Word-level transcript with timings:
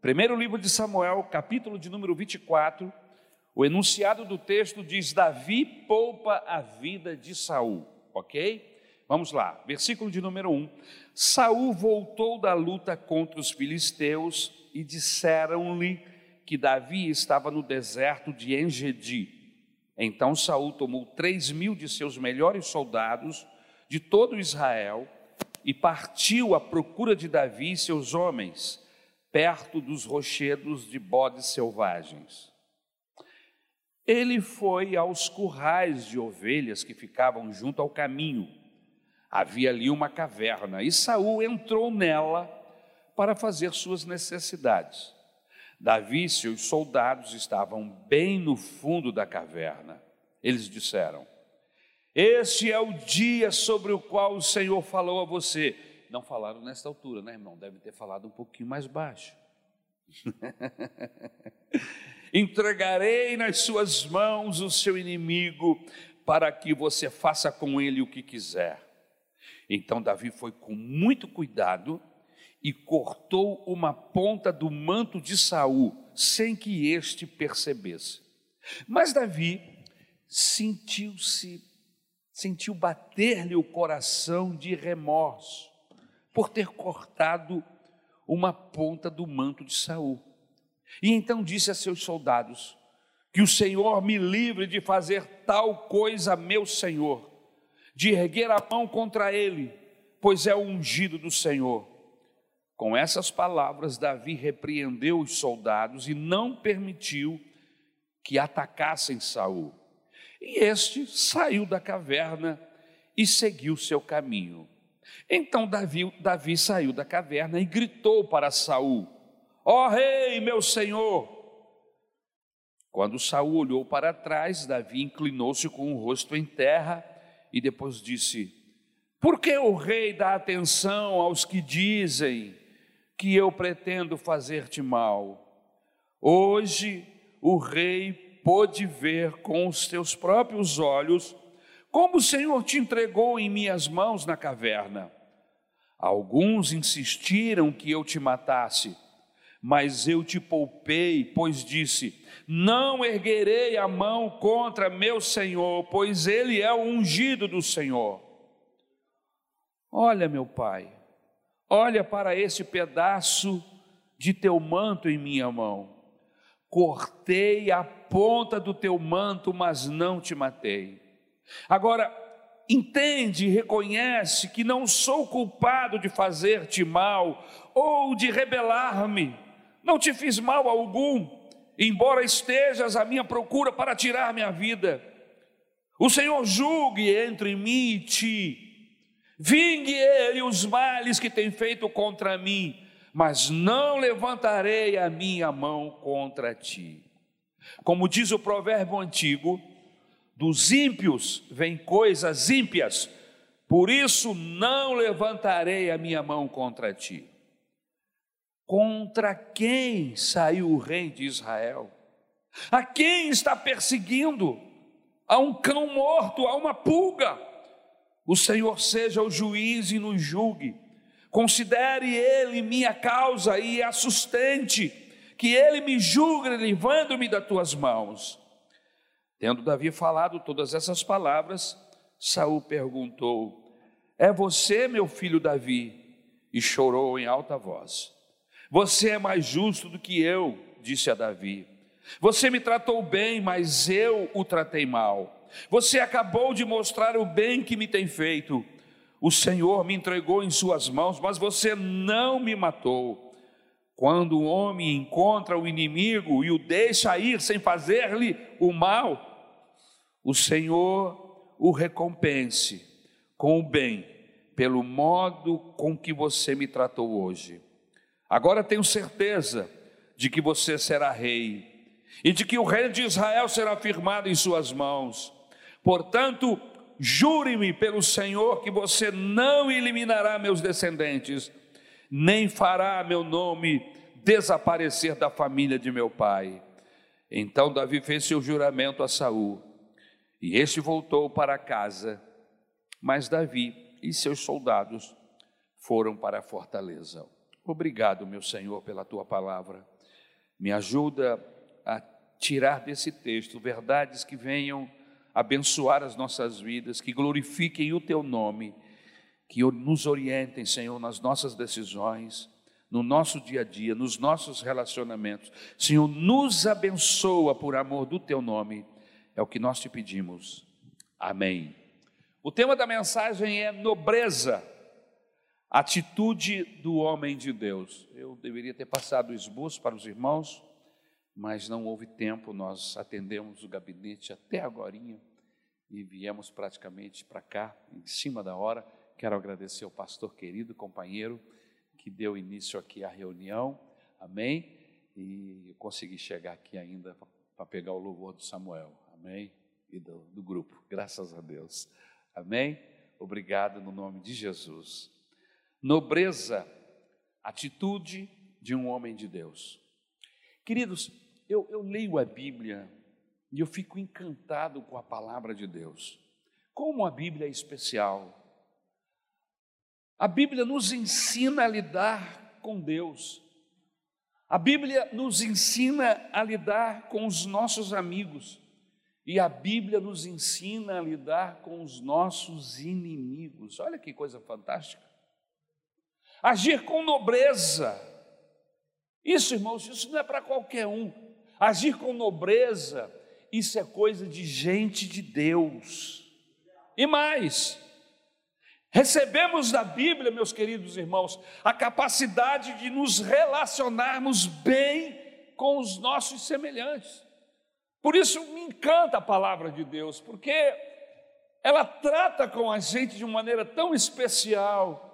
Primeiro 0.00 0.34
livro 0.34 0.56
de 0.56 0.70
Samuel, 0.70 1.24
capítulo 1.30 1.78
de 1.78 1.90
número 1.90 2.14
24, 2.14 2.90
o 3.54 3.66
enunciado 3.66 4.24
do 4.24 4.38
texto 4.38 4.82
diz: 4.82 5.12
Davi 5.12 5.66
poupa 5.66 6.42
a 6.46 6.62
vida 6.62 7.14
de 7.14 7.34
Saul, 7.34 7.86
ok? 8.14 8.66
Vamos 9.06 9.30
lá, 9.30 9.62
versículo 9.66 10.10
de 10.10 10.18
número 10.22 10.50
1. 10.50 10.70
Saul 11.14 11.74
voltou 11.74 12.40
da 12.40 12.54
luta 12.54 12.96
contra 12.96 13.38
os 13.38 13.50
filisteus 13.50 14.50
e 14.72 14.82
disseram-lhe 14.82 16.02
que 16.46 16.56
Davi 16.56 17.10
estava 17.10 17.50
no 17.50 17.62
deserto 17.62 18.32
de 18.32 18.54
Engedi. 18.54 19.52
Então 19.98 20.34
Saul 20.34 20.72
tomou 20.72 21.04
três 21.04 21.50
mil 21.50 21.74
de 21.74 21.86
seus 21.90 22.16
melhores 22.16 22.66
soldados 22.68 23.46
de 23.86 24.00
todo 24.00 24.40
Israel 24.40 25.06
e 25.62 25.74
partiu 25.74 26.54
à 26.54 26.60
procura 26.60 27.14
de 27.14 27.28
Davi 27.28 27.72
e 27.72 27.76
seus 27.76 28.14
homens, 28.14 28.79
perto 29.32 29.80
dos 29.80 30.04
rochedos 30.04 30.86
de 30.86 30.98
bodes 30.98 31.46
selvagens. 31.46 32.50
Ele 34.06 34.40
foi 34.40 34.96
aos 34.96 35.28
currais 35.28 36.06
de 36.06 36.18
ovelhas 36.18 36.82
que 36.82 36.94
ficavam 36.94 37.52
junto 37.52 37.80
ao 37.80 37.88
caminho. 37.88 38.48
Havia 39.30 39.70
ali 39.70 39.88
uma 39.88 40.08
caverna 40.08 40.82
e 40.82 40.90
Saul 40.90 41.42
entrou 41.42 41.90
nela 41.90 42.46
para 43.14 43.36
fazer 43.36 43.72
suas 43.72 44.04
necessidades. 44.04 45.14
Davi 45.78 46.24
e 46.24 46.28
seus 46.28 46.62
soldados 46.62 47.32
estavam 47.32 47.88
bem 48.08 48.38
no 48.38 48.56
fundo 48.56 49.12
da 49.12 49.24
caverna. 49.24 50.02
Eles 50.42 50.68
disseram: 50.68 51.26
Este 52.14 52.70
é 52.70 52.78
o 52.78 52.92
dia 52.92 53.50
sobre 53.50 53.92
o 53.92 54.00
qual 54.00 54.34
o 54.34 54.42
Senhor 54.42 54.82
falou 54.82 55.20
a 55.20 55.24
você. 55.24 55.76
Não 56.10 56.22
falaram 56.22 56.60
nesta 56.60 56.88
altura, 56.88 57.22
né, 57.22 57.32
irmão? 57.32 57.56
Deve 57.56 57.78
ter 57.78 57.92
falado 57.92 58.26
um 58.26 58.30
pouquinho 58.30 58.68
mais 58.68 58.84
baixo. 58.84 59.32
Entregarei 62.34 63.36
nas 63.36 63.58
suas 63.58 64.04
mãos 64.06 64.60
o 64.60 64.68
seu 64.68 64.98
inimigo, 64.98 65.80
para 66.26 66.50
que 66.50 66.74
você 66.74 67.08
faça 67.08 67.52
com 67.52 67.80
ele 67.80 68.02
o 68.02 68.10
que 68.10 68.24
quiser. 68.24 68.84
Então 69.68 70.02
Davi 70.02 70.32
foi 70.32 70.50
com 70.50 70.74
muito 70.74 71.28
cuidado 71.28 72.02
e 72.60 72.72
cortou 72.72 73.62
uma 73.64 73.92
ponta 73.92 74.52
do 74.52 74.68
manto 74.68 75.20
de 75.20 75.38
Saul, 75.38 76.10
sem 76.14 76.56
que 76.56 76.92
este 76.92 77.24
percebesse. 77.24 78.20
Mas 78.86 79.12
Davi 79.12 79.60
sentiu-se, 80.26 81.62
sentiu 82.32 82.74
bater-lhe 82.74 83.54
o 83.54 83.62
coração 83.62 84.56
de 84.56 84.74
remorso 84.74 85.69
por 86.32 86.48
ter 86.48 86.68
cortado 86.68 87.64
uma 88.26 88.52
ponta 88.52 89.10
do 89.10 89.26
manto 89.26 89.64
de 89.64 89.74
Saul. 89.74 90.22
E 91.02 91.10
então 91.10 91.42
disse 91.42 91.70
a 91.70 91.74
seus 91.74 92.02
soldados: 92.02 92.76
Que 93.32 93.42
o 93.42 93.46
Senhor 93.46 94.00
me 94.02 94.18
livre 94.18 94.66
de 94.66 94.80
fazer 94.80 95.24
tal 95.44 95.88
coisa, 95.88 96.36
meu 96.36 96.64
Senhor, 96.64 97.30
de 97.94 98.10
erguer 98.10 98.50
a 98.50 98.64
mão 98.70 98.86
contra 98.86 99.32
ele, 99.32 99.72
pois 100.20 100.46
é 100.46 100.54
o 100.54 100.60
ungido 100.60 101.18
do 101.18 101.30
Senhor. 101.30 101.88
Com 102.76 102.96
essas 102.96 103.30
palavras, 103.30 103.98
Davi 103.98 104.34
repreendeu 104.34 105.20
os 105.20 105.38
soldados 105.38 106.08
e 106.08 106.14
não 106.14 106.56
permitiu 106.56 107.38
que 108.24 108.38
atacassem 108.38 109.20
Saul. 109.20 109.74
E 110.40 110.64
este 110.64 111.06
saiu 111.06 111.66
da 111.66 111.78
caverna 111.78 112.58
e 113.16 113.26
seguiu 113.26 113.76
seu 113.76 114.00
caminho. 114.00 114.66
Então 115.28 115.66
Davi, 115.66 116.12
Davi 116.20 116.56
saiu 116.56 116.92
da 116.92 117.04
caverna 117.04 117.60
e 117.60 117.64
gritou 117.64 118.28
para 118.28 118.50
Saul: 118.50 119.06
Ó 119.64 119.86
oh, 119.86 119.88
rei, 119.88 120.40
meu 120.40 120.60
senhor! 120.60 121.40
Quando 122.90 123.18
Saul 123.18 123.54
olhou 123.54 123.84
para 123.84 124.12
trás, 124.12 124.66
Davi 124.66 125.02
inclinou-se 125.02 125.68
com 125.68 125.94
o 125.94 125.98
rosto 125.98 126.34
em 126.34 126.44
terra 126.44 127.04
e 127.52 127.60
depois 127.60 128.00
disse: 128.00 128.52
Por 129.20 129.38
que 129.38 129.56
o 129.58 129.74
rei 129.74 130.12
dá 130.12 130.34
atenção 130.34 131.20
aos 131.20 131.44
que 131.44 131.60
dizem 131.60 132.56
que 133.16 133.34
eu 133.34 133.52
pretendo 133.52 134.16
fazer-te 134.16 134.82
mal? 134.82 135.46
Hoje 136.20 137.06
o 137.40 137.58
rei 137.58 138.12
pôde 138.42 138.86
ver 138.86 139.32
com 139.42 139.68
os 139.68 139.86
teus 139.86 140.14
próprios 140.14 140.78
olhos 140.78 141.36
como 141.90 142.18
o 142.18 142.22
Senhor 142.22 142.62
te 142.62 142.78
entregou 142.78 143.38
em 143.38 143.50
minhas 143.50 143.88
mãos 143.88 144.24
na 144.24 144.36
caverna. 144.36 145.10
Alguns 145.98 146.72
insistiram 146.72 147.70
que 147.70 147.90
eu 147.90 148.04
te 148.04 148.18
matasse, 148.18 148.96
mas 149.62 150.08
eu 150.08 150.24
te 150.24 150.40
poupei, 150.40 151.24
pois 151.24 151.64
disse: 151.64 152.24
Não 152.48 153.04
erguerei 153.04 153.76
a 153.76 153.86
mão 153.86 154.30
contra 154.30 154.88
meu 154.88 155.20
Senhor, 155.20 155.84
pois 155.90 156.26
ele 156.26 156.62
é 156.62 156.72
o 156.72 156.80
ungido 156.80 157.46
do 157.46 157.60
Senhor. 157.60 158.22
Olha, 159.92 160.28
meu 160.28 160.46
pai, 160.46 160.90
olha 161.68 162.02
para 162.04 162.34
esse 162.34 162.64
pedaço 162.64 163.62
de 164.16 164.32
teu 164.32 164.58
manto 164.60 165.08
em 165.10 165.18
minha 165.18 165.50
mão. 165.50 165.98
Cortei 166.70 167.70
a 167.70 167.82
ponta 167.82 168.60
do 168.60 168.72
teu 168.72 168.98
manto, 168.98 169.52
mas 169.52 169.88
não 169.88 170.20
te 170.20 170.34
matei. 170.34 171.09
Agora, 171.68 172.14
entende 172.68 173.46
e 173.46 173.50
reconhece 173.50 174.48
que 174.48 174.64
não 174.64 174.86
sou 174.86 175.26
culpado 175.26 175.98
de 175.98 176.08
fazer-te 176.08 176.84
mal 176.84 177.44
ou 177.74 178.14
de 178.14 178.30
rebelar-me 178.30 179.36
não 179.82 179.98
te 179.98 180.12
fiz 180.12 180.38
mal 180.38 180.68
algum, 180.68 181.28
embora 181.78 182.22
estejas 182.22 182.96
à 182.96 183.04
minha 183.04 183.24
procura 183.24 183.72
para 183.72 183.94
tirar 183.94 184.32
minha 184.34 184.50
vida. 184.50 185.02
O 185.98 186.08
Senhor 186.08 186.44
julgue 186.44 187.14
entre 187.14 187.54
mim 187.54 187.94
e 187.94 188.00
ti, 188.00 188.58
vingue 189.38 189.92
ele 189.92 190.42
os 190.42 190.64
males 190.64 191.18
que 191.18 191.30
tem 191.30 191.50
feito 191.50 191.88
contra 191.88 192.38
mim, 192.38 192.86
mas 193.12 193.50
não 193.50 193.98
levantarei 193.98 194.96
a 194.96 195.10
minha 195.10 195.50
mão 195.50 195.90
contra 196.02 196.54
ti. 196.54 197.04
Como 197.84 198.08
diz 198.08 198.30
o 198.30 198.38
provérbio 198.38 198.98
antigo, 198.98 199.60
dos 200.40 200.72
ímpios 200.72 201.44
vêm 201.50 201.76
coisas 201.76 202.48
ímpias, 202.48 203.10
por 203.68 203.90
isso 203.90 204.34
não 204.34 204.94
levantarei 204.94 205.90
a 205.90 205.98
minha 205.98 206.22
mão 206.22 206.48
contra 206.48 206.94
ti. 206.94 207.28
Contra 208.66 209.34
quem 209.34 210.16
saiu 210.16 210.70
o 210.70 210.78
rei 210.78 211.10
de 211.10 211.26
Israel? 211.26 211.90
A 212.70 212.82
quem 212.82 213.28
está 213.28 213.54
perseguindo? 213.54 214.58
A 215.28 215.36
um 215.36 215.52
cão 215.52 215.86
morto, 215.88 216.46
a 216.46 216.56
uma 216.56 216.72
pulga. 216.72 217.38
O 218.26 218.34
Senhor 218.34 218.80
seja 218.80 219.20
o 219.20 219.30
juiz 219.30 219.92
e 219.92 219.98
nos 219.98 220.22
julgue. 220.22 220.74
Considere 221.30 222.16
ele 222.16 222.62
minha 222.62 222.94
causa 222.94 223.58
e 223.58 223.82
a 223.82 223.92
sustente, 223.92 224.88
que 225.36 225.54
ele 225.54 225.82
me 225.82 225.98
julgue, 225.98 226.56
livrando-me 226.56 227.28
das 227.28 227.46
tuas 227.46 227.74
mãos. 227.74 228.39
Tendo 229.40 229.62
Davi 229.62 229.90
falado 229.90 230.38
todas 230.38 230.74
essas 230.74 231.02
palavras, 231.02 231.74
Saul 232.18 232.60
perguntou: 232.60 233.74
É 234.18 234.30
você, 234.30 234.86
meu 234.86 235.08
filho 235.08 235.40
Davi? 235.40 235.98
E 236.52 236.60
chorou 236.60 237.18
em 237.18 237.24
alta 237.24 237.56
voz. 237.56 238.12
Você 238.70 239.10
é 239.10 239.18
mais 239.18 239.46
justo 239.46 239.88
do 239.88 239.98
que 239.98 240.20
eu, 240.20 240.58
disse 240.82 241.10
a 241.10 241.14
Davi. 241.14 241.66
Você 242.20 242.50
me 242.50 242.60
tratou 242.60 243.02
bem, 243.02 243.40
mas 243.40 243.88
eu 243.88 244.30
o 244.34 244.44
tratei 244.44 244.84
mal. 244.84 245.48
Você 245.70 246.00
acabou 246.00 246.52
de 246.52 246.64
mostrar 246.64 247.16
o 247.16 247.24
bem 247.24 247.62
que 247.62 247.76
me 247.76 247.88
tem 247.88 248.06
feito. 248.06 248.62
O 249.20 249.30
Senhor 249.30 249.84
me 249.84 249.94
entregou 249.94 250.42
em 250.42 250.50
suas 250.50 250.88
mãos, 250.88 251.18
mas 251.18 251.38
você 251.38 251.74
não 251.74 252.38
me 252.38 252.54
matou. 252.54 253.34
Quando 253.96 254.38
o 254.38 254.44
homem 254.44 254.96
encontra 254.96 255.58
o 255.58 255.66
inimigo 255.66 256.44
e 256.44 256.50
o 256.50 256.58
deixa 256.58 257.16
ir 257.18 257.40
sem 257.40 257.58
fazer-lhe 257.58 258.36
o 258.58 258.72
mal, 258.72 259.29
o 260.22 260.34
Senhor 260.34 261.54
o 261.58 261.70
recompense 261.70 262.86
com 263.36 263.60
o 263.60 263.62
bem, 263.62 264.06
pelo 264.56 264.82
modo 264.82 265.58
com 265.76 265.96
que 265.96 266.12
você 266.12 266.54
me 266.54 266.66
tratou 266.66 267.22
hoje. 267.22 267.60
Agora 268.28 268.64
tenho 268.64 268.84
certeza 268.84 269.70
de 270.16 270.28
que 270.28 270.40
você 270.40 270.78
será 270.78 271.10
rei 271.10 271.96
e 272.22 272.32
de 272.32 272.44
que 272.44 272.58
o 272.58 272.64
reino 272.64 272.92
de 272.92 273.02
Israel 273.02 273.48
será 273.48 273.76
firmado 273.76 274.28
em 274.28 274.34
suas 274.34 274.72
mãos. 274.72 275.32
Portanto, 275.82 276.60
jure-me 276.98 277.72
pelo 277.72 278.02
Senhor 278.02 278.62
que 278.62 278.70
você 278.70 279.10
não 279.10 279.70
eliminará 279.70 280.38
meus 280.38 280.60
descendentes, 280.60 281.50
nem 282.10 282.48
fará 282.48 283.02
meu 283.02 283.24
nome 283.24 283.82
desaparecer 284.16 285.14
da 285.14 285.30
família 285.30 285.78
de 285.78 285.90
meu 285.90 286.10
pai. 286.10 286.62
Então 287.30 287.72
Davi 287.72 288.00
fez 288.00 288.24
seu 288.24 288.42
juramento 288.42 289.02
a 289.02 289.08
Saul, 289.08 289.69
e 290.40 290.56
este 290.56 290.80
voltou 290.80 291.28
para 291.28 291.58
casa, 291.58 292.22
mas 293.00 293.28
Davi 293.28 293.74
e 294.02 294.12
seus 294.12 294.40
soldados 294.40 295.14
foram 295.76 296.16
para 296.16 296.38
a 296.38 296.42
fortaleza. 296.42 297.26
Obrigado, 297.64 298.26
meu 298.26 298.42
Senhor, 298.42 298.82
pela 298.82 299.04
tua 299.04 299.24
palavra. 299.24 299.86
Me 300.58 300.72
ajuda 300.72 301.42
a 301.84 302.00
tirar 302.38 302.80
desse 302.80 303.12
texto 303.12 303.60
verdades 303.60 304.24
que 304.24 304.36
venham 304.36 304.90
abençoar 305.34 306.02
as 306.02 306.16
nossas 306.16 306.60
vidas, 306.60 307.00
que 307.00 307.12
glorifiquem 307.12 307.92
o 307.92 308.00
teu 308.00 308.22
nome, 308.22 308.74
que 309.48 309.62
nos 309.62 310.06
orientem, 310.06 310.64
Senhor, 310.64 310.98
nas 310.98 311.20
nossas 311.20 311.54
decisões, 311.54 312.48
no 312.90 313.02
nosso 313.02 313.40
dia 313.40 313.60
a 313.60 313.64
dia, 313.64 313.94
nos 313.94 314.18
nossos 314.18 314.62
relacionamentos. 314.62 315.52
Senhor, 315.78 316.08
nos 316.08 316.66
abençoa 316.66 317.54
por 317.54 317.76
amor 317.76 318.06
do 318.06 318.18
teu 318.18 318.42
nome. 318.42 318.84
É 319.34 319.42
o 319.42 319.46
que 319.46 319.58
nós 319.58 319.80
te 319.80 319.88
pedimos. 319.88 320.66
Amém. 321.18 321.76
O 322.42 322.50
tema 322.50 322.74
da 322.74 322.86
mensagem 322.86 323.60
é 323.62 323.70
nobreza, 323.70 324.64
atitude 325.68 326.64
do 326.82 326.96
homem 326.96 327.36
de 327.36 327.52
Deus. 327.52 328.08
Eu 328.14 328.36
deveria 328.36 328.72
ter 328.72 328.86
passado 328.86 329.30
o 329.30 329.34
esboço 329.34 329.80
para 329.82 329.94
os 329.94 330.06
irmãos, 330.06 330.64
mas 331.36 331.68
não 331.68 331.86
houve 331.86 332.06
tempo, 332.06 332.52
nós 332.52 332.96
atendemos 332.96 333.62
o 333.62 333.68
gabinete 333.68 334.32
até 334.32 334.60
agora 334.60 334.96
e 335.90 336.02
viemos 336.02 336.50
praticamente 336.50 337.24
para 337.24 337.40
cá, 337.40 337.76
em 337.92 338.06
cima 338.06 338.42
da 338.42 338.56
hora. 338.56 338.82
Quero 339.16 339.36
agradecer 339.36 339.84
ao 339.84 339.90
pastor 339.90 340.34
querido, 340.34 340.74
companheiro, 340.74 341.38
que 341.98 342.08
deu 342.08 342.36
início 342.36 342.78
aqui 342.78 343.04
à 343.04 343.08
reunião, 343.08 343.78
amém? 344.18 344.78
E 345.14 345.68
eu 345.68 345.74
consegui 345.74 346.16
chegar 346.16 346.52
aqui 346.52 346.78
ainda 346.78 347.14
para 347.54 347.66
pegar 347.66 347.92
o 347.92 347.98
louvor 347.98 348.32
do 348.32 348.42
Samuel, 348.42 348.92
amém? 349.20 349.52
E 349.90 349.98
do, 349.98 350.24
do 350.32 350.42
grupo, 350.42 350.82
graças 350.88 351.34
a 351.34 351.40
Deus, 351.40 351.88
amém? 352.34 352.78
Obrigado 353.18 353.80
no 353.80 353.92
nome 353.92 354.20
de 354.20 354.32
Jesus. 354.32 355.10
Nobreza, 355.82 356.66
atitude 357.44 358.30
de 358.62 358.74
um 358.74 358.88
homem 358.88 359.14
de 359.14 359.28
Deus. 359.28 359.78
Queridos, 360.64 361.10
eu, 361.48 361.66
eu 361.70 361.82
leio 361.82 362.18
a 362.18 362.24
Bíblia 362.24 362.90
e 363.52 363.60
eu 363.60 363.66
fico 363.66 363.98
encantado 363.98 364.80
com 364.82 364.96
a 364.96 365.02
palavra 365.02 365.54
de 365.54 365.66
Deus. 365.66 366.18
Como 366.72 367.04
a 367.04 367.10
Bíblia 367.10 367.46
é 367.46 367.50
especial. 367.50 368.36
A 370.18 370.28
Bíblia 370.28 370.64
nos 370.64 370.92
ensina 370.92 371.64
a 371.64 371.68
lidar 371.68 372.58
com 372.62 372.80
Deus. 372.80 373.42
A 374.48 374.58
Bíblia 374.58 375.08
nos 375.12 375.42
ensina 375.42 376.28
a 376.32 376.42
lidar 376.42 377.08
com 377.08 377.26
os 377.26 377.44
nossos 377.44 377.92
amigos. 377.92 378.59
E 379.30 379.38
a 379.38 379.48
Bíblia 379.48 380.00
nos 380.00 380.26
ensina 380.26 380.98
a 380.98 381.00
lidar 381.00 381.60
com 381.62 381.84
os 381.84 382.00
nossos 382.00 382.80
inimigos. 382.80 383.78
Olha 383.78 383.96
que 383.96 384.12
coisa 384.12 384.40
fantástica. 384.40 385.04
Agir 386.42 386.84
com 386.84 387.04
nobreza. 387.04 387.96
Isso, 389.24 389.54
irmãos, 389.54 389.86
isso 389.86 390.10
não 390.10 390.18
é 390.18 390.24
para 390.24 390.42
qualquer 390.42 390.84
um. 390.88 391.12
Agir 391.60 391.96
com 391.96 392.12
nobreza, 392.12 393.08
isso 393.52 393.78
é 393.78 393.84
coisa 393.84 394.26
de 394.26 394.44
gente 394.44 395.06
de 395.06 395.22
Deus. 395.22 396.28
E 396.96 397.06
mais, 397.06 397.80
recebemos 398.90 399.70
da 399.70 399.84
Bíblia, 399.84 400.32
meus 400.32 400.52
queridos 400.52 400.96
irmãos, 400.96 401.38
a 401.62 401.72
capacidade 401.72 402.80
de 402.80 402.90
nos 402.90 403.20
relacionarmos 403.20 404.46
bem 404.46 405.16
com 405.54 405.78
os 405.78 405.98
nossos 406.00 406.48
semelhantes. 406.48 407.29
Por 408.02 408.16
isso 408.16 408.40
me 408.52 408.62
encanta 408.62 409.18
a 409.18 409.22
palavra 409.22 409.70
de 409.70 409.84
Deus, 409.84 410.20
porque 410.20 410.74
ela 411.62 411.84
trata 411.84 412.48
com 412.48 412.70
a 412.72 412.78
gente 412.78 413.16
de 413.16 413.24
uma 413.24 413.34
maneira 413.34 413.64
tão 413.64 413.94
especial, 413.94 415.06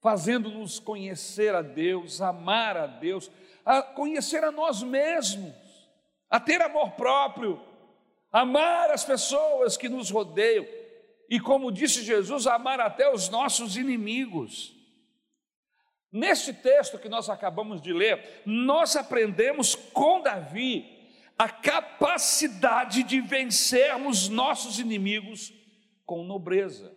fazendo-nos 0.00 0.78
conhecer 0.78 1.54
a 1.54 1.62
Deus, 1.62 2.20
amar 2.20 2.76
a 2.76 2.86
Deus, 2.86 3.30
a 3.64 3.80
conhecer 3.82 4.44
a 4.44 4.52
nós 4.52 4.82
mesmos, 4.82 5.54
a 6.28 6.38
ter 6.38 6.60
amor 6.60 6.90
próprio, 6.92 7.58
amar 8.30 8.90
as 8.90 9.04
pessoas 9.04 9.76
que 9.76 9.88
nos 9.88 10.10
rodeiam 10.10 10.66
e, 11.30 11.40
como 11.40 11.72
disse 11.72 12.02
Jesus, 12.02 12.46
amar 12.46 12.80
até 12.80 13.10
os 13.10 13.30
nossos 13.30 13.78
inimigos. 13.78 14.74
Neste 16.12 16.52
texto 16.52 16.98
que 16.98 17.08
nós 17.08 17.30
acabamos 17.30 17.80
de 17.80 17.92
ler, 17.92 18.42
nós 18.44 18.94
aprendemos 18.94 19.74
com 19.74 20.20
Davi 20.20 20.93
a 21.38 21.48
capacidade 21.48 23.02
de 23.02 23.20
vencermos 23.20 24.28
nossos 24.28 24.78
inimigos 24.78 25.52
com 26.06 26.24
nobreza. 26.24 26.94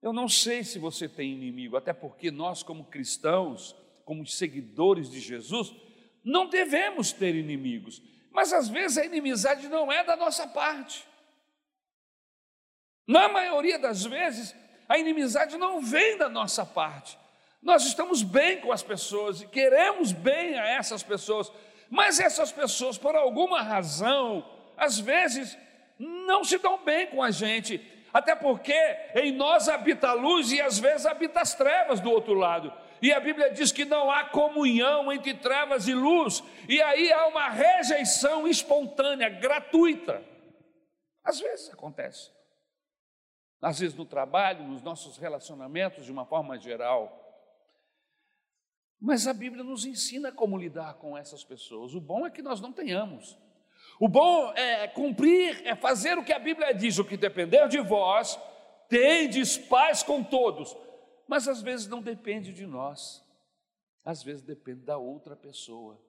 Eu 0.00 0.12
não 0.12 0.28
sei 0.28 0.62
se 0.62 0.78
você 0.78 1.08
tem 1.08 1.32
inimigo, 1.32 1.76
até 1.76 1.92
porque 1.92 2.30
nós, 2.30 2.62
como 2.62 2.84
cristãos, 2.84 3.74
como 4.04 4.26
seguidores 4.26 5.10
de 5.10 5.18
Jesus, 5.18 5.74
não 6.24 6.48
devemos 6.48 7.12
ter 7.12 7.34
inimigos, 7.34 8.00
mas 8.30 8.52
às 8.52 8.68
vezes 8.68 8.98
a 8.98 9.04
inimizade 9.04 9.68
não 9.68 9.90
é 9.90 10.04
da 10.04 10.16
nossa 10.16 10.46
parte. 10.46 11.06
Na 13.06 13.28
maioria 13.28 13.78
das 13.78 14.04
vezes, 14.04 14.54
a 14.88 14.98
inimizade 14.98 15.56
não 15.56 15.80
vem 15.80 16.16
da 16.16 16.28
nossa 16.28 16.64
parte. 16.64 17.18
Nós 17.62 17.84
estamos 17.84 18.22
bem 18.22 18.60
com 18.60 18.70
as 18.70 18.82
pessoas 18.82 19.40
e 19.40 19.48
queremos 19.48 20.12
bem 20.12 20.58
a 20.58 20.68
essas 20.68 21.02
pessoas, 21.02 21.50
mas 21.90 22.20
essas 22.20 22.52
pessoas, 22.52 22.98
por 22.98 23.14
alguma 23.14 23.62
razão, 23.62 24.44
às 24.76 24.98
vezes 24.98 25.56
não 25.98 26.44
se 26.44 26.58
dão 26.58 26.84
bem 26.84 27.06
com 27.06 27.22
a 27.22 27.30
gente, 27.30 27.80
até 28.12 28.34
porque 28.34 28.74
em 29.14 29.32
nós 29.32 29.68
habita 29.68 30.08
a 30.08 30.12
luz 30.14 30.52
e 30.52 30.60
às 30.60 30.78
vezes 30.78 31.06
habita 31.06 31.40
as 31.40 31.54
trevas 31.54 32.00
do 32.00 32.10
outro 32.10 32.34
lado. 32.34 32.72
E 33.00 33.12
a 33.12 33.20
Bíblia 33.20 33.50
diz 33.50 33.72
que 33.72 33.84
não 33.84 34.10
há 34.10 34.24
comunhão 34.24 35.12
entre 35.12 35.34
trevas 35.34 35.86
e 35.86 35.94
luz, 35.94 36.42
e 36.68 36.80
aí 36.80 37.12
há 37.12 37.26
uma 37.26 37.48
rejeição 37.48 38.48
espontânea, 38.48 39.28
gratuita. 39.28 40.22
Às 41.22 41.38
vezes 41.40 41.70
acontece. 41.70 42.30
Às 43.60 43.80
vezes 43.80 43.96
no 43.96 44.04
trabalho, 44.04 44.64
nos 44.64 44.82
nossos 44.82 45.18
relacionamentos, 45.18 46.04
de 46.04 46.12
uma 46.12 46.24
forma 46.24 46.58
geral. 46.58 47.25
Mas 49.00 49.26
a 49.26 49.34
Bíblia 49.34 49.62
nos 49.62 49.84
ensina 49.84 50.32
como 50.32 50.56
lidar 50.56 50.94
com 50.94 51.16
essas 51.16 51.44
pessoas. 51.44 51.94
O 51.94 52.00
bom 52.00 52.26
é 52.26 52.30
que 52.30 52.42
nós 52.42 52.60
não 52.60 52.72
tenhamos. 52.72 53.38
O 54.00 54.08
bom 54.08 54.52
é 54.52 54.86
cumprir, 54.88 55.66
é 55.66 55.74
fazer 55.74 56.18
o 56.18 56.24
que 56.24 56.32
a 56.32 56.38
Bíblia 56.38 56.74
diz, 56.74 56.98
o 56.98 57.04
que 57.04 57.16
depender 57.16 57.68
de 57.68 57.80
vós, 57.80 58.38
tendes 58.88 59.56
paz 59.56 60.02
com 60.02 60.22
todos. 60.22 60.76
Mas 61.26 61.48
às 61.48 61.62
vezes 61.62 61.86
não 61.86 62.02
depende 62.02 62.52
de 62.52 62.66
nós, 62.66 63.24
às 64.04 64.22
vezes 64.22 64.42
depende 64.42 64.82
da 64.82 64.96
outra 64.96 65.34
pessoa. 65.34 66.00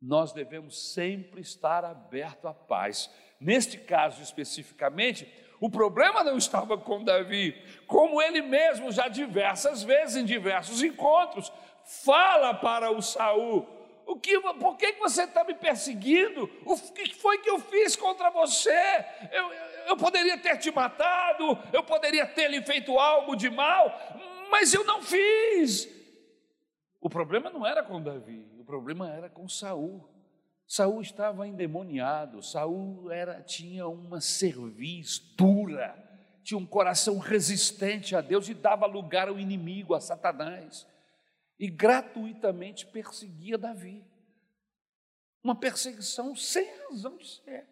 Nós 0.00 0.32
devemos 0.32 0.92
sempre 0.92 1.40
estar 1.40 1.84
aberto 1.84 2.46
à 2.46 2.54
paz. 2.54 3.10
Neste 3.40 3.78
caso 3.78 4.22
especificamente, 4.22 5.26
o 5.60 5.70
problema 5.70 6.22
não 6.22 6.36
estava 6.36 6.76
com 6.78 7.02
Davi, 7.02 7.54
como 7.86 8.20
ele 8.20 8.42
mesmo 8.42 8.92
já 8.92 9.08
diversas 9.08 9.82
vezes 9.82 10.16
em 10.16 10.24
diversos 10.24 10.82
encontros 10.82 11.50
fala 11.86 12.52
para 12.52 12.90
o 12.90 13.00
Saul: 13.00 13.66
o 14.06 14.16
que, 14.16 14.40
por 14.40 14.76
que 14.76 14.92
você 14.92 15.24
está 15.24 15.44
me 15.44 15.54
perseguindo? 15.54 16.50
O 16.64 16.76
que 16.92 17.14
foi 17.14 17.38
que 17.38 17.50
eu 17.50 17.58
fiz 17.58 17.96
contra 17.96 18.30
você? 18.30 19.04
Eu, 19.32 19.52
eu 19.88 19.96
poderia 19.96 20.38
ter 20.38 20.58
te 20.58 20.70
matado, 20.70 21.58
eu 21.72 21.82
poderia 21.82 22.26
ter 22.26 22.48
lhe 22.48 22.62
feito 22.62 22.98
algo 22.98 23.34
de 23.34 23.50
mal, 23.50 23.92
mas 24.50 24.74
eu 24.74 24.84
não 24.84 25.02
fiz. 25.02 25.88
O 27.00 27.08
problema 27.08 27.50
não 27.50 27.66
era 27.66 27.82
com 27.82 28.02
Davi, 28.02 28.48
o 28.58 28.64
problema 28.64 29.10
era 29.10 29.28
com 29.28 29.48
Saul. 29.48 30.08
Saul 30.68 31.00
estava 31.00 31.46
endemoniado, 31.46 32.42
Saul 32.42 33.10
era, 33.12 33.40
tinha 33.40 33.86
uma 33.86 34.20
cerviz 34.20 35.20
dura, 35.36 35.96
tinha 36.42 36.58
um 36.58 36.66
coração 36.66 37.18
resistente 37.18 38.16
a 38.16 38.20
Deus 38.20 38.48
e 38.48 38.54
dava 38.54 38.84
lugar 38.86 39.28
ao 39.28 39.38
inimigo, 39.38 39.94
a 39.94 40.00
Satanás 40.00 40.86
e 41.58 41.68
gratuitamente 41.68 42.86
perseguia 42.86 43.56
Davi. 43.56 44.04
Uma 45.42 45.54
perseguição 45.58 46.34
sem 46.34 46.68
razão 46.88 47.16
de 47.16 47.28
ser. 47.28 47.66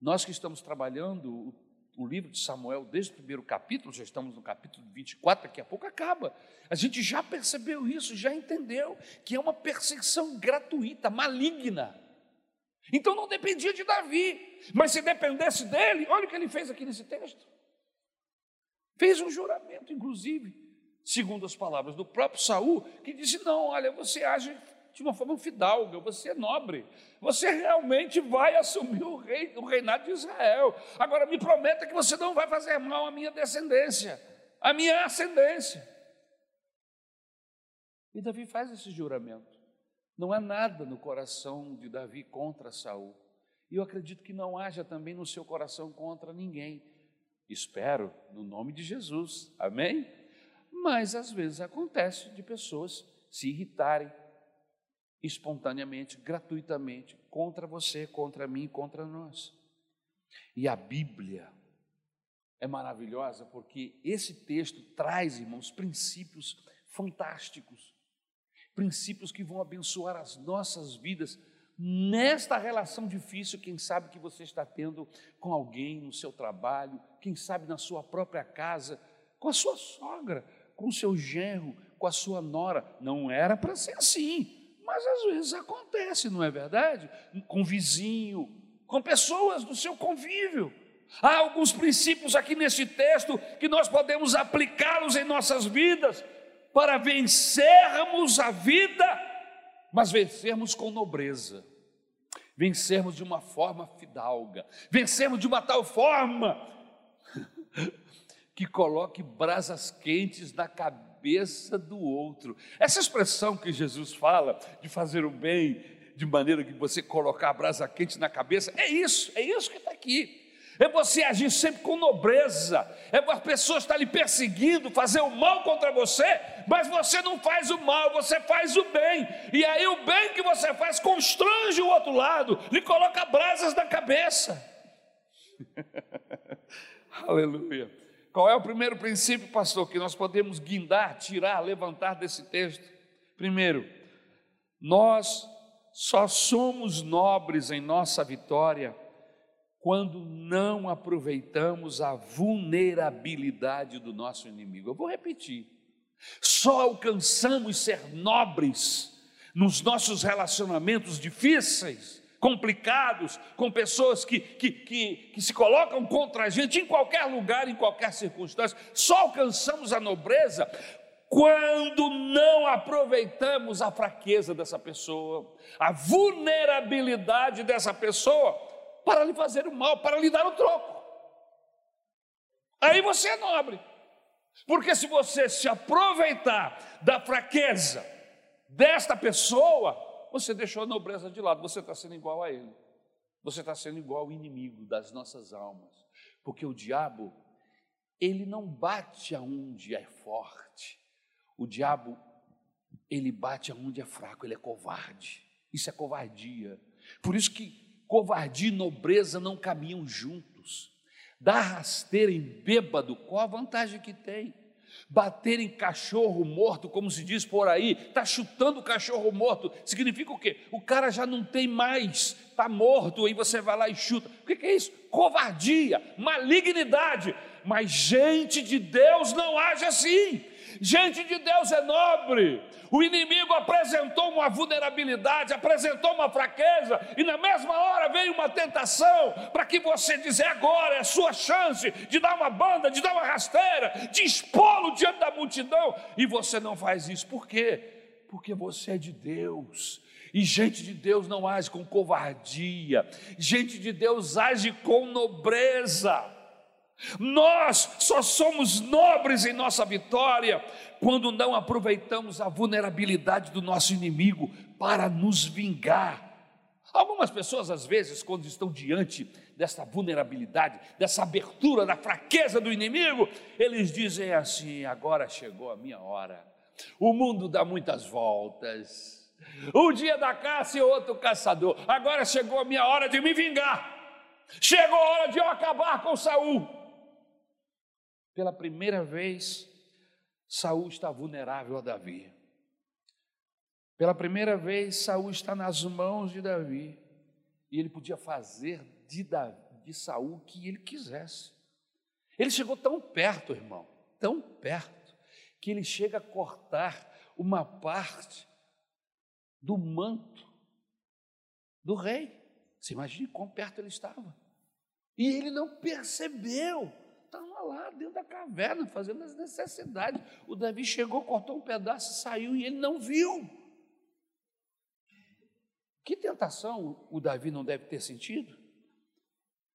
Nós 0.00 0.24
que 0.24 0.30
estamos 0.30 0.60
trabalhando 0.60 1.54
o, 1.96 2.06
livro 2.06 2.30
de 2.30 2.38
Samuel 2.38 2.84
desde 2.84 3.12
o 3.12 3.16
primeiro 3.16 3.42
capítulo, 3.42 3.92
já 3.92 4.02
estamos 4.02 4.34
no 4.34 4.42
capítulo 4.42 4.84
24, 4.90 5.44
daqui 5.44 5.60
a 5.60 5.64
pouco 5.64 5.86
acaba. 5.86 6.34
A 6.68 6.74
gente 6.74 7.00
já 7.00 7.22
percebeu 7.22 7.86
isso, 7.86 8.16
já 8.16 8.34
entendeu 8.34 8.98
que 9.24 9.36
é 9.36 9.40
uma 9.40 9.54
perseguição 9.54 10.36
gratuita, 10.38 11.08
maligna. 11.08 11.98
Então 12.92 13.14
não 13.14 13.28
dependia 13.28 13.72
de 13.72 13.84
Davi, 13.84 14.60
mas 14.74 14.90
se 14.90 15.00
dependesse 15.00 15.66
dele, 15.66 16.06
olha 16.08 16.26
o 16.26 16.28
que 16.28 16.34
ele 16.34 16.48
fez 16.48 16.68
aqui 16.68 16.84
nesse 16.84 17.04
texto. 17.04 17.46
Fez 18.98 19.20
um 19.20 19.30
juramento, 19.30 19.92
inclusive, 19.92 20.61
segundo 21.04 21.46
as 21.46 21.54
palavras 21.54 21.94
do 21.94 22.04
próprio 22.04 22.40
Saul, 22.40 22.82
que 23.02 23.12
disse: 23.12 23.44
Não, 23.44 23.66
olha, 23.68 23.90
você 23.92 24.24
age 24.24 24.56
de 24.92 25.02
uma 25.02 25.14
forma 25.14 25.36
fidalga, 25.38 25.98
você 25.98 26.30
é 26.30 26.34
nobre, 26.34 26.84
você 27.20 27.50
realmente 27.50 28.20
vai 28.20 28.56
assumir 28.56 29.02
o, 29.02 29.16
rei, 29.16 29.52
o 29.56 29.64
reinado 29.64 30.04
de 30.04 30.10
Israel. 30.10 30.74
Agora 30.98 31.26
me 31.26 31.38
prometa 31.38 31.86
que 31.86 31.94
você 31.94 32.16
não 32.16 32.34
vai 32.34 32.46
fazer 32.46 32.78
mal 32.78 33.06
à 33.06 33.10
minha 33.10 33.30
descendência, 33.30 34.20
à 34.60 34.72
minha 34.72 35.04
ascendência. 35.04 35.88
E 38.14 38.20
Davi 38.20 38.44
faz 38.44 38.70
esse 38.70 38.90
juramento. 38.90 39.58
Não 40.18 40.32
há 40.32 40.40
nada 40.40 40.84
no 40.84 40.98
coração 40.98 41.74
de 41.76 41.88
Davi 41.88 42.22
contra 42.22 42.70
Saul. 42.70 43.16
E 43.70 43.76
eu 43.76 43.82
acredito 43.82 44.22
que 44.22 44.34
não 44.34 44.58
haja 44.58 44.84
também 44.84 45.14
no 45.14 45.24
seu 45.24 45.44
coração 45.44 45.90
contra 45.90 46.32
ninguém. 46.32 46.82
Espero, 47.48 48.12
no 48.30 48.42
nome 48.42 48.72
de 48.72 48.82
Jesus. 48.82 49.50
Amém? 49.58 50.06
Mas 50.72 51.14
às 51.14 51.30
vezes 51.30 51.60
acontece 51.60 52.30
de 52.30 52.42
pessoas 52.42 53.04
se 53.30 53.48
irritarem 53.48 54.10
espontaneamente, 55.22 56.16
gratuitamente, 56.16 57.16
contra 57.30 57.66
você, 57.66 58.06
contra 58.06 58.48
mim, 58.48 58.66
contra 58.66 59.06
nós. 59.06 59.52
E 60.56 60.66
a 60.66 60.74
Bíblia 60.74 61.52
é 62.60 62.66
maravilhosa 62.66 63.44
porque 63.46 64.00
esse 64.02 64.44
texto 64.44 64.82
traz, 64.94 65.38
irmãos, 65.38 65.70
princípios 65.70 66.64
fantásticos, 66.88 67.94
princípios 68.74 69.30
que 69.30 69.44
vão 69.44 69.60
abençoar 69.60 70.16
as 70.16 70.36
nossas 70.36 70.96
vidas 70.96 71.38
nesta 71.78 72.56
relação 72.56 73.08
difícil, 73.08 73.58
quem 73.58 73.78
sabe 73.78 74.10
que 74.10 74.18
você 74.18 74.44
está 74.44 74.64
tendo 74.64 75.08
com 75.40 75.52
alguém 75.52 76.00
no 76.00 76.12
seu 76.12 76.32
trabalho, 76.32 77.00
quem 77.20 77.34
sabe 77.34 77.66
na 77.66 77.78
sua 77.78 78.02
própria 78.02 78.44
casa, 78.44 79.00
com 79.38 79.48
a 79.48 79.52
sua 79.52 79.76
sogra, 79.76 80.44
com 80.82 80.90
seu 80.90 81.16
genro, 81.16 81.76
com 81.96 82.08
a 82.08 82.10
sua 82.10 82.42
nora. 82.42 82.84
Não 83.00 83.30
era 83.30 83.56
para 83.56 83.76
ser 83.76 83.96
assim, 83.96 84.52
mas 84.84 85.06
às 85.06 85.22
vezes 85.26 85.54
acontece, 85.54 86.28
não 86.28 86.42
é 86.42 86.50
verdade? 86.50 87.08
Com 87.46 87.62
vizinho, 87.62 88.50
com 88.84 89.00
pessoas 89.00 89.62
do 89.62 89.76
seu 89.76 89.96
convívio. 89.96 90.74
Há 91.22 91.36
alguns 91.36 91.72
princípios 91.72 92.34
aqui 92.34 92.56
nesse 92.56 92.84
texto 92.84 93.38
que 93.60 93.68
nós 93.68 93.88
podemos 93.88 94.34
aplicá-los 94.34 95.14
em 95.14 95.22
nossas 95.22 95.64
vidas 95.64 96.24
para 96.74 96.98
vencermos 96.98 98.40
a 98.40 98.50
vida, 98.50 99.06
mas 99.92 100.10
vencermos 100.10 100.74
com 100.74 100.90
nobreza, 100.90 101.64
vencermos 102.56 103.14
de 103.14 103.22
uma 103.22 103.40
forma 103.40 103.86
fidalga, 103.86 104.66
vencermos 104.90 105.38
de 105.38 105.46
uma 105.46 105.62
tal 105.62 105.84
forma 105.84 106.60
que 108.62 108.66
coloque 108.70 109.24
brasas 109.24 109.90
quentes 109.90 110.52
na 110.52 110.68
cabeça 110.68 111.76
do 111.76 111.98
outro. 111.98 112.56
Essa 112.78 113.00
expressão 113.00 113.56
que 113.56 113.72
Jesus 113.72 114.14
fala 114.14 114.56
de 114.80 114.88
fazer 114.88 115.24
o 115.24 115.30
bem 115.30 115.84
de 116.14 116.24
maneira 116.24 116.62
que 116.62 116.72
você 116.72 117.02
colocar 117.02 117.50
a 117.50 117.52
brasa 117.52 117.88
quente 117.88 118.20
na 118.20 118.28
cabeça, 118.28 118.72
é 118.76 118.88
isso, 118.88 119.32
é 119.34 119.42
isso 119.42 119.68
que 119.68 119.78
está 119.78 119.90
aqui 119.90 120.40
é 120.78 120.88
você 120.88 121.22
agir 121.22 121.50
sempre 121.50 121.82
com 121.82 121.96
nobreza, 121.96 122.90
é 123.12 123.18
a 123.18 123.36
pessoa 123.36 123.78
estar 123.78 123.96
lhe 123.96 124.06
perseguindo, 124.06 124.90
fazer 124.90 125.20
o 125.20 125.30
mal 125.30 125.62
contra 125.62 125.92
você, 125.92 126.24
mas 126.66 126.88
você 126.88 127.20
não 127.20 127.38
faz 127.38 127.70
o 127.70 127.78
mal, 127.78 128.12
você 128.12 128.40
faz 128.40 128.74
o 128.76 128.84
bem, 128.84 129.28
e 129.52 129.64
aí 129.64 129.86
o 129.86 130.04
bem 130.04 130.32
que 130.32 130.42
você 130.42 130.72
faz 130.74 130.98
constrange 130.98 131.80
o 131.80 131.88
outro 131.88 132.12
lado, 132.12 132.58
lhe 132.72 132.80
coloca 132.80 133.24
brasas 133.26 133.74
na 133.74 133.84
cabeça. 133.84 134.60
Aleluia. 137.28 138.01
Qual 138.32 138.48
é 138.48 138.54
o 138.54 138.62
primeiro 138.62 138.96
princípio, 138.96 139.48
pastor, 139.48 139.88
que 139.90 139.98
nós 139.98 140.14
podemos 140.14 140.58
guindar, 140.58 141.18
tirar, 141.18 141.60
levantar 141.60 142.14
desse 142.14 142.44
texto? 142.44 142.82
Primeiro, 143.36 143.86
nós 144.80 145.46
só 145.92 146.26
somos 146.26 147.02
nobres 147.02 147.70
em 147.70 147.80
nossa 147.80 148.24
vitória 148.24 148.96
quando 149.80 150.24
não 150.24 150.88
aproveitamos 150.88 152.00
a 152.00 152.14
vulnerabilidade 152.14 153.98
do 153.98 154.12
nosso 154.12 154.48
inimigo. 154.48 154.90
Eu 154.90 154.94
vou 154.94 155.08
repetir. 155.08 155.66
Só 156.40 156.82
alcançamos 156.82 157.76
ser 157.76 158.14
nobres 158.14 159.12
nos 159.54 159.82
nossos 159.82 160.22
relacionamentos 160.22 161.18
difíceis, 161.18 162.21
complicados, 162.42 163.38
com 163.56 163.70
pessoas 163.70 164.24
que, 164.24 164.40
que, 164.40 164.72
que, 164.72 165.16
que, 165.32 165.40
se 165.40 165.54
colocam 165.54 166.04
contra 166.04 166.42
a 166.42 166.50
gente 166.50 166.80
em 166.80 166.84
qualquer 166.84 167.24
lugar, 167.26 167.68
em 167.68 167.74
qualquer 167.76 168.12
circunstância. 168.12 168.76
Só 168.92 169.16
alcançamos 169.18 169.92
a 169.92 170.00
nobreza 170.00 170.68
quando 171.28 172.10
não 172.10 172.66
aproveitamos 172.66 173.80
a 173.80 173.92
fraqueza 173.92 174.52
dessa 174.52 174.76
pessoa, 174.76 175.54
a 175.78 175.92
vulnerabilidade 175.92 177.62
dessa 177.62 177.94
pessoa 177.94 178.54
para 179.04 179.22
lhe 179.22 179.34
fazer 179.34 179.68
o 179.68 179.72
mal, 179.72 179.98
para 179.98 180.18
lhe 180.18 180.28
dar 180.28 180.44
o 180.44 180.50
troco. 180.50 181.00
Aí 182.80 183.00
você 183.02 183.28
é 183.28 183.36
nobre. 183.36 183.80
Porque 184.66 184.96
se 184.96 185.06
você 185.06 185.48
se 185.48 185.68
aproveitar 185.68 186.76
da 187.02 187.20
fraqueza 187.20 188.04
desta 188.68 189.16
pessoa, 189.16 190.11
você 190.32 190.54
deixou 190.54 190.82
a 190.82 190.86
nobreza 190.86 191.30
de 191.30 191.40
lado, 191.40 191.62
você 191.62 191.80
está 191.80 191.94
sendo 191.94 192.14
igual 192.14 192.42
a 192.42 192.50
ele. 192.50 192.72
Você 193.42 193.60
está 193.60 193.74
sendo 193.74 193.98
igual 193.98 194.22
ao 194.22 194.32
inimigo 194.32 194.84
das 194.86 195.12
nossas 195.12 195.52
almas. 195.52 196.06
Porque 196.44 196.64
o 196.64 196.74
diabo, 196.74 197.32
ele 198.20 198.46
não 198.46 198.66
bate 198.66 199.34
aonde 199.34 199.94
é 199.94 200.04
forte. 200.04 200.98
O 201.56 201.66
diabo, 201.66 202.16
ele 203.10 203.30
bate 203.30 203.70
aonde 203.70 204.00
é 204.00 204.06
fraco, 204.06 204.46
ele 204.46 204.54
é 204.54 204.58
covarde. 204.58 205.44
Isso 205.72 205.90
é 205.90 205.92
covardia. 205.92 206.80
Por 207.20 207.34
isso 207.34 207.50
que 207.50 207.82
Covardia 208.12 208.68
e 208.68 208.70
nobreza 208.70 209.40
não 209.40 209.56
caminham 209.56 210.06
juntos. 210.06 210.92
Dar 211.40 211.62
rasteira 211.62 212.30
em 212.30 212.42
bêbado, 212.42 213.16
qual 213.16 213.40
a 213.40 213.46
vantagem 213.46 213.98
que 214.02 214.12
tem? 214.12 214.52
Bater 215.08 215.60
em 215.60 215.68
cachorro 215.68 216.44
morto, 216.44 216.88
como 216.88 217.10
se 217.10 217.24
diz 217.24 217.44
por 217.44 217.68
aí, 217.68 217.92
está 217.92 218.24
chutando 218.24 218.80
o 218.80 218.82
cachorro 218.82 219.30
morto, 219.32 219.70
significa 219.84 220.32
o 220.32 220.38
quê? 220.38 220.56
O 220.70 220.80
cara 220.80 221.10
já 221.10 221.26
não 221.26 221.44
tem 221.44 221.68
mais, 221.68 222.36
está 222.50 222.68
morto, 222.68 223.26
aí 223.26 223.34
você 223.34 223.60
vai 223.60 223.76
lá 223.76 223.88
e 223.88 223.94
chuta. 223.94 224.30
O 224.42 224.46
que 224.46 224.66
é 224.66 224.74
isso? 224.74 224.90
Covardia, 225.10 226.02
malignidade. 226.16 227.34
Mas 227.64 227.90
gente 227.90 228.62
de 228.62 228.78
Deus 228.78 229.32
não 229.32 229.58
age 229.58 229.84
assim. 229.84 230.44
Gente 230.80 231.24
de 231.24 231.38
Deus 231.38 231.72
é 231.72 231.82
nobre. 231.82 232.62
O 232.90 233.02
inimigo 233.02 233.52
apresentou 233.54 234.30
uma 234.32 234.48
vulnerabilidade, 234.48 235.52
apresentou 235.52 236.12
uma 236.12 236.28
fraqueza, 236.28 237.00
e 237.16 237.24
na 237.24 237.38
mesma 237.38 237.74
hora 237.74 238.08
veio 238.08 238.34
uma 238.34 238.48
tentação 238.48 239.32
para 239.52 239.64
que 239.64 239.80
você 239.80 240.18
dizer 240.18 240.44
agora 240.44 240.96
é 240.96 240.98
a 240.98 241.04
sua 241.04 241.32
chance 241.32 241.90
de 241.90 242.18
dar 242.18 242.36
uma 242.36 242.50
banda, 242.50 242.90
de 242.90 243.00
dar 243.00 243.12
uma 243.12 243.24
rasteira, 243.24 244.08
de 244.10 244.22
expô-lo 244.22 244.94
diante 244.94 245.20
da 245.20 245.30
multidão, 245.30 245.94
e 246.16 246.26
você 246.26 246.60
não 246.60 246.76
faz 246.76 247.08
isso. 247.08 247.26
Por 247.26 247.46
quê? 247.46 247.82
Porque 248.28 248.54
você 248.54 248.92
é 248.92 248.98
de 248.98 249.12
Deus. 249.12 250.02
E 250.34 250.42
gente 250.42 250.82
de 250.82 250.94
Deus 250.94 251.28
não 251.28 251.46
age 251.46 251.70
com 251.70 251.84
covardia, 251.84 253.06
gente 253.38 253.78
de 253.78 253.92
Deus 253.92 254.38
age 254.38 254.72
com 254.82 255.06
nobreza. 255.06 256.41
Nós 257.18 257.96
só 257.98 258.22
somos 258.22 258.80
nobres 258.80 259.44
em 259.44 259.52
nossa 259.52 259.84
vitória 259.84 260.64
quando 261.00 261.32
não 261.32 261.54
aproveitamos 261.54 262.40
a 262.40 262.48
vulnerabilidade 262.48 263.50
do 263.50 263.60
nosso 263.60 263.92
inimigo 263.92 264.50
para 264.78 265.08
nos 265.08 265.44
vingar. 265.44 266.30
Algumas 266.92 267.30
pessoas, 267.30 267.70
às 267.70 267.86
vezes, 267.86 268.22
quando 268.22 268.46
estão 268.46 268.70
diante 268.70 269.24
dessa 269.56 269.84
vulnerabilidade, 269.84 270.78
dessa 270.98 271.22
abertura 271.22 271.86
da 271.86 271.96
fraqueza 271.96 272.60
do 272.60 272.70
inimigo, 272.70 273.28
eles 273.58 273.90
dizem 273.90 274.32
assim: 274.32 274.84
agora 274.84 275.26
chegou 275.28 275.70
a 275.70 275.76
minha 275.76 275.98
hora. 275.98 276.44
O 277.00 277.12
mundo 277.12 277.48
dá 277.48 277.64
muitas 277.64 278.06
voltas. 278.06 279.22
Um 279.74 279.92
dia 279.92 280.18
da 280.18 280.34
caça 280.34 280.78
e 280.78 280.82
outro 280.82 281.14
caçador. 281.16 281.76
Agora 281.88 282.24
chegou 282.24 282.60
a 282.60 282.64
minha 282.64 282.86
hora 282.86 283.08
de 283.08 283.20
me 283.20 283.32
vingar. 283.32 283.98
Chegou 284.60 284.96
a 284.96 285.10
hora 285.10 285.32
de 285.32 285.38
eu 285.38 285.48
acabar 285.48 286.02
com 286.02 286.14
Saul. 286.14 286.81
Pela 288.34 288.52
primeira 288.52 289.04
vez, 289.04 289.68
Saul 290.48 290.88
está 290.88 291.10
vulnerável 291.10 291.76
a 291.76 291.80
Davi. 291.80 292.32
Pela 293.96 294.14
primeira 294.14 294.56
vez, 294.56 294.96
Saul 294.96 295.30
está 295.30 295.54
nas 295.54 295.84
mãos 295.84 296.32
de 296.32 296.40
Davi. 296.40 296.98
E 297.70 297.78
ele 297.78 297.88
podia 297.88 298.16
fazer 298.16 298.82
de, 299.06 299.22
Davi, 299.22 299.82
de 299.84 299.94
Saul 299.94 300.36
o 300.36 300.40
que 300.40 300.68
ele 300.68 300.78
quisesse. 300.78 301.52
Ele 302.38 302.50
chegou 302.50 302.76
tão 302.76 303.00
perto, 303.00 303.52
irmão, 303.52 303.88
tão 304.18 304.40
perto, 304.40 305.16
que 305.60 305.70
ele 305.70 305.84
chega 305.84 306.18
a 306.18 306.20
cortar 306.20 307.10
uma 307.36 307.64
parte 307.64 308.48
do 309.60 309.78
manto 309.78 310.46
do 311.84 311.94
rei. 311.94 312.40
Você 312.80 312.94
imagina 312.94 313.28
quão 313.32 313.48
perto 313.48 313.78
ele 313.78 313.88
estava. 313.88 314.36
E 315.16 315.28
ele 315.28 315.50
não 315.50 315.76
percebeu 315.76 316.92
estava 317.32 317.62
lá 317.62 317.90
dentro 317.90 318.14
da 318.14 318.24
caverna 318.24 318.86
fazendo 318.86 319.24
as 319.24 319.34
necessidades. 319.34 320.20
O 320.46 320.54
Davi 320.54 320.84
chegou, 320.84 321.24
cortou 321.24 321.56
um 321.56 321.60
pedaço, 321.60 322.22
saiu 322.22 322.54
e 322.54 322.64
ele 322.64 322.76
não 322.76 322.98
viu. 323.00 323.48
Que 326.04 326.14
tentação 326.14 327.06
o 327.10 327.20
Davi 327.20 327.50
não 327.50 327.64
deve 327.64 327.86
ter 327.86 328.00
sentido? 328.00 328.58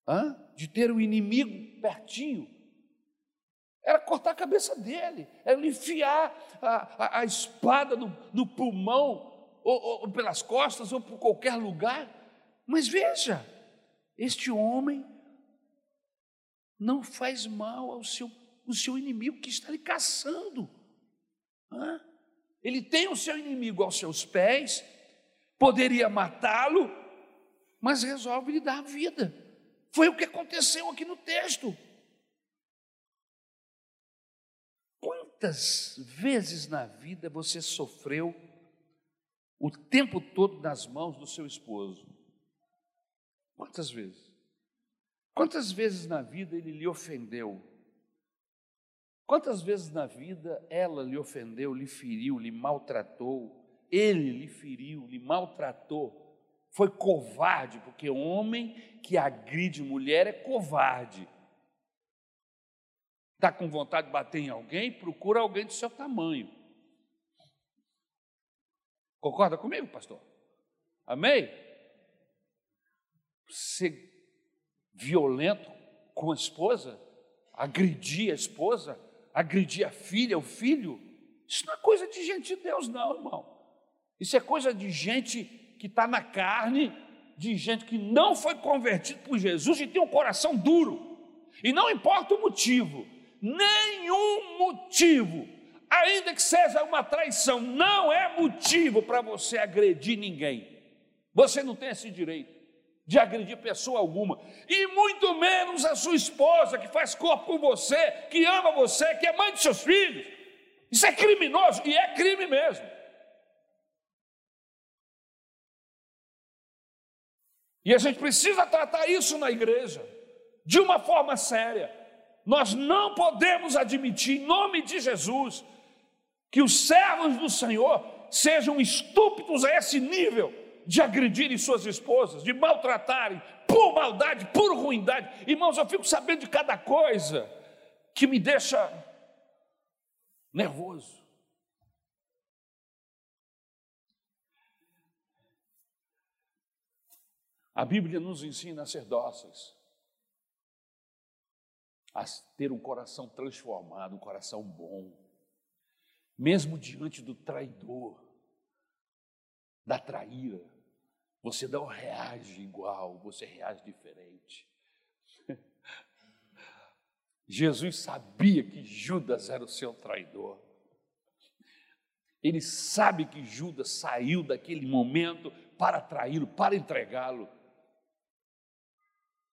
Hã? 0.08 0.38
De 0.56 0.68
ter 0.68 0.92
o 0.92 1.02
inimigo 1.02 1.82
pertinho. 1.82 2.56
Era 3.84 4.00
cortar 4.00 4.32
a 4.32 4.36
cabeça 4.36 4.76
dele, 4.76 5.28
era 5.46 5.66
enfiar 5.66 6.38
a, 6.62 7.06
a, 7.06 7.20
a 7.20 7.26
espada 7.26 7.96
no, 7.96 8.16
no 8.34 8.46
pulmão, 8.46 9.34
ou, 9.64 10.02
ou 10.02 10.12
pelas 10.12 10.42
costas, 10.42 10.92
ou 10.92 11.00
por 11.00 11.18
qualquer 11.18 11.56
lugar. 11.56 12.14
Mas 12.66 12.88
veja, 12.88 13.46
este 14.18 14.52
homem 14.52 15.06
não 16.80 17.04
faz 17.04 17.46
mal 17.46 17.92
ao 17.92 18.04
seu, 18.04 18.32
ao 18.68 18.74
seu 18.74 18.98
inimigo 18.98 19.40
que 19.40 19.50
está 19.50 19.72
lhe 19.72 19.80
caçando. 19.80 20.70
Ele 22.64 22.82
tem 22.82 23.08
o 23.08 23.16
seu 23.16 23.38
inimigo 23.38 23.84
aos 23.84 23.98
seus 23.98 24.26
pés, 24.26 24.84
poderia 25.58 26.10
matá-lo, 26.10 26.90
mas 27.80 28.04
resolve 28.04 28.52
lhe 28.52 28.60
dar 28.60 28.84
vida. 28.84 29.34
Foi 29.92 30.10
o 30.10 30.16
que 30.16 30.26
aconteceu 30.26 30.90
aqui 30.90 31.06
no 31.06 31.18
texto. 31.18 31.76
Quantas 35.00 35.96
vezes 36.00 36.68
na 36.68 36.86
vida 36.86 37.30
você 37.30 37.62
sofreu 37.62 38.36
o 39.60 39.72
tempo 39.72 40.20
todo 40.20 40.60
nas 40.62 40.86
mãos 40.86 41.18
do 41.18 41.26
seu 41.26 41.46
esposo? 41.46 42.08
Quantas 43.56 43.90
vezes? 43.90 44.27
Quantas 45.38 45.72
vezes 45.72 46.08
na 46.08 46.24
vida 46.24 46.58
ele 46.58 46.72
lhe 46.72 46.88
ofendeu? 46.88 47.62
Quantas 49.24 49.62
vezes 49.62 49.92
na 49.92 50.08
vida 50.08 50.66
ela 50.68 51.04
lhe 51.04 51.16
ofendeu, 51.16 51.76
lhe 51.76 51.86
feriu, 51.86 52.40
lhe 52.40 52.50
maltratou? 52.50 53.64
Ele 53.92 54.32
lhe 54.32 54.48
feriu, 54.48 55.06
lhe 55.06 55.20
maltratou? 55.20 56.36
Foi 56.72 56.90
covarde, 56.90 57.80
porque 57.82 58.10
homem 58.10 59.00
que 59.02 59.16
agride 59.16 59.84
mulher 59.84 60.26
é 60.26 60.34
covarde. 60.34 61.30
Está 63.36 63.52
com 63.52 63.70
vontade 63.70 64.08
de 64.08 64.14
bater 64.14 64.40
em 64.42 64.50
alguém? 64.50 64.92
Procura 64.92 65.42
alguém 65.42 65.68
do 65.68 65.74
seu 65.74 65.92
tamanho. 65.92 66.52
Concorda 69.20 69.56
comigo, 69.56 69.88
pastor? 69.88 70.20
Amém? 71.06 71.48
Ser 73.48 74.07
violento 74.98 75.72
com 76.14 76.32
a 76.32 76.36
esposa, 76.36 77.00
agredir 77.54 78.32
a 78.32 78.36
esposa, 78.36 79.00
agredir 79.34 79.86
a 79.86 79.92
filha, 79.92 80.38
o 80.38 80.42
filho, 80.42 81.00
isso 81.48 81.66
não 81.66 81.76
é 81.76 81.78
coisa 81.78 82.08
de 82.08 82.26
gente 82.26 82.56
de 82.56 82.62
Deus, 82.62 82.88
não, 82.88 83.16
irmão. 83.16 83.58
Isso 84.20 84.36
é 84.36 84.40
coisa 84.40 84.74
de 84.74 84.90
gente 84.90 85.44
que 85.80 85.86
está 85.88 86.08
na 86.08 86.22
carne, 86.22 86.92
de 87.38 87.56
gente 87.56 87.86
que 87.86 87.98
não 87.98 88.36
foi 88.36 88.56
convertido 88.56 89.20
por 89.20 89.38
Jesus 89.38 89.80
e 89.80 89.88
tem 89.88 90.02
um 90.02 90.08
coração 90.08 90.56
duro. 90.56 91.18
E 91.64 91.72
não 91.72 91.90
importa 91.90 92.34
o 92.34 92.42
motivo, 92.42 93.06
nenhum 93.40 94.58
motivo, 94.58 95.48
ainda 95.90 96.34
que 96.34 96.42
seja 96.42 96.84
uma 96.84 97.04
traição, 97.04 97.62
não 97.62 98.12
é 98.12 98.40
motivo 98.40 99.04
para 99.04 99.22
você 99.22 99.60
agredir 99.60 100.18
ninguém. 100.18 100.68
Você 101.34 101.62
não 101.62 101.76
tem 101.76 101.90
esse 101.90 102.10
direito 102.10 102.57
de 103.08 103.18
agredir 103.18 103.58
pessoa 103.58 104.00
alguma, 104.00 104.38
e 104.68 104.88
muito 104.88 105.34
menos 105.36 105.86
a 105.86 105.96
sua 105.96 106.14
esposa 106.14 106.78
que 106.78 106.90
faz 106.90 107.16
corpo 107.16 107.46
com 107.46 107.58
você, 107.58 108.12
que 108.30 108.46
ama 108.46 108.74
você, 108.74 109.16
que 109.16 109.26
é 109.26 109.32
mãe 109.32 109.54
de 109.54 109.62
seus 109.62 109.82
filhos. 109.82 110.28
Isso 110.92 111.06
é 111.06 111.14
criminoso 111.14 111.82
e 111.86 111.98
é 111.98 112.14
crime 112.16 112.46
mesmo. 112.48 112.86
E 117.86 117.96
a 117.96 117.98
gente 117.98 118.20
precisa 118.20 118.66
tratar 118.66 119.08
isso 119.08 119.38
na 119.38 119.50
igreja 119.50 120.06
de 120.66 120.78
uma 120.78 121.00
forma 121.00 121.38
séria. 121.38 121.90
Nós 122.46 122.74
não 122.74 123.16
podemos 123.16 123.78
admitir, 123.78 124.42
em 124.42 124.46
nome 124.46 124.82
de 124.82 125.00
Jesus, 125.00 125.64
que 126.52 126.62
os 126.62 126.88
servos 126.88 127.38
do 127.38 127.50
Senhor 127.50 128.06
sejam 128.30 128.82
estúpidos 128.82 129.64
a 129.64 129.78
esse 129.78 130.02
nível 130.02 130.54
de 130.88 131.02
agredirem 131.02 131.58
suas 131.58 131.86
esposas, 131.86 132.42
de 132.44 132.54
maltratarem, 132.54 133.42
por 133.68 133.94
maldade, 133.94 134.48
por 134.54 134.74
ruindade. 134.74 135.46
Irmãos, 135.46 135.78
eu 135.78 135.86
fico 135.86 136.06
sabendo 136.06 136.40
de 136.40 136.50
cada 136.50 136.78
coisa 136.78 137.46
que 138.16 138.26
me 138.26 138.40
deixa 138.40 138.80
nervoso. 140.54 141.22
A 147.76 147.86
Bíblia 147.86 148.20
nos 148.20 148.42
ensina 148.42 148.84
a 148.84 148.86
ser 148.88 149.04
dóceis, 149.04 149.78
a 152.16 152.24
ter 152.56 152.72
um 152.72 152.80
coração 152.80 153.28
transformado, 153.28 154.16
um 154.16 154.20
coração 154.20 154.64
bom, 154.64 155.14
mesmo 156.36 156.80
diante 156.80 157.22
do 157.22 157.36
traidor, 157.36 158.20
da 159.86 160.00
traíra. 160.00 160.77
Você 161.42 161.68
não 161.68 161.86
reage 161.86 162.62
igual, 162.62 163.20
você 163.20 163.46
reage 163.46 163.84
diferente. 163.84 164.68
Jesus 167.48 167.98
sabia 167.98 168.64
que 168.64 168.84
Judas 168.84 169.50
era 169.50 169.64
o 169.64 169.68
seu 169.68 169.94
traidor. 169.94 170.62
Ele 172.42 172.62
sabe 172.62 173.26
que 173.26 173.44
Judas 173.44 173.90
saiu 173.90 174.44
daquele 174.44 174.86
momento 174.86 175.52
para 175.78 176.02
traí-lo, 176.02 176.48
para 176.48 176.76
entregá-lo. 176.76 177.50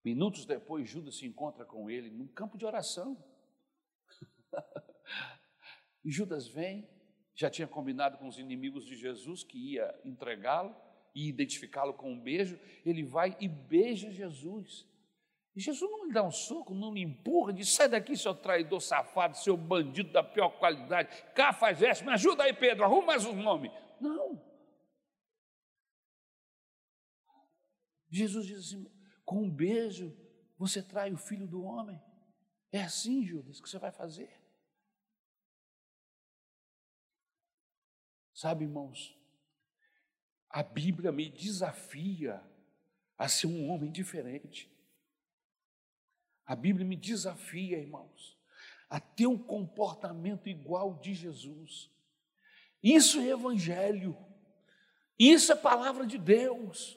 Minutos 0.04 0.44
depois, 0.44 0.88
Judas 0.88 1.16
se 1.16 1.26
encontra 1.26 1.64
com 1.64 1.88
ele 1.90 2.10
num 2.10 2.28
campo 2.28 2.58
de 2.58 2.66
oração. 2.66 3.22
e 6.04 6.10
Judas 6.10 6.46
vem, 6.46 6.88
já 7.34 7.50
tinha 7.50 7.66
combinado 7.66 8.18
com 8.18 8.28
os 8.28 8.38
inimigos 8.38 8.84
de 8.84 8.96
Jesus 8.96 9.42
que 9.42 9.72
ia 9.72 9.98
entregá-lo 10.04 10.74
e 11.14 11.28
identificá-lo 11.28 11.94
com 11.94 12.12
um 12.12 12.20
beijo, 12.20 12.58
ele 12.84 13.04
vai 13.04 13.36
e 13.40 13.48
beija 13.48 14.10
Jesus. 14.10 14.86
E 15.54 15.60
Jesus 15.60 15.88
não 15.90 16.06
lhe 16.06 16.12
dá 16.12 16.22
um 16.24 16.32
soco, 16.32 16.74
não 16.74 16.92
lhe 16.92 17.00
empurra, 17.00 17.52
diz: 17.52 17.72
sai 17.72 17.88
daqui, 17.88 18.16
seu 18.16 18.34
traidor 18.34 18.80
safado, 18.80 19.36
seu 19.36 19.56
bandido 19.56 20.10
da 20.10 20.22
pior 20.22 20.50
qualidade, 20.58 21.08
cafajeste, 21.34 22.04
me 22.04 22.12
ajuda 22.12 22.42
aí, 22.42 22.52
Pedro, 22.52 22.84
arruma 22.84 23.06
mais 23.06 23.24
um 23.24 23.34
nome. 23.34 23.70
Não. 24.00 24.42
Jesus 28.10 28.46
diz 28.46 28.58
assim: 28.58 28.84
com 29.24 29.42
um 29.42 29.50
beijo 29.50 30.16
você 30.56 30.82
trai 30.82 31.12
o 31.12 31.16
filho 31.16 31.46
do 31.46 31.62
homem. 31.62 32.00
É 32.72 32.82
assim, 32.82 33.24
Judas, 33.24 33.60
que 33.60 33.68
você 33.68 33.78
vai 33.78 33.92
fazer. 33.92 34.40
Sabe, 38.32 38.64
irmãos, 38.64 39.16
a 40.54 40.62
Bíblia 40.62 41.10
me 41.10 41.28
desafia 41.28 42.40
a 43.18 43.26
ser 43.26 43.48
um 43.48 43.68
homem 43.68 43.90
diferente. 43.90 44.70
A 46.46 46.54
Bíblia 46.54 46.86
me 46.86 46.94
desafia, 46.94 47.76
irmãos, 47.76 48.38
a 48.88 49.00
ter 49.00 49.26
um 49.26 49.36
comportamento 49.36 50.48
igual 50.48 50.94
de 51.02 51.12
Jesus. 51.12 51.90
Isso 52.80 53.18
é 53.18 53.30
Evangelho, 53.30 54.16
isso 55.18 55.50
é 55.50 55.56
palavra 55.56 56.06
de 56.06 56.18
Deus. 56.18 56.96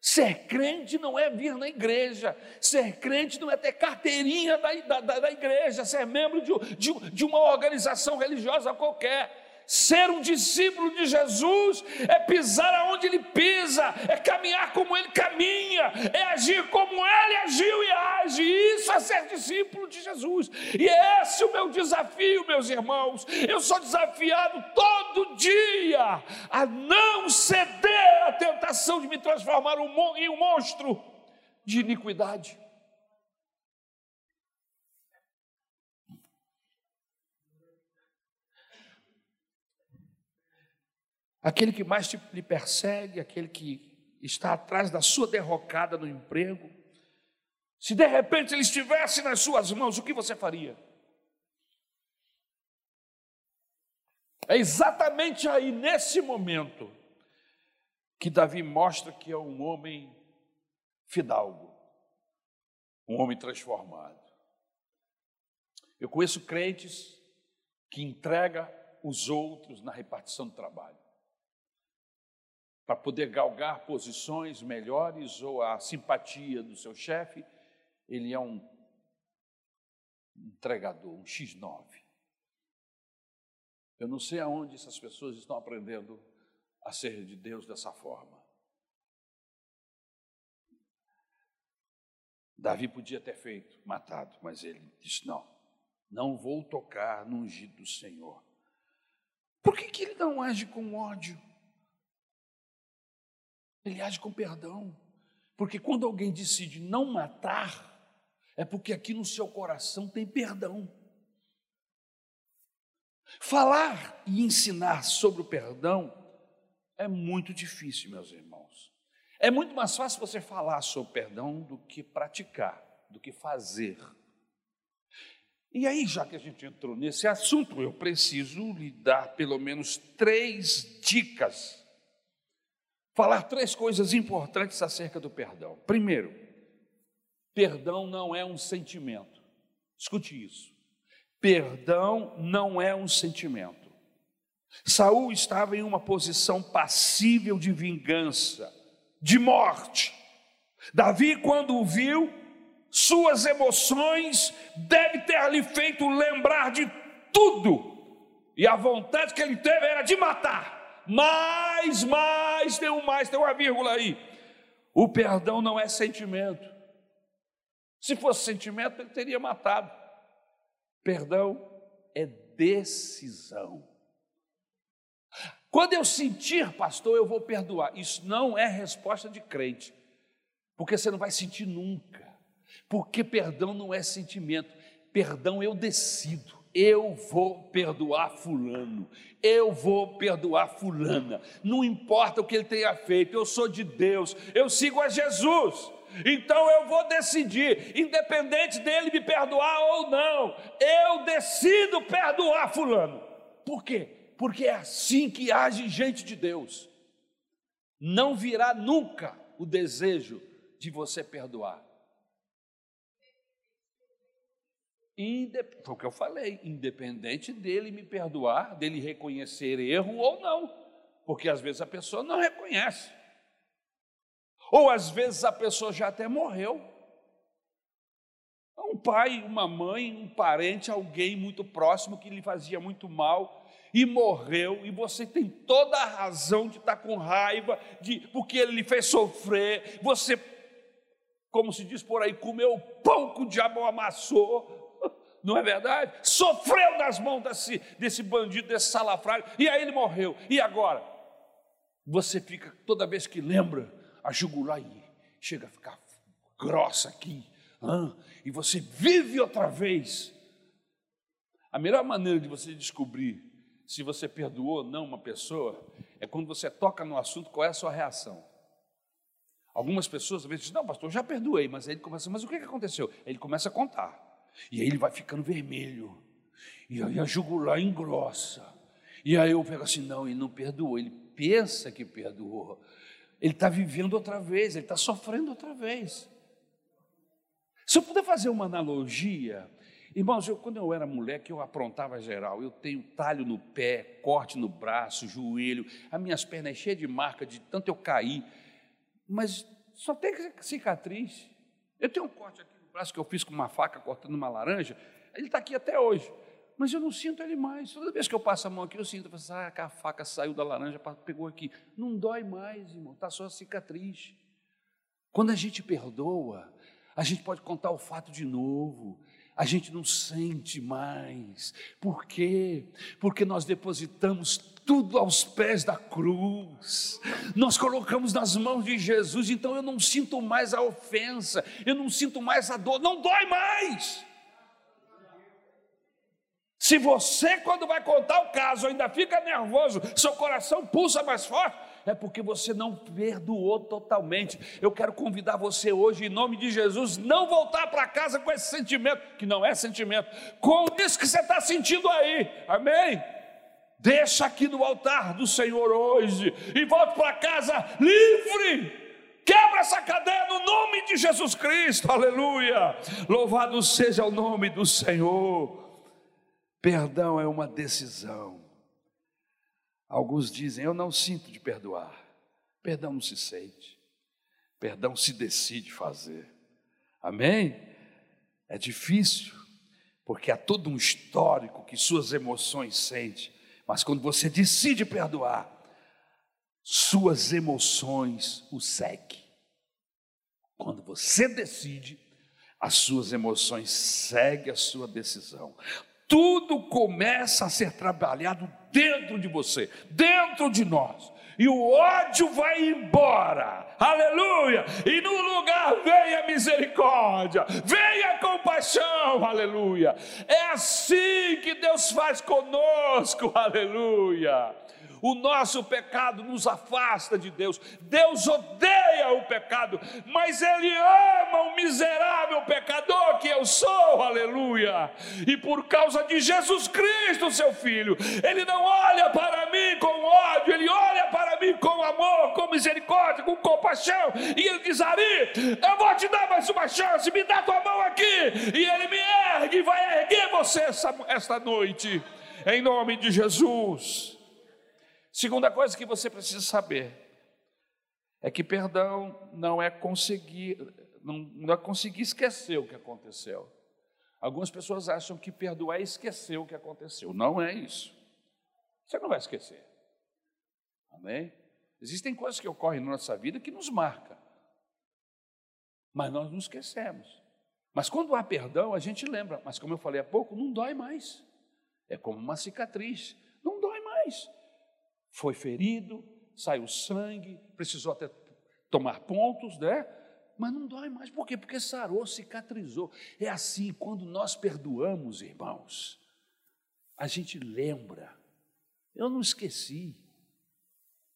Ser 0.00 0.46
crente 0.46 0.96
não 0.96 1.18
é 1.18 1.28
vir 1.28 1.54
na 1.56 1.68
igreja, 1.68 2.34
ser 2.58 3.00
crente 3.00 3.38
não 3.38 3.50
é 3.50 3.56
ter 3.58 3.72
carteirinha 3.72 4.56
da, 4.56 5.00
da, 5.00 5.20
da 5.20 5.30
igreja, 5.30 5.84
ser 5.84 6.06
membro 6.06 6.40
de, 6.40 6.76
de, 6.76 7.10
de 7.10 7.24
uma 7.24 7.38
organização 7.52 8.16
religiosa 8.16 8.72
qualquer. 8.72 9.43
Ser 9.66 10.10
um 10.10 10.20
discípulo 10.20 10.90
de 10.90 11.06
Jesus 11.06 11.82
é 12.00 12.18
pisar 12.20 12.72
aonde 12.74 13.06
ele 13.06 13.18
pisa, 13.18 13.94
é 14.08 14.16
caminhar 14.16 14.72
como 14.72 14.96
ele 14.96 15.08
caminha, 15.08 15.92
é 16.12 16.22
agir 16.24 16.68
como 16.68 16.94
ele 16.94 17.36
agiu 17.36 17.82
e 17.82 17.90
age. 17.90 18.42
Isso 18.42 18.92
é 18.92 19.00
ser 19.00 19.26
discípulo 19.28 19.88
de 19.88 20.02
Jesus. 20.02 20.50
E 20.78 20.86
esse 20.86 21.42
é 21.42 21.46
o 21.46 21.52
meu 21.52 21.70
desafio, 21.70 22.46
meus 22.46 22.68
irmãos. 22.68 23.26
Eu 23.48 23.60
sou 23.60 23.80
desafiado 23.80 24.62
todo 24.74 25.36
dia 25.36 26.22
a 26.50 26.66
não 26.66 27.28
ceder 27.28 28.22
à 28.26 28.32
tentação 28.32 29.00
de 29.00 29.08
me 29.08 29.18
transformar 29.18 29.76
em 30.16 30.28
um 30.28 30.36
monstro 30.36 31.02
de 31.64 31.80
iniquidade. 31.80 32.63
Aquele 41.44 41.74
que 41.74 41.84
mais 41.84 42.08
te, 42.08 42.18
lhe 42.32 42.42
persegue, 42.42 43.20
aquele 43.20 43.48
que 43.48 44.16
está 44.22 44.54
atrás 44.54 44.90
da 44.90 45.02
sua 45.02 45.26
derrocada 45.26 45.98
no 45.98 46.08
emprego, 46.08 46.70
se 47.78 47.94
de 47.94 48.06
repente 48.06 48.54
ele 48.54 48.62
estivesse 48.62 49.20
nas 49.20 49.40
suas 49.40 49.70
mãos, 49.70 49.98
o 49.98 50.02
que 50.02 50.14
você 50.14 50.34
faria? 50.34 50.74
É 54.48 54.56
exatamente 54.56 55.46
aí, 55.46 55.70
nesse 55.70 56.22
momento, 56.22 56.90
que 58.18 58.30
Davi 58.30 58.62
mostra 58.62 59.12
que 59.12 59.30
é 59.30 59.36
um 59.36 59.62
homem 59.62 60.16
fidalgo, 61.06 61.74
um 63.06 63.20
homem 63.20 63.36
transformado. 63.36 64.18
Eu 66.00 66.08
conheço 66.08 66.40
crentes 66.46 67.18
que 67.90 68.02
entrega 68.02 68.72
os 69.02 69.28
outros 69.28 69.82
na 69.82 69.92
repartição 69.92 70.48
do 70.48 70.54
trabalho 70.54 71.03
para 72.86 72.96
poder 72.96 73.30
galgar 73.30 73.86
posições 73.86 74.62
melhores 74.62 75.40
ou 75.40 75.62
a 75.62 75.78
simpatia 75.80 76.62
do 76.62 76.76
seu 76.76 76.94
chefe, 76.94 77.44
ele 78.08 78.32
é 78.32 78.38
um 78.38 78.60
entregador, 80.36 81.12
um 81.12 81.24
X9. 81.24 82.04
Eu 83.98 84.08
não 84.08 84.18
sei 84.18 84.40
aonde 84.40 84.74
essas 84.74 84.98
pessoas 84.98 85.36
estão 85.36 85.56
aprendendo 85.56 86.22
a 86.82 86.92
ser 86.92 87.24
de 87.24 87.36
Deus 87.36 87.66
dessa 87.66 87.92
forma. 87.92 88.42
Davi 92.58 92.88
podia 92.88 93.20
ter 93.20 93.36
feito, 93.36 93.78
matado, 93.84 94.38
mas 94.42 94.64
ele 94.64 94.80
disse: 95.00 95.26
não, 95.26 95.46
não 96.10 96.36
vou 96.36 96.62
tocar 96.64 97.24
no 97.26 97.38
ungido 97.38 97.76
do 97.76 97.86
Senhor. 97.86 98.42
Por 99.62 99.76
que, 99.76 99.90
que 99.90 100.02
ele 100.02 100.14
não 100.14 100.42
age 100.42 100.66
com 100.66 100.94
ódio? 100.94 101.40
Ele 103.84 104.00
age 104.00 104.18
com 104.18 104.32
perdão. 104.32 104.96
Porque 105.56 105.78
quando 105.78 106.06
alguém 106.06 106.32
decide 106.32 106.80
não 106.80 107.04
matar, 107.04 107.94
é 108.56 108.64
porque 108.64 108.92
aqui 108.92 109.14
no 109.14 109.24
seu 109.24 109.46
coração 109.46 110.08
tem 110.08 110.26
perdão. 110.26 110.90
Falar 113.40 114.22
e 114.26 114.42
ensinar 114.42 115.02
sobre 115.02 115.42
o 115.42 115.44
perdão 115.44 116.12
é 116.96 117.08
muito 117.08 117.52
difícil, 117.52 118.10
meus 118.10 118.30
irmãos. 118.32 118.92
É 119.40 119.50
muito 119.50 119.74
mais 119.74 119.96
fácil 119.96 120.20
você 120.20 120.40
falar 120.40 120.80
sobre 120.80 121.12
perdão 121.12 121.60
do 121.60 121.78
que 121.78 122.02
praticar, 122.02 122.82
do 123.10 123.20
que 123.20 123.32
fazer. 123.32 123.98
E 125.72 125.86
aí, 125.88 126.06
já 126.06 126.24
que 126.24 126.36
a 126.36 126.38
gente 126.38 126.64
entrou 126.64 126.96
nesse 126.96 127.26
assunto, 127.26 127.82
eu 127.82 127.92
preciso 127.92 128.72
lhe 128.72 128.92
dar 128.92 129.34
pelo 129.34 129.58
menos 129.58 129.96
três 129.96 131.00
dicas. 131.02 131.83
Falar 133.14 133.42
três 133.42 133.74
coisas 133.74 134.12
importantes 134.12 134.82
acerca 134.82 135.20
do 135.20 135.30
perdão. 135.30 135.78
Primeiro, 135.86 136.34
perdão 137.54 138.06
não 138.06 138.34
é 138.34 138.44
um 138.44 138.58
sentimento. 138.58 139.40
Escute 139.96 140.44
isso. 140.44 140.74
Perdão 141.40 142.34
não 142.38 142.82
é 142.82 142.94
um 142.94 143.06
sentimento. 143.06 143.84
Saul 144.84 145.30
estava 145.30 145.76
em 145.76 145.82
uma 145.82 146.00
posição 146.00 146.60
passível 146.60 147.58
de 147.58 147.70
vingança, 147.70 148.72
de 149.22 149.38
morte. 149.38 150.12
Davi, 150.92 151.36
quando 151.36 151.76
o 151.76 151.84
viu, 151.84 152.32
suas 152.90 153.46
emoções 153.46 154.52
deve 154.76 155.20
ter 155.20 155.50
lhe 155.50 155.62
feito 155.62 156.08
lembrar 156.08 156.72
de 156.72 156.90
tudo. 157.32 157.92
E 158.56 158.66
a 158.66 158.76
vontade 158.76 159.34
que 159.34 159.42
ele 159.42 159.56
teve 159.56 159.86
era 159.86 160.02
de 160.02 160.16
matar. 160.16 161.02
Mais, 161.06 162.02
mais, 162.64 162.78
tem 162.78 162.90
um 162.90 163.04
mais, 163.04 163.28
tem 163.28 163.38
uma 163.38 163.52
vírgula 163.52 163.92
aí. 163.92 164.16
O 164.94 165.08
perdão 165.08 165.60
não 165.60 165.78
é 165.78 165.86
sentimento. 165.88 166.72
Se 168.00 168.16
fosse 168.16 168.44
sentimento, 168.44 169.00
ele 169.00 169.10
teria 169.10 169.38
matado. 169.38 169.90
Perdão 171.02 171.70
é 172.14 172.26
decisão. 172.26 173.86
Quando 175.70 175.92
eu 175.92 176.04
sentir, 176.04 176.72
pastor, 176.76 177.16
eu 177.16 177.26
vou 177.26 177.40
perdoar. 177.40 177.96
Isso 177.98 178.24
não 178.26 178.56
é 178.56 178.66
resposta 178.66 179.28
de 179.28 179.40
crente, 179.40 179.92
porque 180.76 180.96
você 180.96 181.10
não 181.10 181.18
vai 181.18 181.30
sentir 181.30 181.66
nunca. 181.66 182.32
Porque 182.88 183.24
perdão 183.24 183.74
não 183.74 183.92
é 183.92 184.02
sentimento, 184.02 184.72
perdão 185.12 185.62
eu 185.62 185.74
decido. 185.74 186.63
Eu 186.74 187.14
vou 187.14 187.62
perdoar 187.70 188.30
Fulano, 188.30 189.08
eu 189.40 189.70
vou 189.70 190.18
perdoar 190.18 190.68
Fulana, 190.68 191.40
não 191.62 191.84
importa 191.84 192.40
o 192.40 192.44
que 192.44 192.56
ele 192.56 192.64
tenha 192.64 192.96
feito, 192.96 193.36
eu 193.36 193.46
sou 193.46 193.68
de 193.68 193.84
Deus, 193.84 194.36
eu 194.54 194.68
sigo 194.68 195.00
a 195.00 195.08
Jesus. 195.08 195.92
Então 196.24 196.70
eu 196.70 196.86
vou 196.86 197.06
decidir, 197.08 197.96
independente 197.96 198.80
dele 198.80 199.10
me 199.12 199.20
perdoar 199.20 199.80
ou 199.80 200.10
não, 200.10 200.56
eu 200.80 201.24
decido 201.24 202.02
perdoar 202.02 202.72
Fulano. 202.72 203.22
Por 203.64 203.82
quê? 203.84 204.08
Porque 204.36 204.66
é 204.66 204.74
assim 204.74 205.30
que 205.30 205.52
age 205.52 205.88
gente 205.88 206.24
de 206.24 206.36
Deus. 206.36 206.88
Não 208.00 208.34
virá 208.34 208.74
nunca 208.74 209.38
o 209.58 209.64
desejo 209.64 210.42
de 210.78 210.90
você 210.90 211.22
perdoar. 211.22 211.82
Foi 215.16 215.94
o 215.94 215.96
que 215.96 216.04
eu 216.04 216.10
falei, 216.10 216.60
independente 216.64 217.52
dele 217.52 217.90
me 217.90 218.02
perdoar, 218.02 218.76
dele 218.76 219.00
reconhecer 219.00 219.78
erro 219.78 220.16
ou 220.16 220.40
não, 220.40 220.72
porque 221.24 221.48
às 221.48 221.60
vezes 221.60 221.80
a 221.80 221.86
pessoa 221.86 222.22
não 222.22 222.40
reconhece. 222.40 223.12
Ou 224.72 224.90
às 224.90 225.10
vezes 225.10 225.44
a 225.44 225.52
pessoa 225.52 225.92
já 225.92 226.08
até 226.08 226.26
morreu. 226.26 226.80
Um 228.76 228.96
pai, 228.96 229.42
uma 229.42 229.68
mãe, 229.68 230.12
um 230.12 230.28
parente, 230.28 230.90
alguém 230.90 231.36
muito 231.36 231.64
próximo 231.64 232.18
que 232.18 232.28
lhe 232.28 232.42
fazia 232.42 232.80
muito 232.80 233.08
mal 233.08 233.64
e 233.94 234.04
morreu, 234.04 234.84
e 234.84 234.90
você 234.90 235.24
tem 235.24 235.48
toda 235.48 235.96
a 235.96 236.04
razão 236.04 236.68
de 236.68 236.78
estar 236.78 236.96
com 236.96 237.14
raiva, 237.16 237.78
de 238.00 238.18
porque 238.32 238.58
ele 238.58 238.72
lhe 238.72 238.82
fez 238.82 239.06
sofrer. 239.06 240.00
Você, 240.02 240.36
como 241.52 241.72
se 241.72 241.84
diz 241.84 242.02
por 242.02 242.20
aí, 242.20 242.34
comeu 242.34 242.74
o 242.74 242.80
pão 242.80 243.32
que 243.32 243.42
o 243.42 243.48
diabo 243.48 243.84
amassou, 243.84 244.83
não 245.44 245.56
é 245.58 245.62
verdade? 245.62 246.12
Sofreu 246.22 246.98
nas 246.98 247.18
mãos 247.18 247.42
desse, 247.42 247.78
desse 247.98 248.22
bandido, 248.22 248.68
desse 248.68 248.90
salafrário, 248.90 249.44
e 249.58 249.68
aí 249.68 249.82
ele 249.82 249.92
morreu. 249.92 250.36
E 250.48 250.60
agora? 250.60 251.04
Você 252.06 252.40
fica, 252.40 252.76
toda 252.86 253.06
vez 253.06 253.26
que 253.26 253.40
lembra, 253.40 253.92
a 254.22 254.32
jugular 254.32 254.80
e 254.80 255.04
chega 255.40 255.66
a 255.66 255.70
ficar 255.70 255.98
grossa 256.58 257.10
aqui, 257.10 257.46
e 258.44 258.50
você 258.50 258.80
vive 258.80 259.38
outra 259.38 259.68
vez. 259.68 260.32
A 261.70 261.78
melhor 261.78 262.02
maneira 262.04 262.40
de 262.40 262.48
você 262.48 262.72
descobrir 262.72 263.42
se 263.86 264.02
você 264.02 264.26
perdoou 264.26 264.78
ou 264.78 264.84
não 264.84 265.04
uma 265.04 265.18
pessoa 265.18 265.84
é 266.20 266.26
quando 266.26 266.46
você 266.46 266.70
toca 266.70 267.04
no 267.04 267.18
assunto, 267.18 267.50
qual 267.50 267.66
é 267.66 267.68
a 267.68 267.74
sua 267.74 267.90
reação. 267.90 268.42
Algumas 269.74 270.06
pessoas 270.06 270.42
às 270.42 270.48
vezes 270.48 270.66
dizem, 270.66 270.74
não, 270.74 270.86
pastor, 270.86 271.10
já 271.10 271.22
perdoei, 271.22 271.66
mas 271.68 271.88
aí 271.88 271.94
ele 271.94 272.00
começa, 272.00 272.30
mas 272.30 272.44
o 272.44 272.48
que 272.48 272.54
aconteceu? 272.54 273.10
Aí 273.10 273.32
ele 273.32 273.38
começa 273.38 273.68
a 273.68 273.72
contar, 273.72 274.23
e 274.70 274.80
aí 274.80 274.86
ele 274.86 274.98
vai 274.98 275.10
ficando 275.10 275.42
vermelho, 275.42 276.16
e 276.88 277.02
aí 277.02 277.18
a 277.18 277.24
jugular 277.24 277.80
engrossa, 277.80 278.74
e 279.24 279.36
aí 279.36 279.50
eu 279.52 279.64
pego 279.64 279.82
assim, 279.82 280.02
não, 280.06 280.26
ele 280.26 280.38
não 280.38 280.48
perdoou, 280.48 280.98
ele 280.98 281.10
pensa 281.10 281.90
que 281.90 282.04
perdoou, 282.04 282.80
ele 283.40 283.52
está 283.52 283.68
vivendo 283.68 284.14
outra 284.14 284.40
vez, 284.40 284.76
ele 284.76 284.84
está 284.84 284.96
sofrendo 284.96 285.50
outra 285.50 285.74
vez. 285.74 286.30
Se 287.86 287.98
eu 287.98 288.02
puder 288.02 288.24
fazer 288.24 288.48
uma 288.48 288.64
analogia, 288.64 289.68
irmãos, 290.16 290.48
eu, 290.48 290.56
quando 290.56 290.78
eu 290.78 290.92
era 290.92 291.06
moleque, 291.06 291.50
eu 291.50 291.60
aprontava 291.60 292.18
geral. 292.20 292.62
Eu 292.62 292.70
tenho 292.70 293.02
talho 293.14 293.44
no 293.44 293.58
pé, 293.58 294.20
corte 294.22 294.58
no 294.58 294.68
braço, 294.68 295.28
joelho, 295.28 295.84
as 296.10 296.20
minhas 296.20 296.44
pernas 296.44 296.76
cheias 296.76 296.98
de 296.98 297.06
marca, 297.06 297.44
de 297.44 297.60
tanto 297.60 297.88
eu 297.88 297.94
cair, 297.94 298.42
mas 299.28 299.66
só 299.92 300.14
tem 300.14 300.34
cicatriz. 300.60 301.50
Eu 302.00 302.08
tenho 302.08 302.26
um 302.26 302.28
corte 302.28 302.62
aqui 302.62 302.73
braço 302.94 303.12
que 303.12 303.18
eu 303.18 303.24
fiz 303.24 303.42
com 303.42 303.52
uma 303.52 303.68
faca 303.68 303.98
cortando 303.98 304.34
uma 304.34 304.48
laranja, 304.48 304.96
ele 305.34 305.46
está 305.46 305.58
aqui 305.58 305.74
até 305.74 305.98
hoje 305.98 306.32
mas 306.76 306.92
eu 306.92 307.00
não 307.00 307.10
sinto 307.10 307.42
ele 307.42 307.56
mais. 307.56 307.92
Toda 307.92 308.12
vez 308.12 308.26
que 308.26 308.34
eu 308.34 308.40
passo 308.40 308.66
a 308.66 308.70
mão 308.70 308.84
aqui, 308.84 308.98
eu 308.98 309.04
sinto, 309.04 309.26
eu 309.30 309.38
falo, 309.38 309.60
ah, 309.60 309.72
a 309.84 309.88
faca 309.88 310.24
saiu 310.24 310.52
da 310.52 310.64
laranja, 310.64 310.98
pegou 311.24 311.46
aqui. 311.46 311.70
Não 311.96 312.16
dói 312.16 312.42
mais, 312.42 312.92
irmão, 312.92 313.12
está 313.12 313.30
só 313.30 313.44
a 313.44 313.50
cicatriz. 313.50 314.34
Quando 315.32 315.50
a 315.50 315.54
gente 315.54 315.82
perdoa, 315.82 316.72
a 317.16 317.22
gente 317.22 317.42
pode 317.42 317.60
contar 317.60 317.90
o 317.90 317.98
fato 317.98 318.30
de 318.30 318.44
novo, 318.44 319.20
a 319.56 319.64
gente 319.64 319.92
não 319.92 320.02
sente 320.02 320.80
mais. 320.80 321.72
Por 322.00 322.24
quê? 322.24 322.88
Porque 323.20 323.44
nós 323.44 323.64
depositamos 323.64 324.58
tudo 324.86 325.18
aos 325.18 325.44
pés 325.44 325.84
da 325.84 325.96
cruz, 325.96 327.20
nós 327.54 327.78
colocamos 327.78 328.32
nas 328.32 328.56
mãos 328.56 328.84
de 328.84 328.98
Jesus, 328.98 329.50
então 329.50 329.74
eu 329.74 329.82
não 329.82 329.98
sinto 329.98 330.40
mais 330.42 330.74
a 330.74 330.82
ofensa, 330.82 331.64
eu 331.86 331.94
não 331.94 332.10
sinto 332.10 332.40
mais 332.42 332.70
a 332.70 332.76
dor, 332.76 333.00
não 333.00 333.20
dói 333.20 333.46
mais. 333.46 334.24
Se 336.78 336.98
você, 336.98 337.56
quando 337.58 337.86
vai 337.86 338.02
contar 338.04 338.42
o 338.42 338.52
caso, 338.52 338.86
ainda 338.86 339.08
fica 339.08 339.40
nervoso, 339.40 340.02
seu 340.14 340.32
coração 340.32 340.84
pulsa 340.84 341.22
mais 341.22 341.46
forte, 341.46 341.74
é 342.04 342.14
porque 342.14 342.42
você 342.42 342.74
não 342.74 342.94
perdoou 342.94 343.80
totalmente. 343.80 344.60
Eu 344.82 344.92
quero 344.92 345.14
convidar 345.14 345.56
você 345.56 345.92
hoje, 345.92 346.26
em 346.26 346.28
nome 346.28 346.58
de 346.58 346.70
Jesus, 346.70 347.16
não 347.16 347.46
voltar 347.46 347.86
para 347.86 348.06
casa 348.06 348.38
com 348.38 348.52
esse 348.52 348.68
sentimento, 348.68 349.22
que 349.38 349.46
não 349.46 349.64
é 349.64 349.74
sentimento, 349.74 350.28
com 350.60 350.84
isso 351.00 351.18
que 351.18 351.26
você 351.26 351.40
está 351.40 351.58
sentindo 351.58 352.06
aí, 352.06 352.50
amém? 352.68 353.22
Deixa 354.04 354.44
aqui 354.44 354.68
no 354.68 354.84
altar 354.84 355.32
do 355.32 355.46
Senhor 355.46 355.90
hoje 355.90 356.52
e 356.74 356.84
volte 356.84 357.14
para 357.14 357.32
casa 357.36 357.72
livre. 357.98 358.90
Quebra 359.46 359.80
essa 359.80 360.02
cadeia 360.02 360.46
no 360.46 360.58
nome 360.58 361.06
de 361.06 361.16
Jesus 361.16 361.54
Cristo, 361.54 362.12
aleluia. 362.12 362.98
Louvado 363.26 363.82
seja 363.82 364.22
o 364.22 364.30
nome 364.30 364.68
do 364.68 364.84
Senhor. 364.84 365.82
Perdão 366.82 367.40
é 367.40 367.46
uma 367.46 367.66
decisão. 367.66 368.62
Alguns 370.06 370.50
dizem: 370.52 370.84
Eu 370.84 370.92
não 370.92 371.10
sinto 371.10 371.50
de 371.50 371.58
perdoar. 371.58 372.14
Perdão 372.82 373.14
não 373.14 373.22
se 373.22 373.38
sente, 373.38 373.98
perdão 374.78 375.16
se 375.16 375.32
decide 375.32 375.90
fazer. 375.90 376.46
Amém? 377.22 377.74
É 378.68 378.76
difícil, 378.76 379.54
porque 380.26 380.50
há 380.50 380.58
todo 380.58 380.90
um 380.90 380.96
histórico 380.96 381.86
que 381.86 381.96
suas 381.96 382.34
emoções 382.34 382.98
sentem, 382.98 383.53
mas 383.86 384.04
quando 384.04 384.20
você 384.20 384.48
decide 384.48 385.04
perdoar, 385.04 385.70
suas 386.82 387.52
emoções 387.52 388.66
o 388.70 388.80
seguem. 388.80 389.42
Quando 390.76 391.02
você 391.02 391.48
decide, 391.48 392.18
as 392.80 392.94
suas 392.94 393.32
emoções 393.32 393.90
seguem 393.90 394.72
a 394.72 394.76
sua 394.76 395.08
decisão 395.08 395.76
tudo 396.28 396.82
começa 396.88 397.66
a 397.66 397.70
ser 397.70 397.92
trabalhado 397.92 398.70
dentro 398.90 399.38
de 399.38 399.48
você, 399.48 399.90
dentro 400.10 400.70
de 400.70 400.84
nós. 400.84 401.32
E 401.58 401.68
o 401.68 401.90
ódio 401.92 402.48
vai 402.50 402.80
embora, 402.80 403.86
aleluia. 403.98 404.84
E 405.06 405.20
no 405.20 405.40
lugar 405.40 405.94
vem 406.04 406.34
a 406.36 406.46
misericórdia, 406.46 407.64
vem 407.84 408.24
a 408.24 408.38
compaixão, 408.38 409.44
aleluia. 409.44 410.14
É 410.48 410.72
assim 410.72 411.56
que 411.62 411.74
Deus 411.74 412.10
faz 412.10 412.40
conosco, 412.40 413.52
aleluia. 413.54 414.74
O 415.24 415.34
nosso 415.34 415.82
pecado 415.82 416.44
nos 416.44 416.66
afasta 416.66 417.38
de 417.38 417.50
Deus. 417.50 417.80
Deus 418.02 418.46
odeia 418.46 419.32
o 419.32 419.44
pecado, 419.44 419.98
mas 420.26 420.60
Ele 420.60 420.94
ama 420.94 421.62
o 421.62 421.76
miserável 421.76 422.60
pecador 422.66 423.38
que 423.38 423.48
eu 423.48 423.64
sou, 423.64 424.22
aleluia. 424.22 425.10
E 425.46 425.56
por 425.56 425.86
causa 425.86 426.24
de 426.24 426.40
Jesus 426.40 426.88
Cristo, 426.88 427.50
seu 427.50 427.72
Filho, 427.72 428.18
Ele 428.46 428.66
não 428.66 428.84
olha 428.84 429.30
para 429.30 429.64
mim 429.70 429.98
com 429.98 430.24
ódio, 430.24 430.74
Ele 430.74 430.86
olha 430.90 431.24
para 431.28 431.58
mim 431.58 431.72
com 431.78 432.02
amor, 432.02 432.52
com 432.52 432.70
misericórdia, 432.70 433.44
com 433.44 433.56
compaixão. 433.56 434.30
E 434.54 434.68
Ele 434.68 434.80
diz: 434.80 435.00
Ari, 435.00 435.52
eu 435.56 435.96
vou 435.96 436.14
te 436.16 436.28
dar 436.28 436.50
mais 436.50 436.68
uma 436.68 436.86
chance, 436.86 437.30
me 437.30 437.44
dá 437.44 437.62
tua 437.62 437.80
mão 437.80 438.02
aqui. 438.02 438.52
E 438.74 438.84
Ele 438.84 439.08
me 439.08 439.18
ergue, 439.56 439.80
vai 439.80 440.20
erguer 440.20 440.50
você 440.50 440.82
esta 441.28 441.58
noite, 441.58 442.22
em 442.66 442.82
nome 442.82 443.16
de 443.16 443.30
Jesus. 443.30 444.33
Segunda 445.34 445.68
coisa 445.68 445.96
que 445.96 446.06
você 446.06 446.30
precisa 446.30 446.60
saber 446.60 447.12
é 448.40 448.52
que 448.52 448.62
perdão 448.62 449.50
não 449.52 449.82
é 449.82 449.90
conseguir, 449.90 450.78
não, 451.20 451.38
não 451.38 451.74
é 451.74 451.76
conseguir 451.76 452.22
esquecer 452.22 452.78
o 452.78 452.86
que 452.86 452.94
aconteceu. 452.94 453.68
Algumas 454.40 454.70
pessoas 454.70 455.08
acham 455.08 455.36
que 455.36 455.50
perdoar 455.50 455.98
é 455.98 456.02
esquecer 456.02 456.56
o 456.56 456.64
que 456.64 456.74
aconteceu. 456.76 457.34
Não 457.34 457.60
é 457.60 457.74
isso. 457.74 458.16
Você 459.04 459.18
não 459.18 459.28
vai 459.28 459.38
esquecer. 459.38 459.84
Amém? 461.10 461.52
Existem 462.00 462.32
coisas 462.32 462.60
que 462.60 462.68
ocorrem 462.68 463.00
na 463.00 463.10
nossa 463.10 463.36
vida 463.36 463.58
que 463.58 463.72
nos 463.72 463.90
marcam. 463.90 464.38
Mas 466.12 466.32
nós 466.32 466.48
não 466.48 466.58
esquecemos. 466.58 467.42
Mas 467.92 468.08
quando 468.08 468.36
há 468.36 468.44
perdão, 468.44 468.94
a 468.94 469.00
gente 469.00 469.26
lembra. 469.26 469.60
Mas 469.64 469.80
como 469.80 469.94
eu 469.94 469.98
falei 469.98 470.20
há 470.20 470.24
pouco, 470.24 470.54
não 470.54 470.72
dói 470.72 470.94
mais. 470.94 471.42
É 472.08 472.16
como 472.16 472.38
uma 472.38 472.54
cicatriz. 472.54 473.36
Não 473.64 473.80
dói 473.80 474.00
mais 474.00 474.48
foi 475.34 475.52
ferido, 475.52 476.24
saiu 476.56 476.86
sangue, 476.86 477.58
precisou 477.76 478.12
até 478.12 478.28
tomar 478.88 479.20
pontos, 479.20 479.76
né? 479.80 480.06
Mas 480.56 480.72
não 480.72 480.86
dói 480.86 481.08
mais, 481.08 481.28
por 481.28 481.44
quê? 481.44 481.56
Porque 481.56 481.80
sarou, 481.80 482.24
cicatrizou. 482.24 483.12
É 483.40 483.48
assim, 483.48 483.92
quando 483.92 484.24
nós 484.24 484.54
perdoamos, 484.54 485.42
irmãos, 485.42 486.24
a 487.16 487.26
gente 487.26 487.58
lembra. 487.58 488.32
Eu 489.12 489.28
não 489.28 489.40
esqueci, 489.40 490.16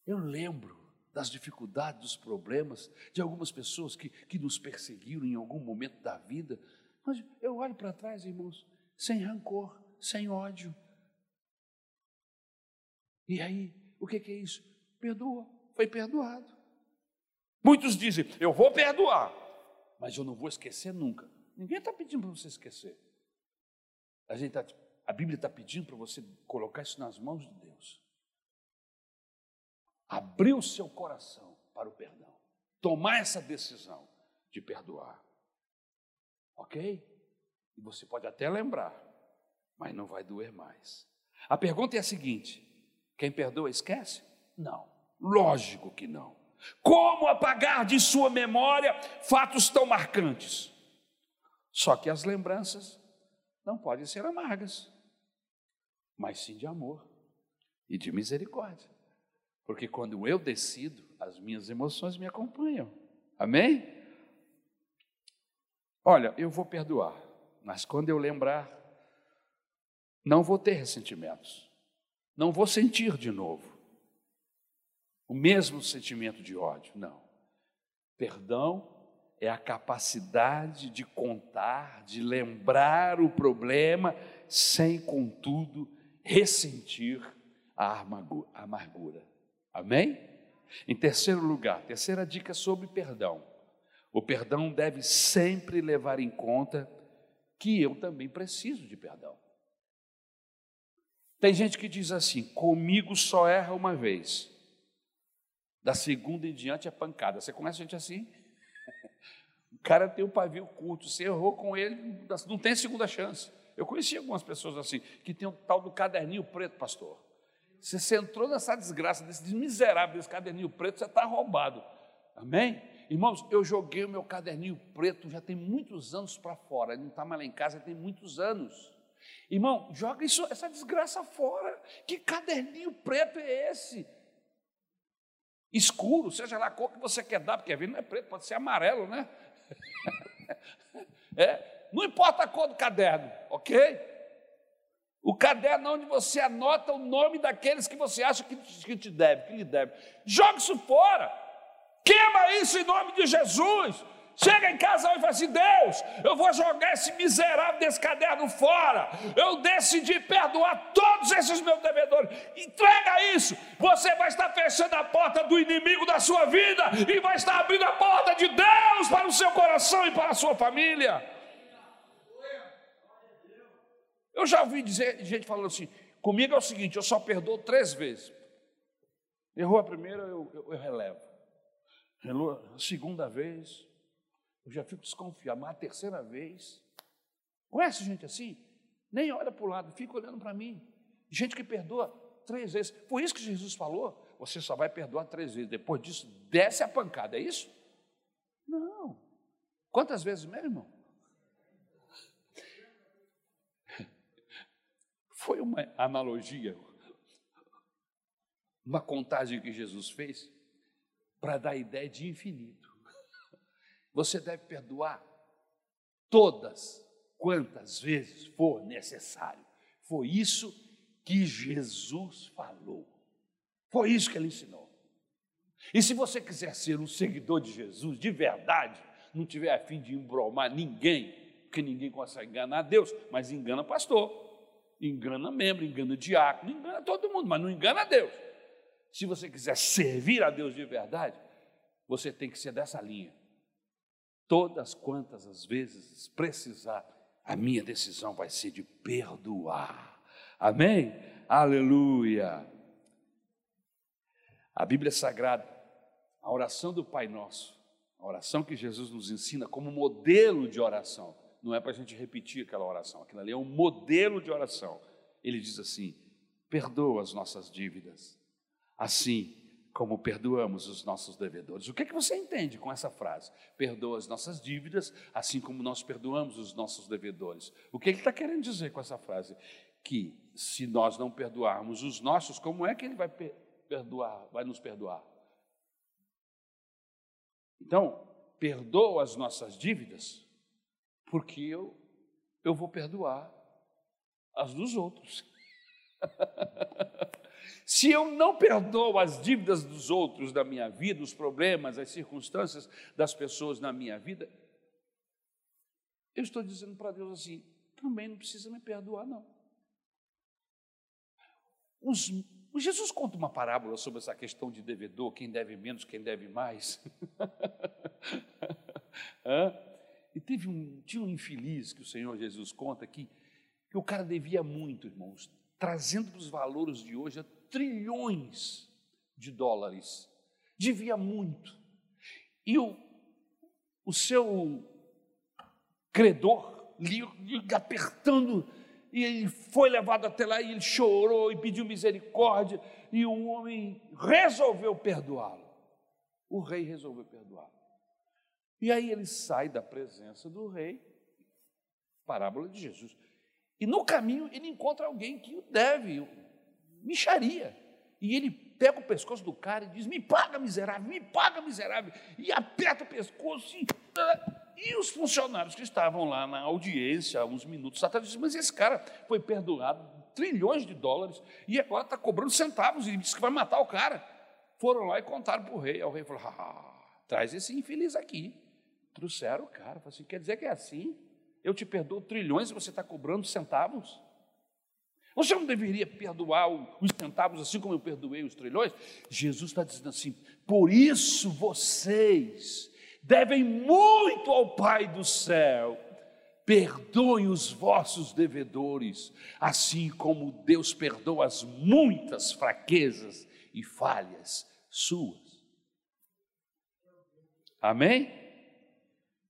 eu 0.07 0.17
lembro 0.17 0.79
das 1.13 1.29
dificuldades, 1.29 2.01
dos 2.01 2.15
problemas, 2.15 2.89
de 3.13 3.21
algumas 3.21 3.51
pessoas 3.51 3.97
que, 3.97 4.07
que 4.07 4.39
nos 4.39 4.57
perseguiram 4.57 5.25
em 5.25 5.35
algum 5.35 5.59
momento 5.59 6.01
da 6.01 6.17
vida. 6.17 6.57
Mas 7.05 7.21
eu 7.41 7.57
olho 7.57 7.75
para 7.75 7.91
trás, 7.91 8.23
irmãos, 8.23 8.65
sem 8.95 9.19
rancor, 9.25 9.77
sem 9.99 10.29
ódio. 10.29 10.73
E 13.27 13.41
aí, 13.41 13.78
o 13.99 14.07
que, 14.07 14.17
é 14.17 14.35
isso? 14.35 14.63
Perdoa, 14.99 15.47
foi 15.75 15.87
perdoado. 15.87 16.57
Muitos 17.63 17.97
dizem, 17.97 18.25
eu 18.39 18.53
vou 18.53 18.71
perdoar, 18.71 19.33
mas 19.99 20.17
eu 20.17 20.23
não 20.23 20.33
vou 20.33 20.47
esquecer 20.47 20.93
nunca. 20.93 21.29
Ninguém 21.55 21.77
está 21.77 21.91
pedindo 21.91 22.21
para 22.21 22.29
você 22.29 22.47
esquecer. 22.47 22.97
A, 24.29 24.37
gente 24.37 24.53
tá, 24.53 24.65
a 25.05 25.11
Bíblia 25.11 25.35
está 25.35 25.49
pedindo 25.49 25.87
para 25.87 25.95
você 25.95 26.23
colocar 26.47 26.81
isso 26.81 26.99
nas 26.99 27.19
mãos 27.19 27.41
de 27.41 27.53
Deus. 27.55 28.01
Abrir 30.07 30.53
o 30.53 30.61
seu 30.61 30.87
coração 30.87 31.57
para 31.73 31.89
o 31.89 31.91
perdão. 31.91 32.33
Tomar 32.79 33.19
essa 33.19 33.41
decisão 33.41 34.09
de 34.51 34.61
perdoar. 34.61 35.21
Ok? 36.55 37.05
E 37.77 37.81
você 37.81 38.05
pode 38.05 38.25
até 38.25 38.49
lembrar, 38.49 38.93
mas 39.77 39.93
não 39.93 40.07
vai 40.07 40.23
doer 40.23 40.51
mais. 40.51 41.07
A 41.47 41.57
pergunta 41.57 41.95
é 41.95 41.99
a 41.99 42.03
seguinte: 42.03 42.68
quem 43.19 43.29
perdoa 43.29 43.69
esquece? 43.69 44.23
Não, 44.57 44.89
lógico 45.19 45.91
que 45.91 46.07
não. 46.07 46.37
Como 46.81 47.27
apagar 47.27 47.85
de 47.85 47.99
sua 47.99 48.29
memória 48.29 48.93
fatos 49.23 49.69
tão 49.69 49.85
marcantes? 49.85 50.73
Só 51.69 51.97
que 51.97 52.09
as 52.09 52.23
lembranças 52.23 52.97
não 53.65 53.77
podem 53.77 54.05
ser 54.05 54.25
amargas, 54.25 54.89
mas 56.17 56.39
sim 56.39 56.55
de 56.55 56.65
amor 56.65 57.05
e 57.89 57.97
de 57.97 58.09
misericórdia. 58.09 58.89
Porque 59.65 59.87
quando 59.87 60.25
eu 60.25 60.39
decido, 60.39 61.03
as 61.19 61.37
minhas 61.39 61.69
emoções 61.69 62.17
me 62.17 62.25
acompanham. 62.25 62.89
Amém? 63.37 63.85
Olha, 66.05 66.33
eu 66.37 66.49
vou 66.49 66.65
perdoar, 66.65 67.21
mas 67.61 67.83
quando 67.83 68.07
eu 68.07 68.17
lembrar, 68.17 68.71
não 70.23 70.41
vou 70.41 70.57
ter 70.57 70.71
ressentimentos 70.71 71.68
não 72.39 72.53
vou 72.53 72.65
sentir 72.65 73.17
de 73.17 73.31
novo 73.31 73.77
o 75.27 75.33
mesmo 75.33 75.81
sentimento 75.81 76.41
de 76.41 76.55
ódio, 76.55 76.93
não. 76.95 77.21
Perdão 78.17 78.89
é 79.41 79.49
a 79.49 79.57
capacidade 79.57 80.89
de 80.89 81.03
contar, 81.03 82.01
de 82.05 82.23
lembrar 82.23 83.19
o 83.19 83.29
problema, 83.29 84.15
sem, 84.47 85.01
contudo, 85.01 85.85
ressentir 86.23 87.21
a 87.75 88.05
amargura. 88.53 89.21
Amém? 89.73 90.17
Em 90.87 90.95
terceiro 90.95 91.41
lugar, 91.41 91.83
terceira 91.83 92.25
dica 92.25 92.53
sobre 92.53 92.87
perdão. 92.87 93.43
O 94.13 94.21
perdão 94.21 94.71
deve 94.71 95.03
sempre 95.03 95.81
levar 95.81 96.21
em 96.21 96.29
conta 96.29 96.89
que 97.59 97.81
eu 97.81 97.95
também 97.99 98.29
preciso 98.29 98.87
de 98.87 98.95
perdão. 98.95 99.37
Tem 101.39 101.53
gente 101.53 101.77
que 101.77 101.87
diz 101.87 102.11
assim: 102.11 102.43
comigo 102.53 103.15
só 103.15 103.47
erra 103.47 103.73
uma 103.73 103.95
vez. 103.95 104.49
Da 105.81 105.93
segunda 105.93 106.45
em 106.45 106.53
diante 106.53 106.87
é 106.87 106.91
pancada. 106.91 107.39
Você 107.39 107.53
conhece 107.53 107.77
gente 107.77 107.95
assim? 107.95 108.27
O 109.71 109.81
cara 109.81 110.09
tem 110.09 110.25
o 110.25 110.29
pavio 110.29 110.65
curto, 110.65 111.07
você 111.07 111.23
errou 111.23 111.55
com 111.55 111.77
ele, 111.77 111.95
não 112.47 112.57
tem 112.57 112.75
segunda 112.75 113.07
chance. 113.07 113.49
Eu 113.77 113.85
conheci 113.85 114.17
algumas 114.17 114.43
pessoas 114.43 114.77
assim, 114.77 114.99
que 114.99 115.33
tem 115.33 115.47
o 115.47 115.53
tal 115.53 115.79
do 115.81 115.89
caderninho 115.89 116.43
preto, 116.43 116.77
pastor. 116.77 117.17
Você 117.79 118.17
entrou 118.17 118.49
nessa 118.49 118.75
desgraça, 118.75 119.23
desse 119.23 119.55
miserável 119.55 120.17
desse 120.17 120.27
caderninho 120.27 120.69
preto, 120.69 120.99
você 120.99 121.05
está 121.05 121.23
roubado. 121.23 121.81
Amém? 122.35 122.81
Irmãos, 123.09 123.45
eu 123.49 123.63
joguei 123.63 124.03
o 124.03 124.09
meu 124.09 124.23
caderninho 124.23 124.75
preto 124.93 125.29
já 125.29 125.39
tem 125.39 125.55
muitos 125.55 126.13
anos 126.13 126.37
para 126.37 126.57
fora, 126.57 126.93
ele 126.93 127.03
não 127.03 127.09
está 127.09 127.23
mais 127.23 127.39
lá 127.39 127.45
em 127.45 127.51
casa, 127.51 127.79
tem 127.79 127.95
muitos 127.95 128.37
anos. 128.37 128.91
Irmão, 129.49 129.89
joga 129.93 130.23
isso, 130.23 130.45
essa 130.51 130.69
desgraça 130.69 131.23
fora. 131.23 131.81
Que 132.05 132.19
caderninho 132.19 132.91
preto 132.91 133.39
é 133.39 133.71
esse? 133.71 134.07
Escuro, 135.73 136.31
seja 136.31 136.57
lá 136.57 136.67
a 136.67 136.71
cor 136.71 136.91
que 136.91 136.99
você 136.99 137.23
quer 137.23 137.39
dar, 137.39 137.57
porque 137.57 137.73
a 137.73 137.75
vida 137.75 137.93
não 137.93 137.99
é 137.99 138.03
preto, 138.03 138.27
pode 138.27 138.45
ser 138.45 138.55
amarelo, 138.55 139.07
né? 139.07 139.27
é, 141.37 141.87
não 141.91 142.03
importa 142.03 142.43
a 142.43 142.47
cor 142.47 142.67
do 142.67 142.75
caderno, 142.75 143.31
ok? 143.49 143.99
O 145.21 145.35
caderno 145.35 145.93
onde 145.93 146.05
você 146.05 146.39
anota 146.39 146.93
o 146.93 146.97
nome 146.97 147.39
daqueles 147.39 147.87
que 147.87 147.95
você 147.95 148.23
acha 148.23 148.43
que, 148.43 148.55
que 148.55 148.97
te 148.97 149.09
deve, 149.09 149.47
que 149.47 149.53
lhe 149.53 149.63
deve. 149.63 149.93
Joga 150.25 150.57
isso 150.57 150.77
fora. 150.79 151.31
Queima 152.03 152.53
isso 152.53 152.77
em 152.79 152.83
nome 152.83 153.11
de 153.13 153.27
Jesus. 153.27 154.03
Chega 154.41 154.71
em 154.71 154.77
casa 154.77 155.11
e 155.11 155.19
fala 155.19 155.31
assim: 155.31 155.51
Deus, 155.51 156.03
eu 156.23 156.33
vou 156.33 156.51
jogar 156.53 156.93
esse 156.93 157.11
miserável 157.13 157.77
desse 157.77 157.99
caderno 157.99 158.47
fora. 158.47 159.09
Eu 159.35 159.57
decidi 159.57 160.17
perdoar 160.21 160.93
todos 160.93 161.29
esses 161.33 161.59
meus 161.59 161.79
devedores. 161.81 162.29
Entrega 162.55 163.33
isso. 163.35 163.57
Você 163.77 164.15
vai 164.15 164.29
estar 164.29 164.49
fechando 164.53 164.95
a 164.95 165.03
porta 165.03 165.43
do 165.43 165.59
inimigo 165.59 166.05
da 166.05 166.21
sua 166.21 166.45
vida 166.45 166.83
e 167.05 167.19
vai 167.19 167.35
estar 167.35 167.59
abrindo 167.59 167.83
a 167.83 167.91
porta 167.91 168.33
de 168.35 168.47
Deus 168.47 169.09
para 169.09 169.27
o 169.27 169.31
seu 169.31 169.51
coração 169.51 170.07
e 170.07 170.11
para 170.11 170.29
a 170.29 170.33
sua 170.33 170.55
família. 170.55 171.21
Eu 174.33 174.47
já 174.47 174.61
ouvi 174.61 174.81
dizer 174.81 175.21
gente 175.25 175.45
falando 175.45 175.67
assim: 175.67 175.89
comigo 176.21 176.53
é 176.53 176.57
o 176.57 176.61
seguinte, 176.61 176.95
eu 176.95 177.03
só 177.03 177.19
perdoo 177.19 177.57
três 177.57 177.91
vezes. 177.91 178.33
Errou 179.53 179.79
a 179.79 179.83
primeira, 179.83 180.23
eu, 180.23 180.49
eu, 180.53 180.71
eu 180.71 180.79
relevo. 180.79 181.19
Errou 182.23 182.51
a 182.73 182.79
segunda 182.79 183.27
vez, 183.27 183.88
eu 184.69 184.73
já 184.73 184.83
fico 184.83 185.01
desconfiado, 185.01 185.59
mas 185.59 185.71
a 185.71 185.73
terceira 185.73 186.21
vez. 186.21 186.79
Conhece 187.69 188.03
gente 188.03 188.23
assim? 188.23 188.55
Nem 189.11 189.31
olha 189.31 189.51
para 189.51 189.65
o 189.65 189.67
lado, 189.67 189.91
fica 189.93 190.15
olhando 190.15 190.37
para 190.37 190.53
mim. 190.53 190.79
Gente 191.27 191.55
que 191.55 191.63
perdoa 191.63 192.07
três 192.45 192.73
vezes. 192.73 192.91
Foi 193.07 193.23
isso 193.23 193.33
que 193.33 193.41
Jesus 193.41 193.73
falou. 193.73 194.35
Você 194.37 194.61
só 194.61 194.75
vai 194.75 194.87
perdoar 194.87 195.25
três 195.25 195.55
vezes. 195.55 195.69
Depois 195.69 196.01
disso, 196.01 196.27
desce 196.49 196.83
a 196.83 196.87
pancada, 196.87 197.35
é 197.35 197.41
isso? 197.41 197.67
Não. 198.67 199.19
Quantas 199.91 200.23
vezes 200.23 200.45
mesmo, 200.45 200.67
irmão? 200.67 200.93
Foi 205.33 205.59
uma 205.59 205.91
analogia, 205.97 206.77
uma 208.85 209.01
contagem 209.01 209.59
que 209.59 209.71
Jesus 209.71 210.11
fez 210.11 210.47
para 211.41 211.57
dar 211.57 211.71
a 211.71 211.75
ideia 211.75 212.07
de 212.07 212.27
infinito. 212.27 212.88
Você 214.13 214.39
deve 214.39 214.63
perdoar 214.65 215.23
todas 216.29 217.05
quantas 217.37 217.99
vezes 217.99 218.45
for 218.47 218.85
necessário. 218.85 219.63
Foi 220.03 220.27
isso 220.27 220.73
que 221.23 221.45
Jesus 221.45 222.47
falou. 222.55 223.07
Foi 223.89 224.11
isso 224.11 224.29
que 224.29 224.37
ele 224.37 224.47
ensinou. 224.47 224.89
E 225.93 226.01
se 226.01 226.13
você 226.13 226.41
quiser 226.41 226.75
ser 226.75 226.99
um 226.99 227.07
seguidor 227.07 227.61
de 227.61 227.71
Jesus 227.71 228.19
de 228.19 228.31
verdade, 228.31 229.01
não 229.33 229.45
tiver 229.45 229.73
a 229.73 229.79
fim 229.79 230.01
de 230.01 230.13
embromar 230.13 230.73
ninguém, 230.73 231.31
porque 231.63 231.81
ninguém 231.81 232.11
consegue 232.11 232.49
enganar 232.49 232.81
Deus, 232.81 233.13
mas 233.31 233.51
engana 233.51 233.83
pastor 233.83 234.49
engana 235.01 235.51
membro, 235.51 235.85
engana 235.85 236.17
diácono, 236.17 236.71
engana 236.71 237.01
todo 237.01 237.29
mundo, 237.29 237.47
mas 237.47 237.61
não 237.61 237.69
engana 237.69 238.03
Deus. 238.03 238.31
Se 239.11 239.25
você 239.25 239.49
quiser 239.49 239.77
servir 239.77 240.43
a 240.43 240.49
Deus 240.49 240.75
de 240.75 240.83
verdade, 240.85 241.39
você 242.07 242.31
tem 242.31 242.49
que 242.49 242.59
ser 242.59 242.71
dessa 242.71 243.01
linha. 243.01 243.33
Todas 244.49 244.95
quantas 244.95 245.45
as 245.45 245.63
vezes 245.63 246.27
precisar, 246.29 247.05
a 247.45 247.55
minha 247.55 247.83
decisão 247.83 248.33
vai 248.33 248.49
ser 248.49 248.71
de 248.71 248.81
perdoar. 248.81 250.19
Amém? 250.59 251.13
Aleluia. 251.47 252.67
A 254.73 254.83
Bíblia 254.87 255.11
Sagrada, 255.11 255.69
a 256.41 256.51
oração 256.51 256.91
do 256.91 257.05
Pai 257.05 257.27
Nosso, 257.27 257.79
a 258.17 258.25
oração 258.25 258.63
que 258.63 258.75
Jesus 258.75 259.11
nos 259.11 259.29
ensina 259.29 259.67
como 259.67 259.91
modelo 259.91 260.67
de 260.67 260.81
oração, 260.81 261.37
não 261.61 261.75
é 261.75 261.79
para 261.79 261.91
a 261.91 261.93
gente 261.93 262.15
repetir 262.15 262.65
aquela 262.65 262.85
oração, 262.85 263.21
aquilo 263.21 263.41
ali 263.41 263.51
é 263.51 263.55
um 263.55 263.63
modelo 263.63 264.41
de 264.41 264.49
oração. 264.49 264.99
Ele 265.43 265.59
diz 265.59 265.77
assim: 265.77 266.15
perdoa 266.71 267.21
as 267.21 267.33
nossas 267.33 267.69
dívidas, 267.69 268.35
assim 268.97 269.58
como 269.93 270.19
perdoamos 270.19 270.87
os 270.87 271.03
nossos 271.03 271.35
devedores. 271.35 271.87
O 271.87 271.93
que, 271.93 272.03
é 272.03 272.05
que 272.05 272.13
você 272.13 272.35
entende 272.35 272.77
com 272.77 272.91
essa 272.91 273.09
frase? 273.09 273.51
Perdoa 273.77 274.17
as 274.17 274.27
nossas 274.27 274.61
dívidas, 274.61 275.13
assim 275.33 275.59
como 275.59 275.83
nós 275.83 276.03
perdoamos 276.03 276.57
os 276.57 276.73
nossos 276.73 277.07
devedores. 277.07 277.73
O 277.91 277.99
que 277.99 278.09
ele 278.09 278.19
está 278.19 278.31
querendo 278.31 278.63
dizer 278.63 278.91
com 278.91 278.99
essa 278.99 279.17
frase? 279.17 279.55
Que 280.03 280.37
se 280.55 280.87
nós 280.87 281.17
não 281.17 281.29
perdoarmos 281.29 282.03
os 282.03 282.21
nossos, 282.21 282.59
como 282.59 282.85
é 282.85 282.95
que 282.95 283.05
ele 283.05 283.15
vai 283.15 283.29
perdoar, 283.87 284.47
vai 284.51 284.63
nos 284.63 284.79
perdoar? 284.79 285.23
Então, 287.81 288.27
perdoa 288.59 289.23
as 289.23 289.35
nossas 289.35 289.77
dívidas, 289.77 290.45
porque 291.25 291.61
eu, 291.61 291.97
eu 292.63 292.75
vou 292.75 292.89
perdoar 292.89 293.51
as 294.55 294.73
dos 294.73 294.95
outros. 294.95 295.45
Se 297.89 298.11
eu 298.11 298.29
não 298.29 298.55
perdoo 298.55 299.17
as 299.17 299.41
dívidas 299.41 299.83
dos 299.83 300.11
outros 300.11 300.53
da 300.53 300.63
minha 300.63 300.87
vida, 300.87 301.23
os 301.23 301.33
problemas, 301.33 301.97
as 301.97 302.11
circunstâncias 302.11 302.87
das 303.17 303.33
pessoas 303.33 303.79
na 303.79 303.91
minha 303.91 304.19
vida, 304.19 304.47
eu 306.35 306.43
estou 306.43 306.61
dizendo 306.61 306.95
para 306.95 307.11
Deus 307.11 307.39
assim: 307.39 307.65
também 307.95 308.27
não 308.27 308.37
precisa 308.37 308.69
me 308.69 308.79
perdoar, 308.79 309.25
não. 309.25 309.43
Os, 311.99 312.31
Jesus 312.75 313.11
conta 313.11 313.35
uma 313.35 313.49
parábola 313.49 313.97
sobre 313.97 314.19
essa 314.19 314.35
questão 314.35 314.69
de 314.69 314.83
devedor, 314.83 315.31
quem 315.31 315.49
deve 315.49 315.75
menos, 315.75 316.05
quem 316.05 316.21
deve 316.21 316.47
mais. 316.47 317.01
E 320.35 320.39
teve 320.39 320.69
um, 320.69 321.01
tinha 321.01 321.23
um 321.23 321.29
infeliz 321.29 321.91
que 321.91 322.03
o 322.03 322.05
Senhor 322.05 322.37
Jesus 322.37 322.71
conta 322.71 323.05
que, 323.07 323.27
que 323.89 323.97
o 323.97 324.03
cara 324.03 324.23
devia 324.23 324.61
muito, 324.61 325.07
irmãos, 325.07 325.49
trazendo 325.79 326.29
para 326.29 326.37
os 326.37 326.47
valores 326.47 326.99
de 326.99 327.15
hoje, 327.15 327.39
trilhões 327.69 328.89
de 329.37 329.51
dólares. 329.51 330.29
Devia 330.77 331.15
muito. 331.17 331.77
E 332.65 332.77
o, 332.77 332.95
o 334.05 334.13
seu 334.13 334.83
credor 336.11 336.93
lhe, 336.99 337.23
apertando, 337.73 338.67
e 339.11 339.23
ele 339.23 339.47
foi 339.47 339.89
levado 339.89 340.25
até 340.25 340.45
lá 340.45 340.61
e 340.61 340.71
ele 340.71 340.81
chorou 340.81 341.51
e 341.51 341.57
pediu 341.57 341.85
misericórdia, 341.85 342.79
e 343.11 343.25
o 343.25 343.47
homem 343.47 344.01
resolveu 344.17 344.95
perdoá-lo. 344.95 345.67
O 346.49 346.59
rei 346.59 346.83
resolveu 346.83 347.25
perdoá-lo. 347.25 347.71
E 348.81 348.91
aí 348.91 349.11
ele 349.11 349.25
sai 349.25 349.69
da 349.69 349.81
presença 349.81 350.49
do 350.49 350.67
rei, 350.67 351.01
parábola 352.25 352.69
de 352.69 352.79
Jesus. 352.79 353.15
E 353.79 353.85
no 353.85 354.03
caminho 354.05 354.49
ele 354.51 354.67
encontra 354.67 355.05
alguém 355.05 355.39
que 355.39 355.55
o 355.55 355.61
deve, 355.69 356.27
micharia. 357.03 357.75
E 358.21 358.35
ele 358.35 358.51
pega 358.51 358.99
o 358.99 359.03
pescoço 359.03 359.43
do 359.43 359.53
cara 359.53 359.85
e 359.85 359.89
diz: 359.89 360.05
Me 360.05 360.19
paga, 360.19 360.59
miserável, 360.59 361.07
me 361.07 361.19
paga, 361.19 361.61
miserável. 361.61 362.11
E 362.37 362.51
aperta 362.51 363.03
o 363.03 363.07
pescoço. 363.07 363.75
E, 363.77 363.85
e 364.77 364.97
os 364.97 365.09
funcionários 365.09 365.75
que 365.75 365.83
estavam 365.83 366.25
lá 366.25 366.45
na 366.45 366.59
audiência, 366.59 367.43
uns 367.45 367.65
minutos 367.65 368.03
atrás, 368.03 368.25
dizem: 368.25 368.41
Mas 368.41 368.55
esse 368.55 368.73
cara 368.73 369.03
foi 369.27 369.39
perdoado 369.39 370.19
trilhões 370.35 370.85
de 370.85 370.93
dólares 370.93 371.41
e 371.67 371.79
agora 371.79 372.03
está 372.03 372.17
cobrando 372.17 372.51
centavos 372.51 373.07
e 373.07 373.17
disse 373.17 373.35
que 373.35 373.41
vai 373.41 373.51
matar 373.51 373.79
o 373.79 373.85
cara. 373.85 374.23
Foram 374.77 375.05
lá 375.05 375.19
e 375.19 375.21
contaram 375.21 375.63
para 375.65 375.73
o 375.73 375.79
rei. 375.79 375.95
Aí 375.95 376.03
o 376.03 376.11
rei 376.11 376.23
falou: 376.23 376.41
ah, 376.45 376.89
Traz 377.27 377.53
esse 377.53 377.77
infeliz 377.77 378.15
aqui. 378.15 378.55
Trouxeram 379.13 379.65
o 379.65 379.67
cara. 379.67 379.99
Falei 379.99 380.09
assim, 380.09 380.23
quer 380.23 380.39
dizer 380.39 380.57
que 380.57 380.65
é 380.65 380.71
assim? 380.71 381.15
Eu 381.63 381.73
te 381.73 381.85
perdoo 381.85 382.21
trilhões 382.21 382.71
e 382.71 382.73
você 382.73 382.89
está 382.89 383.03
cobrando 383.03 383.45
centavos? 383.45 384.19
Você 385.39 385.55
não 385.55 385.65
deveria 385.65 386.05
perdoar 386.05 386.67
os 386.67 387.11
centavos 387.17 387.61
assim 387.61 387.79
como 387.79 387.93
eu 387.93 387.99
perdoei 387.99 388.43
os 388.43 388.53
trilhões? 388.53 388.91
Jesus 389.29 389.71
está 389.71 389.85
dizendo 389.85 390.09
assim: 390.09 390.35
por 390.67 390.91
isso 390.91 391.49
vocês 391.49 392.91
devem 393.23 393.63
muito 393.63 394.51
ao 394.51 394.75
Pai 394.75 395.07
do 395.07 395.23
céu. 395.23 395.97
Perdoem 396.65 397.47
os 397.47 397.71
vossos 397.71 398.33
devedores, 398.33 399.33
assim 399.61 400.09
como 400.09 400.51
Deus 400.65 400.93
perdoa 400.93 401.45
as 401.45 401.63
muitas 401.63 402.51
fraquezas 402.51 403.47
e 403.73 403.81
falhas 403.81 404.69
suas. 404.89 405.63
Amém? 407.81 408.29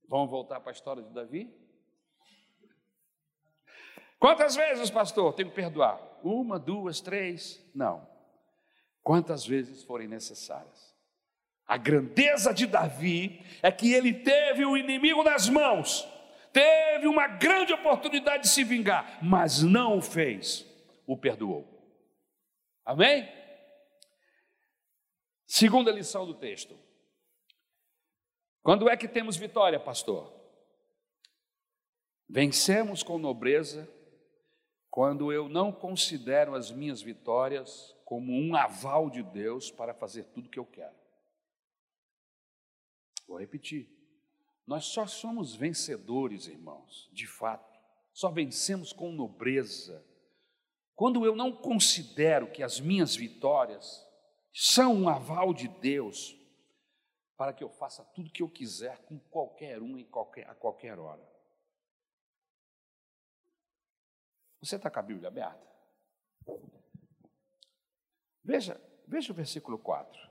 Vamos 0.08 0.30
voltar 0.30 0.60
para 0.60 0.69
a 0.69 0.73
história 0.73 1.02
de 1.02 1.10
Davi? 1.10 1.52
Quantas 4.19 4.55
vezes, 4.55 4.89
pastor, 4.89 5.34
tenho 5.34 5.49
que 5.49 5.55
perdoar? 5.55 5.97
Uma, 6.21 6.60
duas, 6.60 6.99
três? 6.99 7.65
Não. 7.73 8.05
Quantas 9.01 9.45
vezes 9.45 9.82
forem 9.84 10.08
necessárias. 10.08 10.93
A 11.65 11.77
grandeza 11.77 12.53
de 12.53 12.67
Davi 12.67 13.45
é 13.63 13.71
que 13.71 13.93
ele 13.93 14.13
teve 14.13 14.65
o 14.65 14.75
inimigo 14.75 15.23
nas 15.23 15.47
mãos, 15.47 16.05
teve 16.51 17.08
uma 17.08 17.27
grande 17.27 17.71
oportunidade 17.73 18.43
de 18.43 18.49
se 18.49 18.63
vingar, 18.63 19.19
mas 19.21 19.62
não 19.62 19.99
o 19.99 20.01
fez, 20.01 20.65
o 21.05 21.15
perdoou. 21.15 21.65
Amém? 22.84 23.30
Segunda 25.45 25.91
lição 25.91 26.26
do 26.26 26.34
texto. 26.34 26.76
Quando 28.63 28.89
é 28.89 28.97
que 28.97 29.07
temos 29.07 29.38
vitória, 29.38 29.80
pastor? 29.80 30.34
Vencemos 32.28 33.03
com 33.03 33.17
nobreza 33.17 33.88
quando 34.89 35.31
eu 35.31 35.47
não 35.47 35.71
considero 35.71 36.55
as 36.55 36.71
minhas 36.71 37.01
vitórias 37.01 37.95
como 38.03 38.33
um 38.33 38.55
aval 38.55 39.09
de 39.09 39.21
Deus 39.21 39.69
para 39.69 39.93
fazer 39.93 40.23
tudo 40.25 40.47
o 40.47 40.49
que 40.49 40.59
eu 40.59 40.65
quero. 40.65 40.95
Vou 43.27 43.37
repetir. 43.37 43.87
Nós 44.65 44.85
só 44.85 45.05
somos 45.05 45.55
vencedores, 45.55 46.47
irmãos, 46.47 47.09
de 47.13 47.27
fato. 47.27 47.79
Só 48.11 48.29
vencemos 48.29 48.91
com 48.91 49.11
nobreza. 49.11 50.03
Quando 50.95 51.23
eu 51.25 51.35
não 51.35 51.51
considero 51.51 52.51
que 52.51 52.63
as 52.63 52.79
minhas 52.79 53.15
vitórias 53.15 54.05
são 54.51 54.93
um 54.93 55.09
aval 55.09 55.53
de 55.53 55.67
Deus 55.67 56.35
para 57.37 57.53
que 57.53 57.63
eu 57.63 57.69
faça 57.69 58.03
tudo 58.03 58.27
o 58.27 58.31
que 58.31 58.43
eu 58.43 58.49
quiser 58.49 58.97
com 59.03 59.17
qualquer 59.17 59.81
um 59.81 59.97
em 59.97 60.03
qualquer, 60.03 60.49
a 60.49 60.55
qualquer 60.55 60.99
hora. 60.99 61.25
Você 64.62 64.76
está 64.76 64.89
com 64.89 64.99
a 64.99 65.03
Bíblia 65.03 65.30
aberta? 65.30 65.68
Veja, 68.43 68.82
veja 69.07 69.32
o 69.32 69.36
versículo 69.36 69.78
4. 69.78 70.30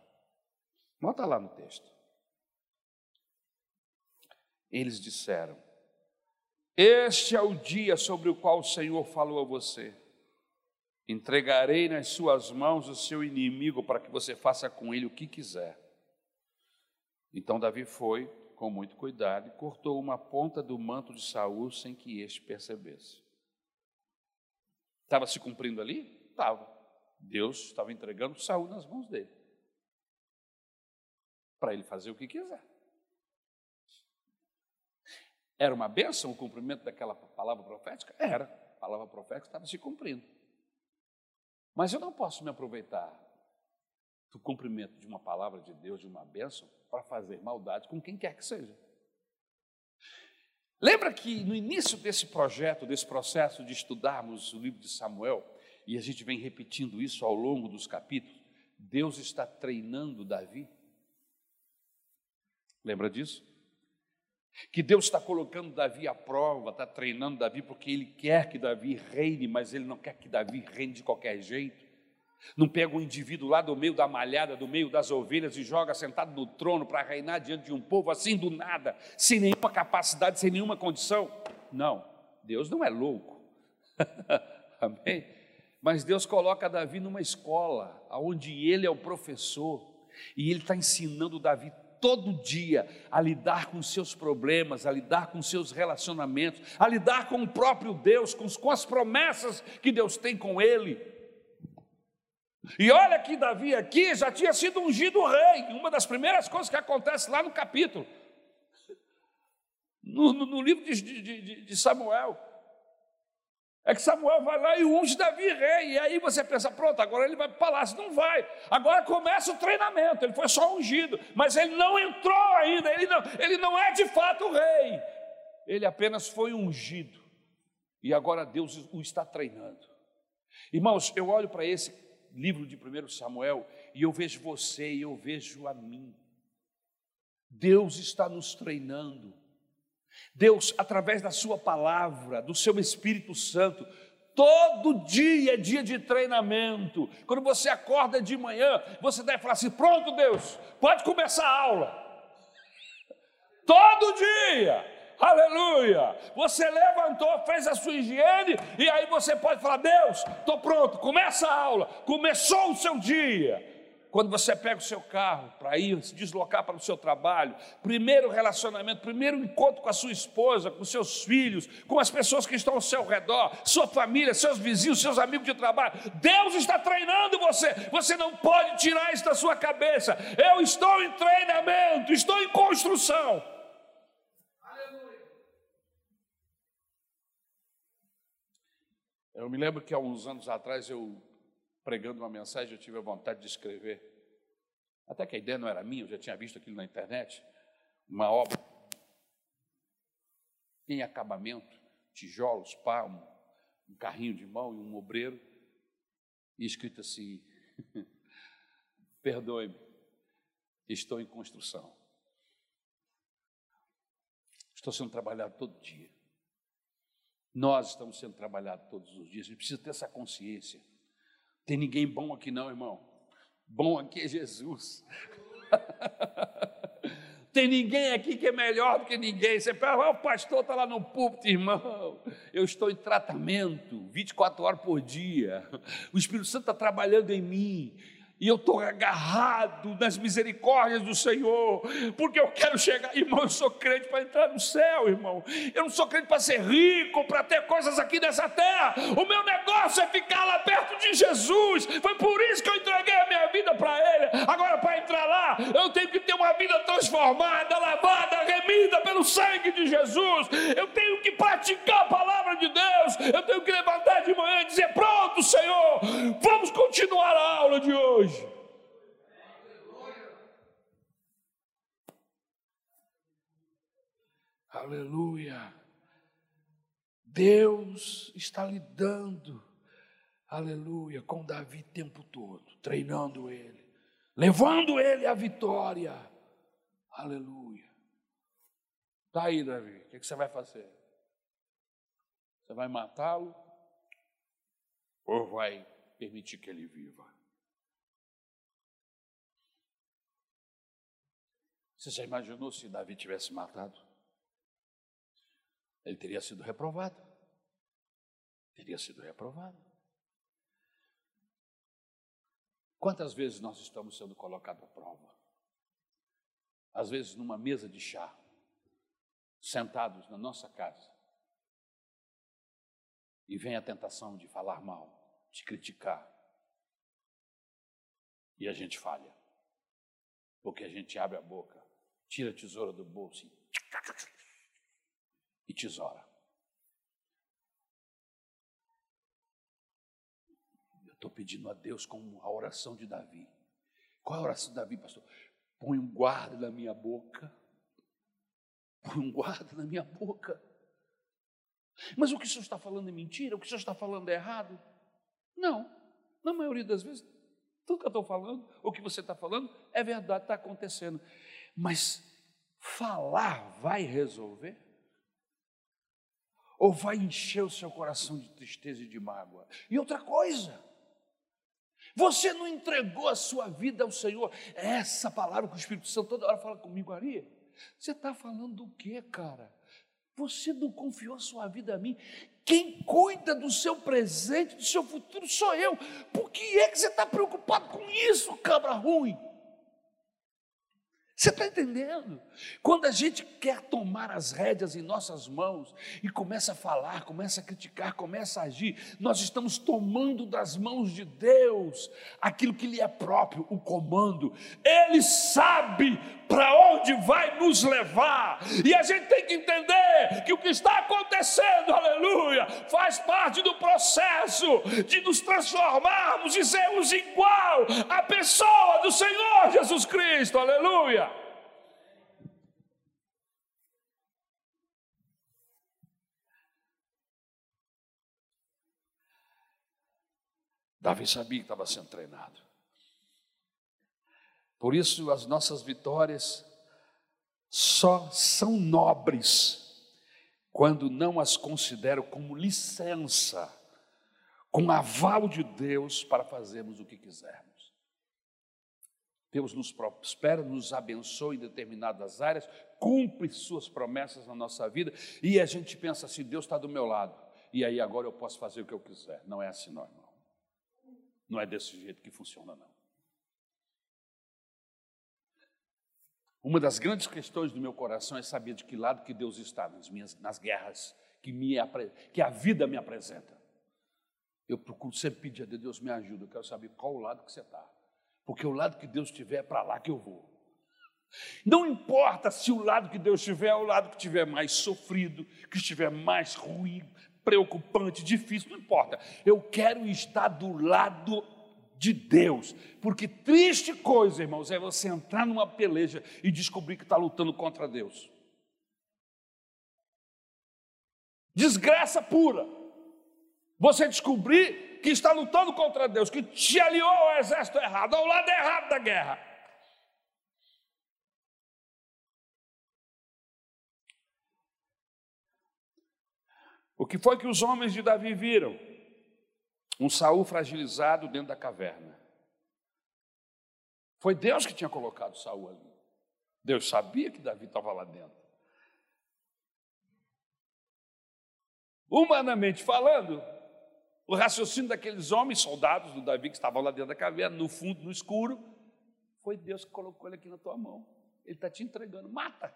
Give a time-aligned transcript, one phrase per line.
[1.01, 1.91] Nota lá no texto.
[4.71, 5.57] Eles disseram:
[6.77, 9.95] Este é o dia sobre o qual o Senhor falou a você.
[11.09, 15.27] Entregarei nas suas mãos o seu inimigo para que você faça com ele o que
[15.27, 15.79] quiser.
[17.33, 18.27] Então Davi foi,
[18.57, 23.23] com muito cuidado, e cortou uma ponta do manto de Saul sem que este percebesse.
[25.09, 26.21] Estava se cumprindo ali?
[26.29, 26.71] Estava.
[27.19, 29.31] Deus estava entregando Saul nas mãos dele.
[31.59, 32.63] Para ele fazer o que quiser.
[35.59, 38.15] Era uma bênção o cumprimento daquela palavra profética?
[38.19, 38.45] Era.
[38.45, 40.29] A palavra profética estava se cumprindo.
[41.75, 43.11] Mas eu não posso me aproveitar
[44.31, 48.19] do cumprimento de uma palavra de Deus, de uma bênção, para fazer maldade com quem
[48.19, 48.79] quer que seja.
[50.81, 55.45] Lembra que no início desse projeto, desse processo de estudarmos o livro de Samuel,
[55.87, 58.39] e a gente vem repetindo isso ao longo dos capítulos,
[58.79, 60.69] Deus está treinando Davi.
[62.85, 63.45] Lembra disso?
[64.73, 68.95] Que Deus está colocando Davi à prova, está treinando Davi, porque Ele quer que Davi
[68.95, 71.88] reine, mas Ele não quer que Davi reine de qualquer jeito.
[72.57, 75.95] Não pega um indivíduo lá do meio da malhada, do meio das ovelhas e joga
[75.95, 80.39] sentado no trono para reinar diante de um povo assim do nada, sem nenhuma capacidade,
[80.39, 81.31] sem nenhuma condição.
[81.73, 82.05] Não,
[82.45, 83.43] Deus não é louco.
[84.81, 85.27] Amém?
[85.81, 89.87] Mas Deus coloca Davi numa escola, onde ele é o professor,
[90.37, 95.43] e ele está ensinando Davi todo dia a lidar com seus problemas, a lidar com
[95.43, 100.37] seus relacionamentos, a lidar com o próprio Deus, com, com as promessas que Deus tem
[100.37, 101.18] com ele.
[102.79, 106.77] E olha que Davi aqui já tinha sido ungido rei, uma das primeiras coisas que
[106.77, 108.07] acontece lá no capítulo,
[110.03, 112.39] no, no, no livro de, de, de Samuel.
[113.85, 115.93] É que Samuel vai lá e unge Davi rei.
[115.93, 117.97] E aí você pensa, pronto, agora ele vai para o palácio.
[117.97, 118.47] Não vai.
[118.71, 120.27] Agora começa o treinamento.
[120.27, 122.93] Ele foi só ungido, mas ele não entrou ainda.
[122.93, 125.01] Ele não, ele não é de fato rei.
[125.67, 127.19] Ele apenas foi ungido.
[128.03, 129.81] E agora Deus o está treinando.
[130.71, 131.91] Irmãos, eu olho para esse
[132.39, 136.15] livro de 1 Samuel e eu vejo você e eu vejo a mim.
[137.51, 139.35] Deus está nos treinando.
[140.35, 143.87] Deus, através da Sua palavra, do Seu Espírito Santo,
[144.35, 147.09] todo dia é dia de treinamento.
[147.27, 152.09] Quando você acorda de manhã, você deve falar assim: pronto, Deus, pode começar a aula.
[153.67, 156.17] Todo dia, aleluia.
[156.35, 161.47] Você levantou, fez a sua higiene, e aí você pode falar: Deus, estou pronto, começa
[161.47, 161.87] a aula.
[162.05, 163.79] Começou o seu dia.
[164.11, 168.31] Quando você pega o seu carro para ir se deslocar para o seu trabalho, primeiro
[168.31, 172.75] relacionamento, primeiro encontro com a sua esposa, com seus filhos, com as pessoas que estão
[172.75, 177.75] ao seu redor, sua família, seus vizinhos, seus amigos de trabalho, Deus está treinando você.
[177.93, 180.17] Você não pode tirar isso da sua cabeça.
[180.39, 183.43] Eu estou em treinamento, estou em construção.
[189.39, 191.23] Eu me lembro que há uns anos atrás eu
[191.85, 194.03] pregando uma mensagem, eu tive a vontade de escrever.
[195.07, 197.41] Até que a ideia não era minha, eu já tinha visto aquilo na internet.
[198.09, 198.59] Uma obra
[200.89, 201.73] em acabamento,
[202.13, 203.23] tijolos, pá, um,
[203.89, 205.41] um carrinho de mão e um obreiro,
[206.59, 207.41] e escrito assim:
[209.23, 209.79] Perdoe-me,
[210.89, 211.97] estou em construção.
[214.75, 216.18] Estou sendo trabalhado todo dia.
[217.59, 219.47] Nós estamos sendo trabalhados todos os dias.
[219.47, 220.81] A gente precisa ter essa consciência.
[221.67, 223.05] Tem ninguém bom aqui não, irmão.
[223.67, 225.05] Bom aqui é Jesus.
[227.53, 229.59] Tem ninguém aqui que é melhor do que ninguém.
[229.59, 232.23] Você fala, ah, o pastor está lá no púlpito, irmão.
[232.53, 235.69] Eu estou em tratamento 24 horas por dia.
[236.13, 237.97] O Espírito Santo está trabalhando em mim
[238.41, 241.83] e eu estou agarrado nas misericórdias do Senhor,
[242.17, 243.41] porque eu quero chegar, irmão.
[243.43, 245.43] Eu sou crente para entrar no céu, irmão.
[245.75, 248.95] Eu não sou crente para ser rico, para ter coisas aqui nessa terra.
[249.17, 251.87] O meu negócio é ficar lá perto de Jesus.
[252.01, 254.45] Foi por isso que eu entreguei a minha vida para Ele.
[254.47, 259.73] Agora, para entrar lá, eu tenho que ter uma vida transformada, lavada, remida pelo sangue
[259.73, 260.49] de Jesus.
[260.77, 263.35] Eu tenho que praticar a palavra de Deus.
[263.35, 266.01] Eu tenho que levantar de manhã e dizer: Pronto, Senhor,
[266.41, 268.49] vamos continuar a aula de hoje hoje.
[274.79, 275.75] Aleluia.
[277.25, 279.63] Deus está lidando,
[280.47, 283.93] aleluia, com Davi o tempo todo, treinando ele,
[284.37, 286.15] levando ele à vitória.
[287.11, 287.89] Aleluia.
[289.27, 290.89] Está aí, Davi, o que você vai fazer?
[292.63, 293.55] Você vai matá-lo
[295.27, 295.85] ou vai
[296.19, 297.27] permitir que ele viva?
[301.97, 304.08] Você já imaginou se Davi tivesse matado?
[306.09, 307.21] Ele teria sido reprovado.
[308.75, 309.77] Teria sido reprovado.
[312.99, 315.35] Quantas vezes nós estamos sendo colocados à prova?
[316.95, 318.35] Às vezes numa mesa de chá,
[319.61, 321.13] sentados na nossa casa,
[323.47, 326.29] e vem a tentação de falar mal, de criticar,
[328.59, 329.33] e a gente falha,
[330.63, 331.79] porque a gente abre a boca
[332.29, 333.51] tira a tesoura do bolso e
[335.75, 336.27] tesoura.
[341.07, 343.49] Eu estou pedindo a Deus como a oração de Davi.
[344.23, 345.23] Qual é a oração de Davi, pastor?
[345.79, 347.55] Põe um guarda na minha boca.
[349.03, 350.63] Põe um guarda na minha boca.
[352.17, 353.57] Mas o que o senhor está falando é mentira?
[353.57, 354.81] O que o senhor está falando é errado?
[355.57, 355.91] Não.
[356.45, 357.27] Na maioria das vezes,
[357.85, 361.21] tudo que eu estou falando, o que você está falando, é verdade, está acontecendo.
[361.77, 362.23] Mas
[362.79, 364.77] falar vai resolver?
[366.79, 369.67] Ou vai encher o seu coração de tristeza e de mágoa?
[369.91, 370.81] E outra coisa,
[372.15, 374.53] você não entregou a sua vida ao Senhor.
[374.75, 377.47] É essa palavra que o Espírito Santo toda hora fala comigo, Ari.
[377.99, 379.73] Você está falando do que, cara?
[380.37, 382.17] Você não confiou a sua vida a mim.
[382.65, 385.97] Quem cuida do seu presente, do seu futuro, sou eu.
[386.33, 389.37] Por que é que você está preocupado com isso, cabra ruim?
[391.39, 392.43] Você está entendendo?
[392.83, 397.61] Quando a gente quer tomar as rédeas em nossas mãos e começa a falar, começa
[397.61, 402.11] a criticar, começa a agir, nós estamos tomando das mãos de Deus
[402.41, 404.53] aquilo que lhe é próprio, o comando.
[404.85, 406.19] Ele sabe
[406.49, 410.99] para onde vai nos levar, e a gente tem que entender que o que está
[410.99, 419.13] acontecendo, aleluia, faz parte do processo de nos transformarmos e sermos igual à pessoa do
[419.13, 421.31] Senhor Jesus Cristo, aleluia.
[431.01, 432.68] Davi sabia que estava sendo treinado.
[434.79, 436.65] Por isso, as nossas vitórias
[437.69, 439.89] só são nobres
[440.73, 443.75] quando não as considero como licença,
[444.71, 447.69] com aval de Deus para fazermos o que quisermos.
[449.51, 452.69] Deus nos prospera, nos abençoa em determinadas áreas,
[453.01, 455.13] cumpre suas promessas na nossa vida,
[455.43, 457.35] e a gente pensa assim: Deus está do meu lado,
[457.73, 459.43] e aí agora eu posso fazer o que eu quiser.
[459.47, 460.29] Não é assim, não, irmão.
[461.49, 462.98] Não é desse jeito que funciona, não.
[466.69, 469.89] Uma das grandes questões do meu coração é saber de que lado que Deus está
[469.89, 471.77] nas minhas nas guerras que, me,
[472.31, 473.57] que a vida me apresenta.
[474.69, 477.43] Eu procuro sempre pedir a Deus, Deus me ajuda, eu quero saber qual o lado
[477.43, 477.83] que você está.
[478.45, 480.47] Porque o lado que Deus tiver é para lá que eu vou.
[481.65, 485.47] Não importa se o lado que Deus tiver é o lado que estiver mais sofrido,
[485.71, 487.03] que estiver mais ruim,
[487.43, 489.19] preocupante, difícil, não importa.
[489.47, 491.43] Eu quero estar do lado
[491.99, 497.17] de Deus, porque triste coisa, irmãos, é você entrar numa peleja e descobrir que está
[497.17, 498.31] lutando contra Deus.
[501.55, 502.65] Desgraça pura.
[503.81, 508.49] Você descobrir que está lutando contra Deus, que te aliou ao exército errado, ao lado
[508.49, 509.49] errado da guerra.
[516.97, 518.88] O que foi que os homens de Davi viram?
[519.99, 522.19] Um Saul fragilizado dentro da caverna.
[524.19, 525.89] Foi Deus que tinha colocado Saul ali.
[526.63, 528.37] Deus sabia que Davi estava lá dentro.
[532.11, 533.43] Humanamente falando,
[534.27, 538.03] o raciocínio daqueles homens, soldados do Davi que estavam lá dentro da caverna, no fundo,
[538.03, 538.59] no escuro,
[539.43, 541.07] foi Deus que colocou ele aqui na tua mão.
[541.45, 542.29] Ele está te entregando.
[542.29, 542.75] Mata,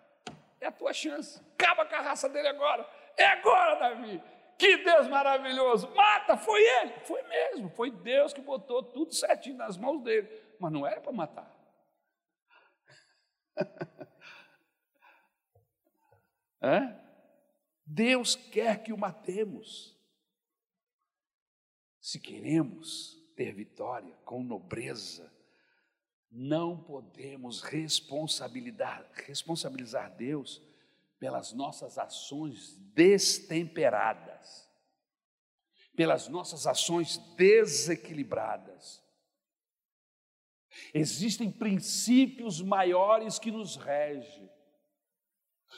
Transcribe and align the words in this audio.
é 0.61 0.67
a 0.67 0.73
tua 0.73 0.93
chance. 0.93 1.41
Acaba 1.55 1.85
com 1.85 1.95
a 1.95 2.01
raça 2.01 2.29
dele 2.29 2.49
agora. 2.49 2.89
É 3.17 3.27
agora, 3.27 3.75
Davi. 3.75 4.23
Que 4.63 4.77
Deus 4.77 5.09
maravilhoso. 5.09 5.93
Mata, 5.93 6.37
foi 6.37 6.63
ele. 6.63 6.93
Foi 7.01 7.21
mesmo. 7.25 7.69
Foi 7.71 7.91
Deus 7.91 8.33
que 8.33 8.41
botou 8.41 8.81
tudo 8.81 9.13
certinho 9.13 9.57
nas 9.57 9.77
mãos 9.77 10.01
dele. 10.05 10.29
Mas 10.61 10.71
não 10.71 10.87
era 10.87 11.01
para 11.01 11.11
matar. 11.11 11.53
é? 16.63 16.97
Deus 17.85 18.37
quer 18.37 18.85
que 18.85 18.93
o 18.93 18.97
matemos. 18.97 19.99
Se 22.01 22.21
queremos 22.21 23.21
ter 23.35 23.53
vitória 23.53 24.17
com 24.25 24.45
nobreza, 24.45 25.29
não 26.31 26.81
podemos 26.81 27.63
responsabilizar, 27.63 29.11
responsabilizar 29.27 30.15
Deus 30.15 30.63
pelas 31.23 31.53
nossas 31.53 31.99
ações 31.99 32.77
destemperadas, 32.97 34.69
pelas 35.95 36.27
nossas 36.27 36.67
ações 36.67 37.17
desequilibradas. 37.37 39.01
Existem 40.93 41.49
princípios 41.49 42.61
maiores 42.61 43.39
que 43.39 43.53
nos 43.53 43.77
regem. 43.77 44.51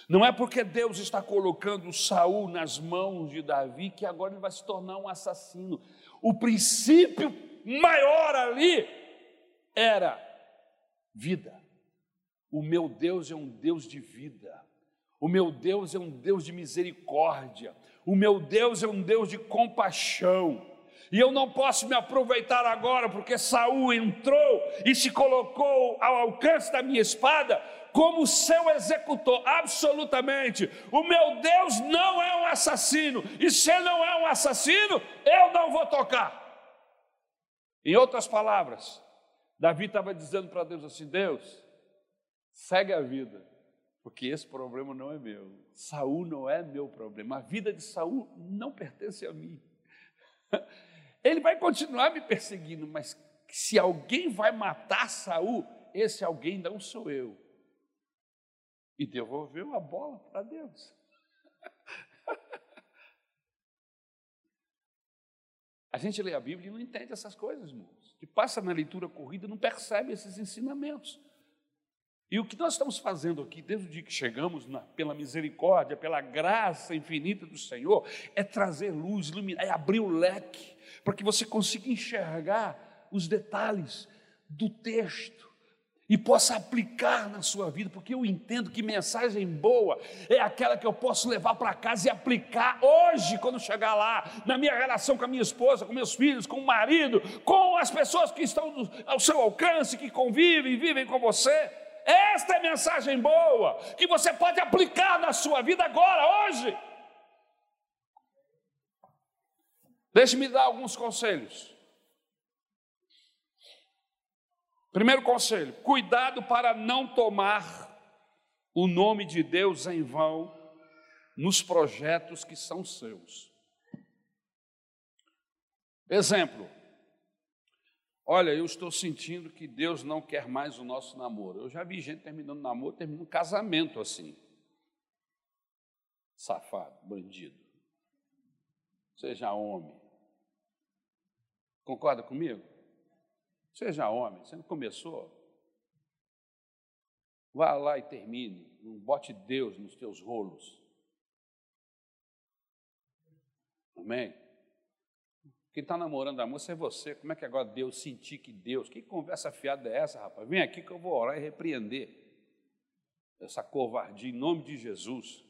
Não 0.09 0.25
é 0.25 0.33
porque 0.33 0.65
Deus 0.65 0.97
está 0.97 1.21
colocando 1.21 1.93
Saul 1.93 2.49
nas 2.49 2.79
mãos 2.79 3.31
de 3.31 3.43
Davi 3.43 3.91
que 3.91 4.07
agora 4.07 4.33
ele 4.33 4.41
vai 4.41 4.51
se 4.51 4.65
tornar 4.65 4.97
um 4.97 5.07
assassino. 5.07 5.79
o 6.23 6.33
princípio 6.33 7.31
maior 7.67 8.35
ali 8.35 8.89
era 9.75 10.19
vida. 11.15 11.55
O 12.51 12.63
meu 12.63 12.89
Deus 12.89 13.31
é 13.31 13.35
um 13.35 13.47
Deus 13.47 13.87
de 13.87 14.01
vida. 14.01 14.64
O 15.25 15.29
meu 15.29 15.51
Deus 15.51 15.95
é 15.95 15.99
um 15.99 16.11
Deus 16.11 16.45
de 16.45 16.53
misericórdia. 16.53 17.75
O 18.05 18.15
meu 18.15 18.39
Deus 18.39 18.83
é 18.83 18.87
um 18.87 19.01
Deus 19.01 19.31
de 19.31 19.39
compaixão. 19.39 20.71
E 21.11 21.19
eu 21.19 21.33
não 21.33 21.51
posso 21.51 21.89
me 21.89 21.95
aproveitar 21.95 22.67
agora 22.67 23.09
porque 23.09 23.39
Saul 23.39 23.95
entrou 23.95 24.63
e 24.85 24.95
se 24.95 25.11
colocou 25.11 25.97
ao 25.99 26.15
alcance 26.17 26.71
da 26.71 26.83
minha 26.83 27.01
espada 27.01 27.57
como 27.91 28.27
seu 28.27 28.69
executor, 28.69 29.43
absolutamente. 29.47 30.71
O 30.93 31.03
meu 31.03 31.41
Deus 31.41 31.81
não 31.81 32.23
é 32.23 32.43
um 32.43 32.47
assassino, 32.49 33.25
e 33.41 33.51
se 33.51 33.73
não 33.81 34.05
é 34.05 34.21
um 34.21 34.27
assassino, 34.27 35.01
eu 35.25 35.53
não 35.55 35.71
vou 35.71 35.87
tocar. 35.87 36.39
Em 37.83 37.97
outras 37.97 38.29
palavras, 38.29 39.03
Davi 39.59 39.87
estava 39.87 40.13
dizendo 40.13 40.51
para 40.51 40.65
Deus 40.65 40.85
assim: 40.85 41.09
Deus, 41.09 41.65
segue 42.53 42.93
a 42.93 43.01
vida, 43.01 43.54
porque 44.05 44.27
esse 44.27 44.47
problema 44.47 44.95
não 44.95 45.11
é 45.11 45.19
meu. 45.19 45.51
Saul 45.73 46.27
não 46.27 46.49
é 46.49 46.63
meu 46.63 46.87
problema. 46.87 47.39
A 47.39 47.41
vida 47.41 47.73
de 47.73 47.83
Saul 47.83 48.31
não 48.37 48.71
pertence 48.71 49.27
a 49.27 49.33
mim. 49.33 49.59
Ele 51.25 51.41
vai 51.41 51.59
continuar 51.59 52.13
me 52.13 52.21
perseguindo, 52.21 52.87
mas 52.87 53.19
se 53.49 53.79
alguém 53.79 54.29
vai 54.29 54.53
matar 54.53 55.09
Saul, 55.09 55.67
esse 55.95 56.23
alguém 56.23 56.59
não 56.59 56.79
sou 56.79 57.11
eu. 57.11 57.35
E 58.99 59.07
devolveu 59.07 59.75
a 59.75 59.81
bola 59.81 60.19
para 60.19 60.43
Deus. 60.43 60.95
A 65.91 65.97
gente 65.97 66.21
lê 66.21 66.35
a 66.35 66.41
Bíblia 66.41 66.69
e 66.69 66.73
não 66.73 66.81
entende 66.81 67.13
essas 67.13 67.37
coisas, 67.37 67.71
irmãos. 67.71 68.17
Que 68.19 68.27
passa 68.27 68.61
na 68.61 68.73
leitura 68.73 69.09
corrida 69.09 69.47
e 69.47 69.49
não 69.49 69.57
percebe 69.57 70.13
esses 70.13 70.39
ensinamentos. 70.39 71.21
E 72.35 72.39
o 72.41 72.45
que 72.45 72.59
nós 72.59 72.73
estamos 72.73 72.99
fazendo 72.99 73.43
aqui, 73.43 73.63
desde 73.63 73.87
o 73.87 73.89
dia 73.89 74.03
que 74.03 74.13
chegamos, 74.13 74.67
na, 74.67 74.81
pela 74.81 75.15
misericórdia, 75.15 75.97
pela 75.97 76.21
graça 76.21 76.93
infinita 76.93 77.47
do 77.47 77.57
Senhor, 77.57 78.05
é 78.35 78.43
trazer 78.43 78.91
luz, 78.91 79.29
iluminar, 79.29 79.65
é 79.65 79.71
abrir 79.71 80.01
o 80.01 80.09
leque, 80.09 80.75
para 81.05 81.15
que 81.15 81.23
você 81.23 81.47
consiga 81.47 81.89
enxergar 81.89 83.07
os 83.13 83.29
detalhes 83.29 84.09
do 84.49 84.69
texto 84.69 85.49
e 86.09 86.19
possa 86.19 86.57
aplicar 86.57 87.31
na 87.31 87.41
sua 87.41 87.71
vida, 87.71 87.89
porque 87.89 88.15
eu 88.15 88.27
entendo 88.27 88.69
que 88.69 88.83
mensagem 88.83 89.47
boa 89.47 89.97
é 90.29 90.41
aquela 90.41 90.77
que 90.77 90.87
eu 90.89 90.93
posso 90.93 91.29
levar 91.29 91.55
para 91.55 91.73
casa 91.73 92.09
e 92.09 92.11
aplicar 92.11 92.81
hoje, 92.83 93.39
quando 93.39 93.61
chegar 93.61 93.95
lá, 93.95 94.43
na 94.45 94.59
minha 94.59 94.77
relação 94.77 95.17
com 95.17 95.25
a 95.25 95.29
minha 95.29 95.41
esposa, 95.41 95.87
com 95.87 95.93
meus 95.93 96.17
filhos, 96.17 96.49
com 96.49 96.59
o 96.59 96.67
marido, 96.67 97.21
com 97.45 97.77
as 97.77 97.93
pessoas 97.93 98.33
que 98.33 98.43
estão 98.43 98.91
ao 99.07 99.21
seu 99.21 99.41
alcance, 99.41 99.97
que 99.97 100.11
convivem, 100.11 100.77
vivem 100.77 101.07
com 101.07 101.21
você. 101.21 101.84
Esta 102.05 102.57
é 102.57 102.61
mensagem 102.61 103.21
boa 103.21 103.79
que 103.97 104.07
você 104.07 104.33
pode 104.33 104.61
aplicar 104.61 105.19
na 105.19 105.33
sua 105.33 105.63
vida 105.63 105.85
agora, 105.85 106.47
hoje. 106.47 106.77
Deixe-me 110.13 110.49
dar 110.49 110.65
alguns 110.65 110.95
conselhos. 110.97 111.75
Primeiro 114.93 115.23
conselho: 115.23 115.73
cuidado 115.83 116.43
para 116.43 116.75
não 116.75 117.15
tomar 117.15 117.91
o 118.73 118.87
nome 118.87 119.25
de 119.25 119.43
Deus 119.43 119.87
em 119.87 120.03
vão 120.03 120.55
nos 121.37 121.63
projetos 121.63 122.45
que 122.45 122.55
são 122.55 122.85
seus. 122.85 123.53
Exemplo: 126.09 126.71
Olha, 128.27 128.55
eu 128.55 128.65
estou 128.65 128.91
sentindo 128.91 129.51
que 129.51 129.67
Deus 129.67 130.03
não 130.03 130.23
quer 130.23 130.49
mais 130.49 130.79
o 130.79 130.85
nosso 130.85 131.19
namoro. 131.19 131.61
Eu 131.61 131.69
já 131.69 131.85
vi 131.85 132.01
gente 132.01 132.23
terminando 132.23 132.61
namoro, 132.61 132.97
terminando 132.97 133.27
casamento 133.27 134.01
assim. 134.01 134.37
Safado, 136.35 137.07
bandido. 137.07 137.59
Seja 139.15 139.53
homem. 139.53 139.95
Concorda 141.85 142.23
comigo? 142.23 142.63
Seja 143.75 144.09
homem, 144.09 144.43
você 144.43 144.57
não 144.57 144.63
começou? 144.63 145.31
Vá 147.53 147.75
lá 147.75 147.99
e 147.99 148.03
termine. 148.03 148.75
Não 148.81 148.99
bote 148.99 149.33
Deus 149.33 149.79
nos 149.79 149.95
teus 149.97 150.21
rolos. 150.21 150.83
Amém? 153.97 154.44
Quem 155.75 155.83
está 155.83 155.99
namorando 155.99 156.39
a 156.39 156.47
moça 156.47 156.71
é 156.71 156.75
você. 156.77 157.17
Como 157.17 157.33
é 157.33 157.37
que 157.37 157.45
agora 157.45 157.65
Deus 157.65 158.01
sentir 158.01 158.39
que 158.39 158.53
Deus? 158.53 158.89
Que 158.89 159.03
conversa 159.03 159.51
fiada 159.51 159.89
é 159.89 159.97
essa, 159.97 160.21
rapaz? 160.21 160.49
Vem 160.49 160.63
aqui 160.63 160.81
que 160.81 160.93
eu 160.93 161.01
vou 161.01 161.13
orar 161.13 161.37
e 161.37 161.41
repreender 161.41 162.17
essa 163.41 163.61
covardia 163.61 164.31
em 164.31 164.39
nome 164.39 164.63
de 164.63 164.79
Jesus. 164.79 165.45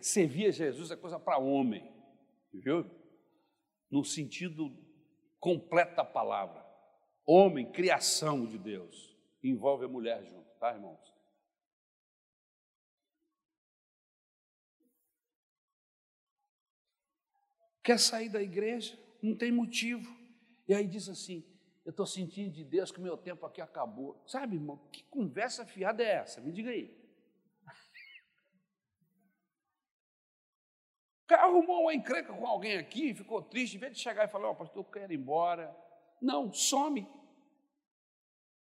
Servir 0.00 0.46
a 0.46 0.50
Jesus 0.50 0.90
é 0.90 0.96
coisa 0.96 1.18
para 1.18 1.38
homem, 1.38 1.88
viu? 2.52 2.84
No 3.88 4.04
sentido 4.04 4.76
completo 5.38 5.94
da 5.94 6.04
palavra. 6.04 6.68
Homem, 7.24 7.70
criação 7.70 8.44
de 8.46 8.58
Deus, 8.58 9.16
envolve 9.44 9.84
a 9.84 9.88
mulher 9.88 10.24
junto, 10.24 10.50
tá, 10.58 10.72
irmãos? 10.72 11.09
Quer 17.82 17.98
sair 17.98 18.28
da 18.28 18.42
igreja, 18.42 18.98
não 19.22 19.36
tem 19.36 19.52
motivo. 19.52 20.08
E 20.68 20.74
aí 20.74 20.86
diz 20.86 21.08
assim: 21.08 21.44
Eu 21.84 21.90
estou 21.90 22.06
sentindo 22.06 22.52
de 22.52 22.64
Deus 22.64 22.90
que 22.90 22.98
o 22.98 23.02
meu 23.02 23.16
tempo 23.16 23.44
aqui 23.46 23.60
acabou. 23.60 24.22
Sabe, 24.26 24.56
irmão, 24.56 24.78
que 24.92 25.02
conversa 25.04 25.66
fiada 25.66 26.02
é 26.02 26.12
essa? 26.12 26.40
Me 26.40 26.52
diga 26.52 26.70
aí. 26.70 26.96
O 31.24 31.28
cara 31.30 31.44
arrumou 31.44 31.82
uma 31.82 31.94
encrenca 31.94 32.34
com 32.34 32.44
alguém 32.44 32.76
aqui, 32.76 33.14
ficou 33.14 33.40
triste, 33.40 33.76
em 33.76 33.78
vez 33.78 33.96
de 33.96 34.00
chegar 34.00 34.24
e 34.24 34.28
falar: 34.28 34.48
Ó, 34.48 34.50
oh, 34.50 34.56
pastor, 34.56 34.84
eu 34.84 34.90
quero 34.90 35.12
ir 35.12 35.16
embora. 35.16 35.72
Não, 36.20 36.52
some. 36.52 37.06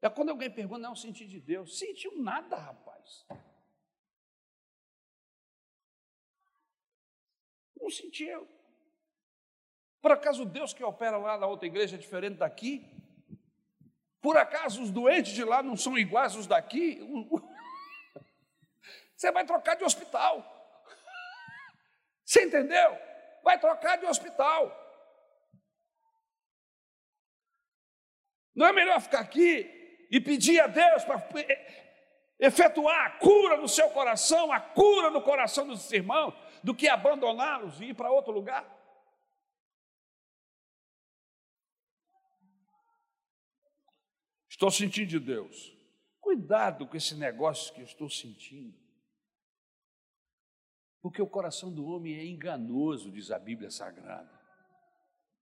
É 0.01 0.09
quando 0.09 0.29
alguém 0.29 0.49
pergunta: 0.49 0.79
Não, 0.79 0.95
senti 0.95 1.27
de 1.27 1.41
Deus. 1.41 1.77
Sentiu 1.77 2.17
nada, 2.21 2.55
rapaz. 2.55 3.25
Não 7.75 7.89
sentiu. 7.89 8.47
Por 10.03 10.11
acaso 10.11 10.43
Deus 10.43 10.73
que 10.73 10.83
opera 10.83 11.15
lá 11.15 11.37
na 11.37 11.47
outra 11.47 11.65
igreja 11.65 11.95
é 11.95 11.97
diferente 11.97 12.35
daqui? 12.35 12.85
Por 14.21 14.35
acaso 14.35 14.83
os 14.83 14.91
doentes 14.91 15.31
de 15.31 15.45
lá 15.45 15.63
não 15.63 15.77
são 15.77 15.97
iguais 15.97 16.35
aos 16.35 16.45
daqui? 16.45 16.99
Você 19.15 19.31
vai 19.31 19.45
trocar 19.45 19.77
de 19.77 19.85
hospital. 19.85 20.43
Você 22.25 22.43
entendeu? 22.43 22.99
Vai 23.45 23.57
trocar 23.57 23.97
de 23.97 24.05
hospital. 24.05 24.77
Não 28.53 28.67
é 28.67 28.73
melhor 28.73 28.99
ficar 28.99 29.21
aqui 29.21 30.07
e 30.11 30.19
pedir 30.19 30.59
a 30.59 30.67
Deus 30.67 31.05
para 31.05 31.25
efetuar 32.37 33.05
a 33.05 33.11
cura 33.11 33.55
no 33.55 33.69
seu 33.69 33.89
coração, 33.91 34.51
a 34.51 34.59
cura 34.59 35.09
no 35.09 35.21
coração 35.21 35.65
dos 35.65 35.89
irmãos, 35.93 36.33
do 36.61 36.75
que 36.75 36.89
abandoná-los 36.89 37.79
e 37.79 37.85
ir 37.85 37.93
para 37.93 38.11
outro 38.11 38.33
lugar? 38.33 38.72
Estou 44.53 44.69
sentindo 44.69 45.07
de 45.07 45.19
Deus. 45.19 45.75
Cuidado 46.21 46.85
com 46.85 46.95
esse 46.95 47.15
negócio 47.15 47.73
que 47.73 47.81
eu 47.81 47.85
estou 47.85 48.07
sentindo. 48.07 48.77
Porque 51.01 51.19
o 51.19 51.27
coração 51.27 51.73
do 51.73 51.83
homem 51.87 52.13
é 52.19 52.23
enganoso, 52.23 53.11
diz 53.11 53.31
a 53.31 53.39
Bíblia 53.39 53.71
Sagrada. 53.71 54.31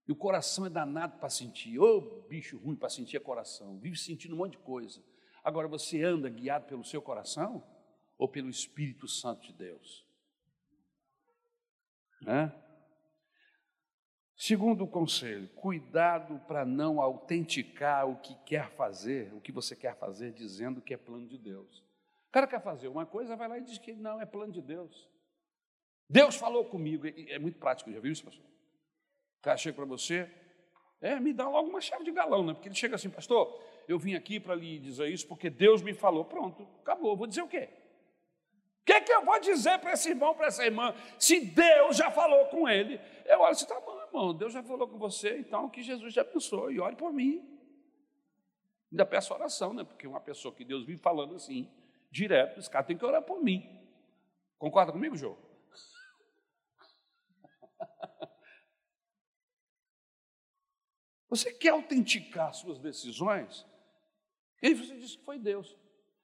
E 0.08 0.12
o 0.12 0.16
coração 0.16 0.64
é 0.64 0.70
danado 0.70 1.18
para 1.18 1.28
sentir. 1.28 1.78
Ô 1.78 1.98
oh, 1.98 2.26
bicho 2.26 2.56
ruim 2.56 2.74
para 2.74 2.88
sentir 2.88 3.18
é 3.18 3.20
coração. 3.20 3.78
Vive 3.78 3.98
sentindo 3.98 4.34
um 4.34 4.38
monte 4.38 4.52
de 4.52 4.64
coisa. 4.64 5.04
Agora 5.44 5.68
você 5.68 6.02
anda 6.02 6.30
guiado 6.30 6.64
pelo 6.64 6.82
seu 6.82 7.02
coração 7.02 7.62
ou 8.16 8.26
pelo 8.26 8.48
Espírito 8.48 9.06
Santo 9.06 9.42
de 9.42 9.52
Deus? 9.52 10.06
Né? 12.22 12.50
Segundo 14.44 14.88
conselho, 14.88 15.48
cuidado 15.54 16.36
para 16.48 16.64
não 16.64 17.00
autenticar 17.00 18.08
o 18.08 18.16
que 18.16 18.34
quer 18.44 18.72
fazer, 18.72 19.32
o 19.32 19.40
que 19.40 19.52
você 19.52 19.76
quer 19.76 19.94
fazer, 19.94 20.32
dizendo 20.32 20.80
que 20.80 20.92
é 20.92 20.96
plano 20.96 21.28
de 21.28 21.38
Deus. 21.38 21.78
O 22.28 22.32
cara 22.32 22.48
quer 22.48 22.60
fazer 22.60 22.88
uma 22.88 23.06
coisa, 23.06 23.36
vai 23.36 23.46
lá 23.46 23.58
e 23.58 23.60
diz 23.60 23.78
que 23.78 23.92
não, 23.92 24.20
é 24.20 24.26
plano 24.26 24.52
de 24.52 24.60
Deus. 24.60 25.08
Deus 26.08 26.34
falou 26.34 26.64
comigo, 26.64 27.06
é 27.06 27.38
muito 27.38 27.56
prático, 27.60 27.92
já 27.92 28.00
viu 28.00 28.10
isso, 28.10 28.24
pastor? 28.24 28.44
O 28.44 29.42
cara 29.42 29.56
chega 29.56 29.76
para 29.76 29.84
você, 29.84 30.28
é, 31.00 31.20
me 31.20 31.32
dá 31.32 31.48
logo 31.48 31.68
uma 31.68 31.80
chave 31.80 32.02
de 32.02 32.10
galão, 32.10 32.44
né? 32.44 32.52
Porque 32.52 32.66
ele 32.66 32.74
chega 32.74 32.96
assim, 32.96 33.10
pastor, 33.10 33.62
eu 33.86 33.96
vim 33.96 34.16
aqui 34.16 34.40
para 34.40 34.56
lhe 34.56 34.80
dizer 34.80 35.08
isso 35.08 35.28
porque 35.28 35.48
Deus 35.48 35.82
me 35.82 35.94
falou. 35.94 36.24
Pronto, 36.24 36.66
acabou, 36.80 37.16
vou 37.16 37.28
dizer 37.28 37.42
o 37.42 37.48
quê? 37.48 37.68
O 38.80 38.84
que, 38.86 38.92
é 38.92 39.00
que 39.00 39.12
eu 39.12 39.24
vou 39.24 39.38
dizer 39.38 39.78
para 39.78 39.92
esse 39.92 40.08
irmão, 40.08 40.34
para 40.34 40.48
essa 40.48 40.64
irmã, 40.64 40.92
se 41.16 41.38
Deus 41.38 41.96
já 41.96 42.10
falou 42.10 42.46
com 42.46 42.68
ele? 42.68 43.00
Eu 43.24 43.38
olho 43.38 43.52
assim, 43.52 43.66
tá 43.66 43.80
irmão, 44.12 44.34
Deus 44.34 44.52
já 44.52 44.62
falou 44.62 44.86
com 44.86 44.98
você, 44.98 45.38
então 45.38 45.68
que 45.68 45.82
Jesus 45.82 46.12
já 46.12 46.24
pensou, 46.24 46.70
e 46.70 46.78
ore 46.78 46.96
por 46.96 47.12
mim. 47.12 47.48
Ainda 48.90 49.06
peço 49.06 49.32
oração, 49.32 49.72
né? 49.72 49.82
Porque 49.84 50.06
uma 50.06 50.20
pessoa 50.20 50.54
que 50.54 50.64
Deus 50.64 50.84
vive 50.84 51.00
falando 51.00 51.34
assim, 51.34 51.70
direto, 52.10 52.58
esse 52.58 52.68
cara 52.68 52.84
tem 52.84 52.96
que 52.96 53.04
orar 53.04 53.22
por 53.22 53.42
mim. 53.42 53.80
Concorda 54.58 54.92
comigo, 54.92 55.16
João? 55.16 55.38
Você 61.30 61.50
quer 61.54 61.70
autenticar 61.70 62.52
suas 62.52 62.78
decisões? 62.78 63.66
E 64.60 64.66
aí 64.66 64.74
você 64.74 64.94
disse 64.98 65.16
que 65.16 65.24
foi 65.24 65.38
Deus. 65.38 65.74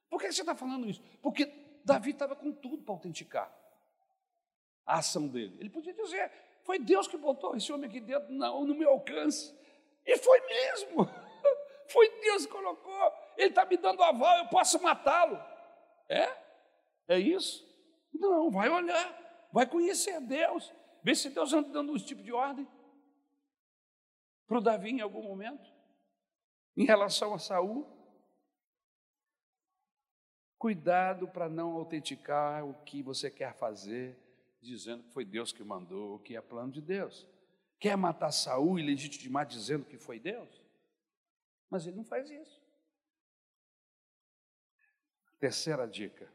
Por 0.07 0.21
que 0.21 0.31
você 0.31 0.41
está 0.41 0.55
falando 0.55 0.87
isso? 0.87 1.01
Porque 1.21 1.47
Davi 1.83 2.11
estava 2.11 2.35
com 2.35 2.51
tudo 2.51 2.83
para 2.83 2.93
autenticar 2.93 3.51
a 4.85 4.99
ação 4.99 5.27
dele. 5.27 5.57
Ele 5.59 5.69
podia 5.69 5.93
dizer: 5.93 6.31
foi 6.69 6.77
Deus 6.77 7.07
que 7.07 7.17
botou 7.17 7.55
esse 7.55 7.73
homem 7.73 7.89
aqui 7.89 7.99
dentro 7.99 8.31
não, 8.31 8.63
no 8.63 8.75
meu 8.75 8.91
alcance. 8.91 9.57
E 10.05 10.15
foi 10.19 10.39
mesmo. 10.41 10.97
Foi 11.91 12.07
Deus 12.21 12.45
que 12.45 12.51
colocou. 12.51 13.11
Ele 13.35 13.49
está 13.49 13.65
me 13.65 13.75
dando 13.75 14.03
aval, 14.03 14.37
eu 14.37 14.47
posso 14.49 14.79
matá-lo. 14.79 15.43
É? 16.07 16.29
É 17.07 17.17
isso? 17.17 17.67
Não, 18.13 18.51
vai 18.51 18.69
olhar, 18.69 19.49
vai 19.51 19.65
conhecer 19.65 20.21
Deus, 20.21 20.71
ver 21.01 21.15
se 21.15 21.31
Deus 21.31 21.51
anda 21.51 21.69
dando 21.69 21.95
esse 21.95 22.05
tipo 22.05 22.21
de 22.21 22.31
ordem 22.31 22.67
para 24.45 24.59
o 24.59 24.61
Davi 24.61 24.91
em 24.91 25.01
algum 25.01 25.23
momento, 25.23 25.73
em 26.77 26.85
relação 26.85 27.33
a 27.33 27.39
Saul. 27.39 27.87
Cuidado 30.59 31.27
para 31.27 31.49
não 31.49 31.71
autenticar 31.71 32.63
o 32.63 32.75
que 32.83 33.01
você 33.01 33.31
quer 33.31 33.55
fazer, 33.55 34.15
dizendo 34.61 35.03
que 35.03 35.11
foi 35.11 35.25
Deus 35.25 35.51
que 35.51 35.63
mandou, 35.63 36.19
que 36.19 36.35
é 36.35 36.41
plano 36.41 36.71
de 36.71 36.81
Deus. 36.81 37.27
Quer 37.79 37.95
matar 37.95 38.31
Saul 38.31 38.77
e 38.79 38.83
legitimar 38.83 39.45
dizendo 39.45 39.85
que 39.85 39.97
foi 39.97 40.19
Deus? 40.19 40.49
Mas 41.69 41.87
ele 41.87 41.97
não 41.97 42.03
faz 42.03 42.29
isso. 42.29 42.61
Terceira 45.39 45.87
dica: 45.87 46.29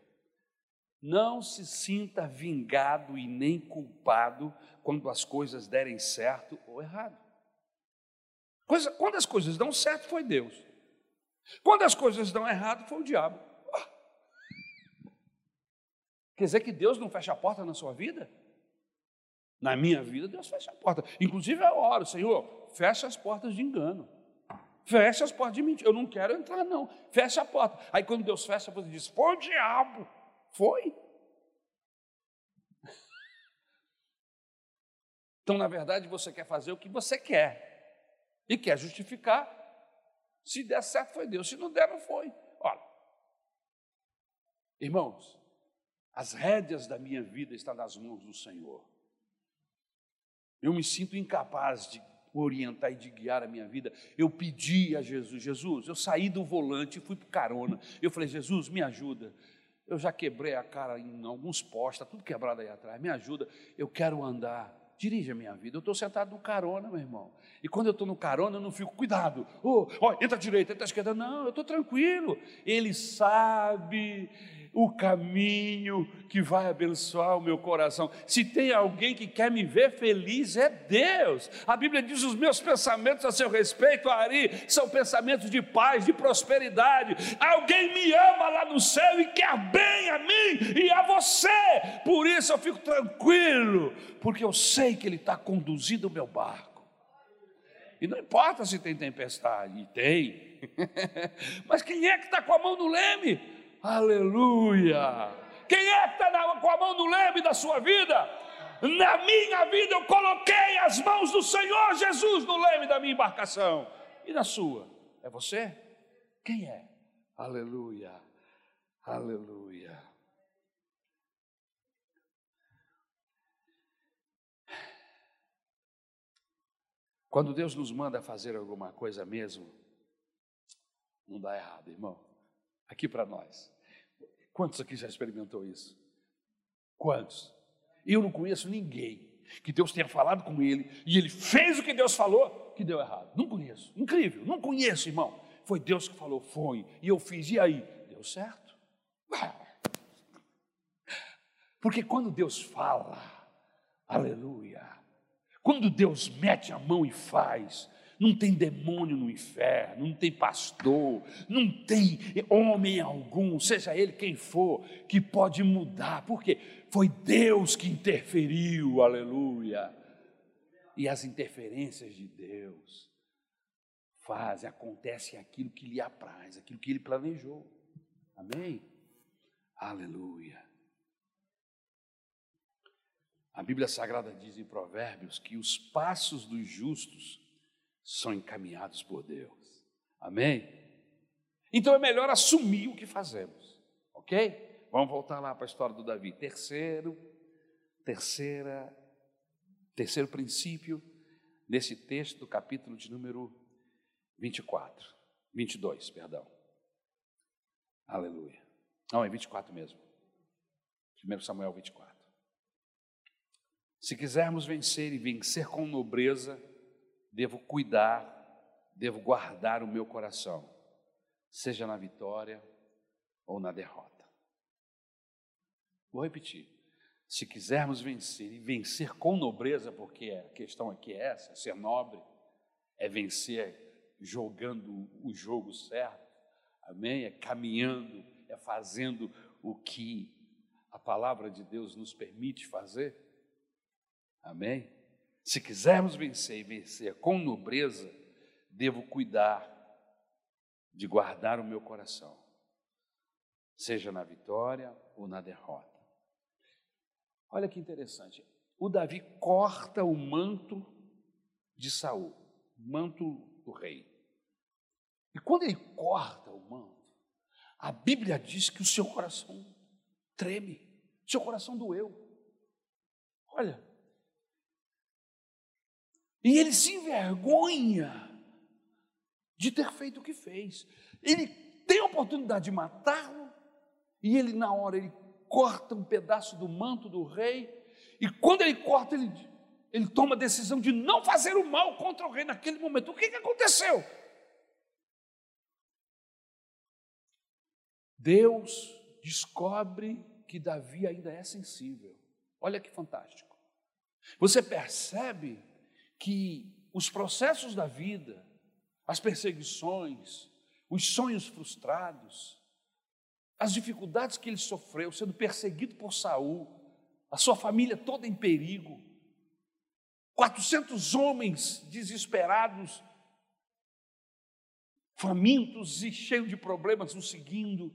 não 1.03 1.43
se 1.43 1.67
sinta 1.67 2.27
vingado 2.27 3.19
e 3.19 3.27
nem 3.27 3.61
culpado 3.61 4.55
quando 4.83 5.11
as 5.11 5.23
coisas 5.25 5.67
derem 5.67 5.99
certo 5.99 6.59
ou 6.67 6.81
errado. 6.81 7.19
Quando 8.67 9.17
as 9.17 9.27
coisas 9.27 9.59
dão 9.59 9.71
certo, 9.71 10.09
foi 10.09 10.25
Deus. 10.25 10.55
Quando 11.63 11.83
as 11.83 11.95
coisas 11.95 12.33
dão 12.33 12.49
errado, 12.49 12.89
foi 12.89 13.01
o 13.01 13.05
diabo. 13.05 13.39
Quer 16.37 16.45
dizer 16.45 16.61
que 16.61 16.73
Deus 16.73 16.99
não 16.99 17.09
fecha 17.09 17.33
a 17.33 17.37
porta 17.37 17.65
na 17.65 17.75
sua 17.75 17.93
vida? 17.93 18.31
Na 19.61 19.77
minha 19.77 20.03
vida, 20.03 20.29
Deus 20.29 20.49
fecha 20.49 20.71
a 20.71 20.75
porta. 20.75 21.05
Inclusive, 21.21 21.63
eu 21.65 21.77
oro, 21.77 22.05
Senhor, 22.05 22.69
fecha 22.75 23.07
as 23.07 23.17
portas 23.17 23.55
de 23.55 23.63
engano. 23.63 24.09
Fecha 24.85 25.25
as 25.25 25.33
portas 25.33 25.55
de 25.55 25.63
mentira. 25.63 25.89
Eu 25.89 25.95
não 25.95 26.07
quero 26.07 26.35
entrar, 26.35 26.65
não. 26.65 26.89
Fecha 27.11 27.43
a 27.43 27.45
porta. 27.45 27.79
Aí, 27.93 28.05
quando 28.05 28.25
Deus 28.25 28.45
fecha, 28.45 28.71
você 28.71 28.89
diz: 28.89 29.07
Foi 29.07 29.35
o 29.35 29.39
diabo. 29.39 30.07
Foi. 30.53 30.95
Então, 35.43 35.59
na 35.59 35.69
verdade, 35.69 36.09
você 36.09 36.33
quer 36.33 36.47
fazer 36.47 36.73
o 36.73 36.77
que 36.77 36.89
você 36.89 37.19
quer 37.19 37.75
e 38.49 38.57
quer 38.57 38.79
justificar. 38.79 39.47
Se 40.43 40.63
der 40.63 40.83
certo, 40.83 41.13
foi 41.13 41.27
Deus, 41.27 41.49
se 41.49 41.57
não 41.57 41.71
der, 41.71 41.87
não 41.87 42.01
foi. 42.01 42.33
Olha, 42.61 42.81
irmãos, 44.81 45.39
as 46.15 46.33
rédeas 46.33 46.87
da 46.87 46.99
minha 46.99 47.23
vida 47.23 47.55
estão 47.55 47.75
nas 47.75 47.97
mãos 47.97 48.23
do 48.23 48.33
Senhor. 48.33 48.85
Eu 50.63 50.73
me 50.73 50.83
sinto 50.83 51.17
incapaz 51.17 51.91
de 51.91 52.03
orientar 52.33 52.93
e 52.93 52.97
de 52.97 53.11
guiar 53.11 53.43
a 53.43 53.47
minha 53.47 53.67
vida. 53.69 53.93
Eu 54.17 54.31
pedi 54.31 54.97
a 54.97 55.03
Jesus, 55.03 55.43
Jesus, 55.43 55.89
eu 55.89 55.95
saí 55.95 56.29
do 56.29 56.45
volante 56.45 56.99
e 56.99 57.01
fui 57.01 57.17
para 57.17 57.29
carona. 57.29 57.79
Eu 58.01 58.11
falei, 58.11 58.29
Jesus, 58.29 58.69
me 58.69 58.83
ajuda. 58.83 59.33
Eu 59.87 59.99
já 59.99 60.13
quebrei 60.13 60.55
a 60.55 60.65
cara 60.65 60.99
em 60.99 61.25
alguns 61.25 61.63
postos, 61.63 61.97
está 61.97 62.05
tudo 62.05 62.23
quebrado 62.23 62.61
aí 62.61 62.69
atrás. 62.69 63.01
Me 63.01 63.09
ajuda, 63.09 63.47
eu 63.77 63.89
quero 63.89 64.25
andar 64.25 64.85
dirige 64.97 65.31
a 65.31 65.35
minha 65.35 65.55
vida. 65.55 65.77
Eu 65.77 65.81
estou 65.81 65.95
sentado 65.95 66.31
no 66.31 66.39
carona, 66.39 66.89
meu 66.89 66.99
irmão. 66.99 67.33
E 67.63 67.69
quando 67.69 67.89
eu 67.89 67.93
estou 67.93 68.07
no 68.07 68.17
carona, 68.17 68.57
eu 68.57 68.61
não 68.61 68.73
fico, 68.73 68.95
cuidado, 68.95 69.47
oh, 69.63 69.89
oh, 70.01 70.13
entra 70.15 70.37
à 70.37 70.39
direita, 70.39 70.73
entra 70.73 70.85
à 70.85 70.87
esquerda. 70.87 71.15
Não, 71.15 71.45
eu 71.45 71.49
estou 71.51 71.65
tranquilo. 71.65 72.39
Ele 72.65 72.95
sabe 72.95 74.31
o 74.75 74.91
caminho 74.91 76.07
que 76.29 76.43
vai 76.43 76.67
abençoar 76.67 77.39
o 77.39 77.41
meu 77.41 77.57
coração. 77.57 78.11
Se 78.27 78.45
tem 78.45 78.73
alguém 78.73 79.15
que 79.15 79.27
quer 79.27 79.51
me 79.51 79.65
ver 79.65 79.93
feliz, 79.93 80.57
é 80.57 80.69
Deus. 80.69 81.49
A 81.65 81.77
Bíblia 81.77 82.03
diz: 82.03 82.25
os 82.25 82.35
meus 82.35 82.61
pensamentos 82.61 83.25
a 83.25 83.31
seu 83.31 83.49
respeito, 83.49 84.11
Ari, 84.11 84.51
são 84.67 84.89
pensamentos 84.89 85.49
de 85.49 85.63
paz, 85.63 86.05
de 86.05 86.13
prosperidade. 86.13 87.15
Alguém 87.39 87.95
me 87.95 88.13
ama 88.13 88.49
lá 88.49 88.65
no 88.65 88.81
céu 88.81 89.21
e 89.21 89.27
quer 89.27 89.57
bem 89.71 90.11
a 90.11 90.19
mim 90.19 90.83
e 90.83 90.91
a 90.91 91.03
você. 91.03 91.49
Por 92.05 92.27
isso 92.27 92.53
eu 92.53 92.59
fico 92.59 92.79
tranquilo, 92.79 93.95
porque 94.21 94.45
eu 94.45 94.53
sei 94.53 94.97
que 94.97 95.07
Ele 95.07 95.17
está 95.17 95.37
conduzindo 95.37 96.09
o 96.09 96.11
meu 96.11 96.27
barco. 96.27 96.75
E 98.01 98.09
não 98.09 98.19
importa 98.19 98.65
se 98.65 98.79
tem 98.79 98.97
tempestade, 98.97 99.89
tem. 99.95 100.59
Mas 101.67 101.81
quem 101.81 102.09
é 102.09 102.19
que 102.19 102.25
está 102.25 102.43
com 102.43 102.53
a 102.53 102.59
mão 102.59 102.77
no 102.77 102.89
leme? 102.89 103.54
Aleluia! 103.85 105.31
Quem 105.69 105.79
é 105.79 106.09
que 106.09 106.15
está 106.15 106.59
com 106.59 106.71
a 106.71 106.77
mão 106.79 106.97
no 106.97 107.05
leme 107.05 107.43
da 107.43 107.53
sua 107.53 107.81
vida? 107.81 108.15
Na 108.81 109.19
minha 109.19 109.67
vida 109.67 109.95
eu 109.95 110.07
coloquei 110.07 110.79
as 110.79 110.99
mãos 111.01 111.31
do 111.31 111.43
Senhor 111.43 111.95
Jesus 111.95 112.47
no 112.47 112.57
leme 112.57 112.87
da 112.87 112.99
minha 112.99 113.13
embarcação. 113.13 113.87
E 114.25 114.33
na 114.33 114.43
sua? 114.43 114.89
É 115.23 115.29
você? 115.29 115.77
Quem 116.43 116.65
é? 116.65 116.89
Aleluia! 117.37 118.19
Aleluia! 119.03 120.03
Quando 127.29 127.53
Deus 127.53 127.75
nos 127.75 127.93
manda 127.93 128.23
fazer 128.23 128.57
alguma 128.57 128.93
coisa 128.93 129.27
mesmo, 129.27 129.75
não 131.29 131.39
dá 131.39 131.55
errado, 131.55 131.91
irmão. 131.91 132.34
Aqui 132.95 133.09
para 133.09 133.27
nós. 133.27 133.73
Quantos 134.53 134.81
aqui 134.81 134.95
já 134.95 135.09
experimentou 135.09 135.67
isso? 135.67 135.99
Quantos? 136.97 137.53
Eu 138.07 138.23
não 138.23 138.31
conheço 138.31 138.69
ninguém 138.69 139.29
que 139.65 139.73
Deus 139.73 139.91
tenha 139.91 140.07
falado 140.07 140.45
com 140.45 140.63
ele 140.63 140.89
e 141.05 141.19
ele 141.19 141.29
fez 141.29 141.77
o 141.77 141.83
que 141.83 141.93
Deus 141.93 142.15
falou 142.15 142.73
que 142.77 142.85
deu 142.85 143.01
errado. 143.01 143.33
Não 143.35 143.49
conheço. 143.49 143.93
Incrível. 143.97 144.45
Não 144.47 144.61
conheço, 144.61 145.09
irmão. 145.09 145.45
Foi 145.65 145.81
Deus 145.81 146.07
que 146.07 146.17
falou, 146.17 146.41
foi. 146.41 146.87
E 147.03 147.09
eu 147.09 147.19
fiz. 147.19 147.51
E 147.51 147.59
aí? 147.59 147.85
Deu 148.09 148.23
certo. 148.23 148.79
Porque 151.83 152.05
quando 152.05 152.31
Deus 152.31 152.63
fala, 152.63 153.21
aleluia. 154.07 154.89
Quando 155.65 155.91
Deus 155.91 156.29
mete 156.29 156.73
a 156.73 156.79
mão 156.79 157.05
e 157.05 157.11
faz, 157.11 157.91
não 158.19 158.37
tem 158.37 158.55
demônio 158.55 159.17
no 159.17 159.31
inferno, 159.31 160.07
não 160.07 160.15
tem 160.15 160.31
pastor, 160.31 161.23
não 161.49 161.71
tem 161.85 162.19
homem 162.49 163.01
algum, 163.01 163.59
seja 163.59 163.97
ele 163.97 164.13
quem 164.13 164.37
for, 164.37 164.85
que 165.09 165.21
pode 165.21 165.63
mudar, 165.63 166.25
porque 166.27 166.59
foi 166.91 167.09
Deus 167.09 167.77
que 167.77 167.89
interferiu, 167.89 169.03
aleluia. 169.03 169.95
E 170.97 171.09
as 171.09 171.25
interferências 171.25 172.15
de 172.15 172.29
Deus 172.29 173.11
fazem, 174.21 174.69
acontece 174.69 175.37
aquilo 175.37 175.71
que 175.71 175.87
lhe 175.87 176.01
apraz, 176.01 176.57
aquilo 176.57 176.79
que 176.79 176.91
ele 176.91 177.01
planejou. 177.01 177.71
Amém? 178.37 178.83
Aleluia. 179.77 180.65
A 183.53 183.63
Bíblia 183.63 183.87
Sagrada 183.87 184.33
diz 184.33 184.59
em 184.59 184.65
Provérbios 184.65 185.39
que 185.39 185.57
os 185.57 185.79
passos 185.79 186.45
dos 186.47 186.67
justos 186.67 187.44
são 188.05 188.35
encaminhados 188.35 189.03
por 189.03 189.23
Deus. 189.23 189.83
Amém? 190.21 190.69
Então 191.73 191.95
é 191.95 191.99
melhor 191.99 192.31
assumir 192.31 192.89
o 192.89 192.95
que 192.95 193.07
fazemos, 193.07 193.81
ok? 194.13 194.87
Vamos 194.93 195.11
voltar 195.11 195.41
lá 195.41 195.55
para 195.55 195.65
a 195.65 195.67
história 195.67 195.97
do 195.97 196.05
Davi. 196.05 196.33
Terceiro, 196.33 197.19
terceira, 198.05 198.95
terceiro 199.97 200.29
princípio 200.29 201.03
nesse 201.69 201.97
texto 201.97 202.39
do 202.39 202.47
capítulo 202.47 202.97
de 202.97 203.11
número 203.11 203.53
24, 204.39 205.15
22, 205.53 206.11
perdão. 206.11 206.47
Aleluia. 208.07 208.63
Não, 209.13 209.25
é 209.25 209.29
24 209.29 209.73
mesmo. 209.73 209.99
1 211.25 211.41
Samuel 211.41 211.73
24. 211.73 212.15
Se 213.99 214.15
quisermos 214.15 214.67
vencer 214.67 215.13
e 215.13 215.19
vencer 215.19 215.67
com 215.67 215.87
nobreza, 215.87 216.63
devo 217.35 217.59
cuidar, 217.59 218.25
devo 218.95 219.21
guardar 219.21 219.83
o 219.83 219.89
meu 219.89 220.07
coração, 220.07 220.69
seja 221.51 221.87
na 221.87 221.97
vitória 221.97 222.63
ou 223.45 223.59
na 223.59 223.73
derrota. 223.73 224.25
Vou 226.13 226.23
repetir. 226.23 226.73
Se 227.27 227.45
quisermos 227.45 228.01
vencer 228.01 228.53
e 228.53 228.61
vencer 228.61 229.13
com 229.15 229.37
nobreza, 229.37 229.91
porque 229.91 230.31
a 230.31 230.49
questão 230.51 230.89
aqui 230.91 231.13
é 231.13 231.33
essa, 231.33 231.55
ser 231.57 231.75
nobre, 231.75 232.23
é 232.97 233.09
vencer 233.09 233.83
jogando 234.21 235.11
o 235.21 235.35
jogo 235.35 235.73
certo, 235.73 236.33
amém? 236.85 237.25
É 237.25 237.31
caminhando, 237.33 238.25
é 238.49 238.57
fazendo 238.57 239.33
o 239.61 239.75
que 239.75 240.33
a 240.93 240.99
palavra 240.99 241.51
de 241.51 241.65
Deus 241.65 241.97
nos 241.97 242.15
permite 242.15 242.67
fazer, 242.69 243.17
amém? 244.41 244.89
Se 245.45 245.61
quisermos 245.61 246.17
vencer 246.17 246.59
e 246.59 246.65
vencer 246.65 247.15
com 247.17 247.39
nobreza, 247.39 248.11
devo 248.71 249.03
cuidar 249.03 249.71
de 250.93 251.07
guardar 251.07 251.61
o 251.61 251.65
meu 251.65 251.83
coração, 251.83 252.35
seja 253.77 254.11
na 254.11 254.25
vitória 254.25 254.97
ou 255.15 255.29
na 255.29 255.43
derrota. 255.43 256.01
Olha 257.51 257.69
que 257.69 257.79
interessante. 257.79 258.43
O 258.79 258.89
Davi 258.89 259.21
corta 259.39 260.03
o 260.03 260.17
manto 260.17 260.85
de 261.77 261.91
Saul, 261.91 262.35
manto 262.79 263.37
do 263.67 263.73
rei. 263.73 264.11
E 265.35 265.39
quando 265.39 265.65
ele 265.65 265.77
corta 265.95 266.51
o 266.51 266.71
manto, 266.71 267.05
a 267.79 267.93
Bíblia 267.93 268.39
diz 268.39 268.71
que 268.71 268.81
o 268.81 268.87
seu 268.87 269.05
coração 269.05 269.75
treme, 270.37 270.81
seu 271.27 271.41
coração 271.41 271.77
doeu. 271.77 272.19
Olha. 273.49 273.94
E 276.45 276.59
ele 276.59 276.75
se 276.75 276.93
envergonha 276.93 278.31
de 279.57 279.73
ter 279.73 279.91
feito 279.93 280.21
o 280.21 280.23
que 280.23 280.35
fez. 280.35 280.87
Ele 281.23 281.49
tem 281.87 282.01
a 282.01 282.05
oportunidade 282.05 282.67
de 282.67 282.71
matá-lo, 282.71 283.51
e 284.23 284.37
ele, 284.37 284.53
na 284.53 284.73
hora, 284.73 284.99
ele 284.99 285.11
corta 285.49 285.95
um 285.95 286.05
pedaço 286.05 286.57
do 286.57 286.69
manto 286.69 287.09
do 287.09 287.25
rei, 287.25 287.73
e 288.21 288.29
quando 288.29 288.61
ele 288.61 288.75
corta, 288.75 289.15
ele, 289.15 289.31
ele 289.91 290.07
toma 290.09 290.35
a 290.35 290.39
decisão 290.39 290.79
de 290.79 290.93
não 290.93 291.25
fazer 291.25 291.55
o 291.55 291.65
mal 291.65 291.97
contra 291.97 292.27
o 292.27 292.31
rei 292.31 292.45
naquele 292.45 292.79
momento. 292.79 293.11
O 293.11 293.15
que, 293.15 293.31
que 293.31 293.37
aconteceu? 293.37 294.05
Deus 298.19 298.99
descobre 299.23 300.25
que 300.47 300.59
Davi 300.59 301.07
ainda 301.07 301.33
é 301.33 301.43
sensível. 301.43 302.15
Olha 302.61 302.81
que 302.81 302.91
fantástico. 302.91 303.55
Você 304.39 304.63
percebe 304.63 305.63
que 306.19 306.73
os 306.93 307.11
processos 307.11 307.75
da 307.75 307.87
vida, 307.87 308.45
as 309.07 309.21
perseguições, 309.21 310.51
os 310.89 311.15
sonhos 311.15 311.47
frustrados, 311.49 312.63
as 313.59 313.73
dificuldades 313.73 314.37
que 314.37 314.49
ele 314.49 314.57
sofreu, 314.57 315.11
sendo 315.11 315.33
perseguido 315.33 315.95
por 315.97 316.13
Saul, 316.13 316.81
a 317.31 317.37
sua 317.37 317.57
família 317.57 317.97
toda 317.97 318.27
em 318.27 318.35
perigo, 318.35 319.03
400 320.35 321.15
homens 321.15 321.81
desesperados, 321.91 323.03
famintos 325.17 326.03
e 326.03 326.13
cheios 326.13 326.49
de 326.49 326.57
problemas 326.57 327.15
o 327.15 327.23
seguindo, 327.23 327.95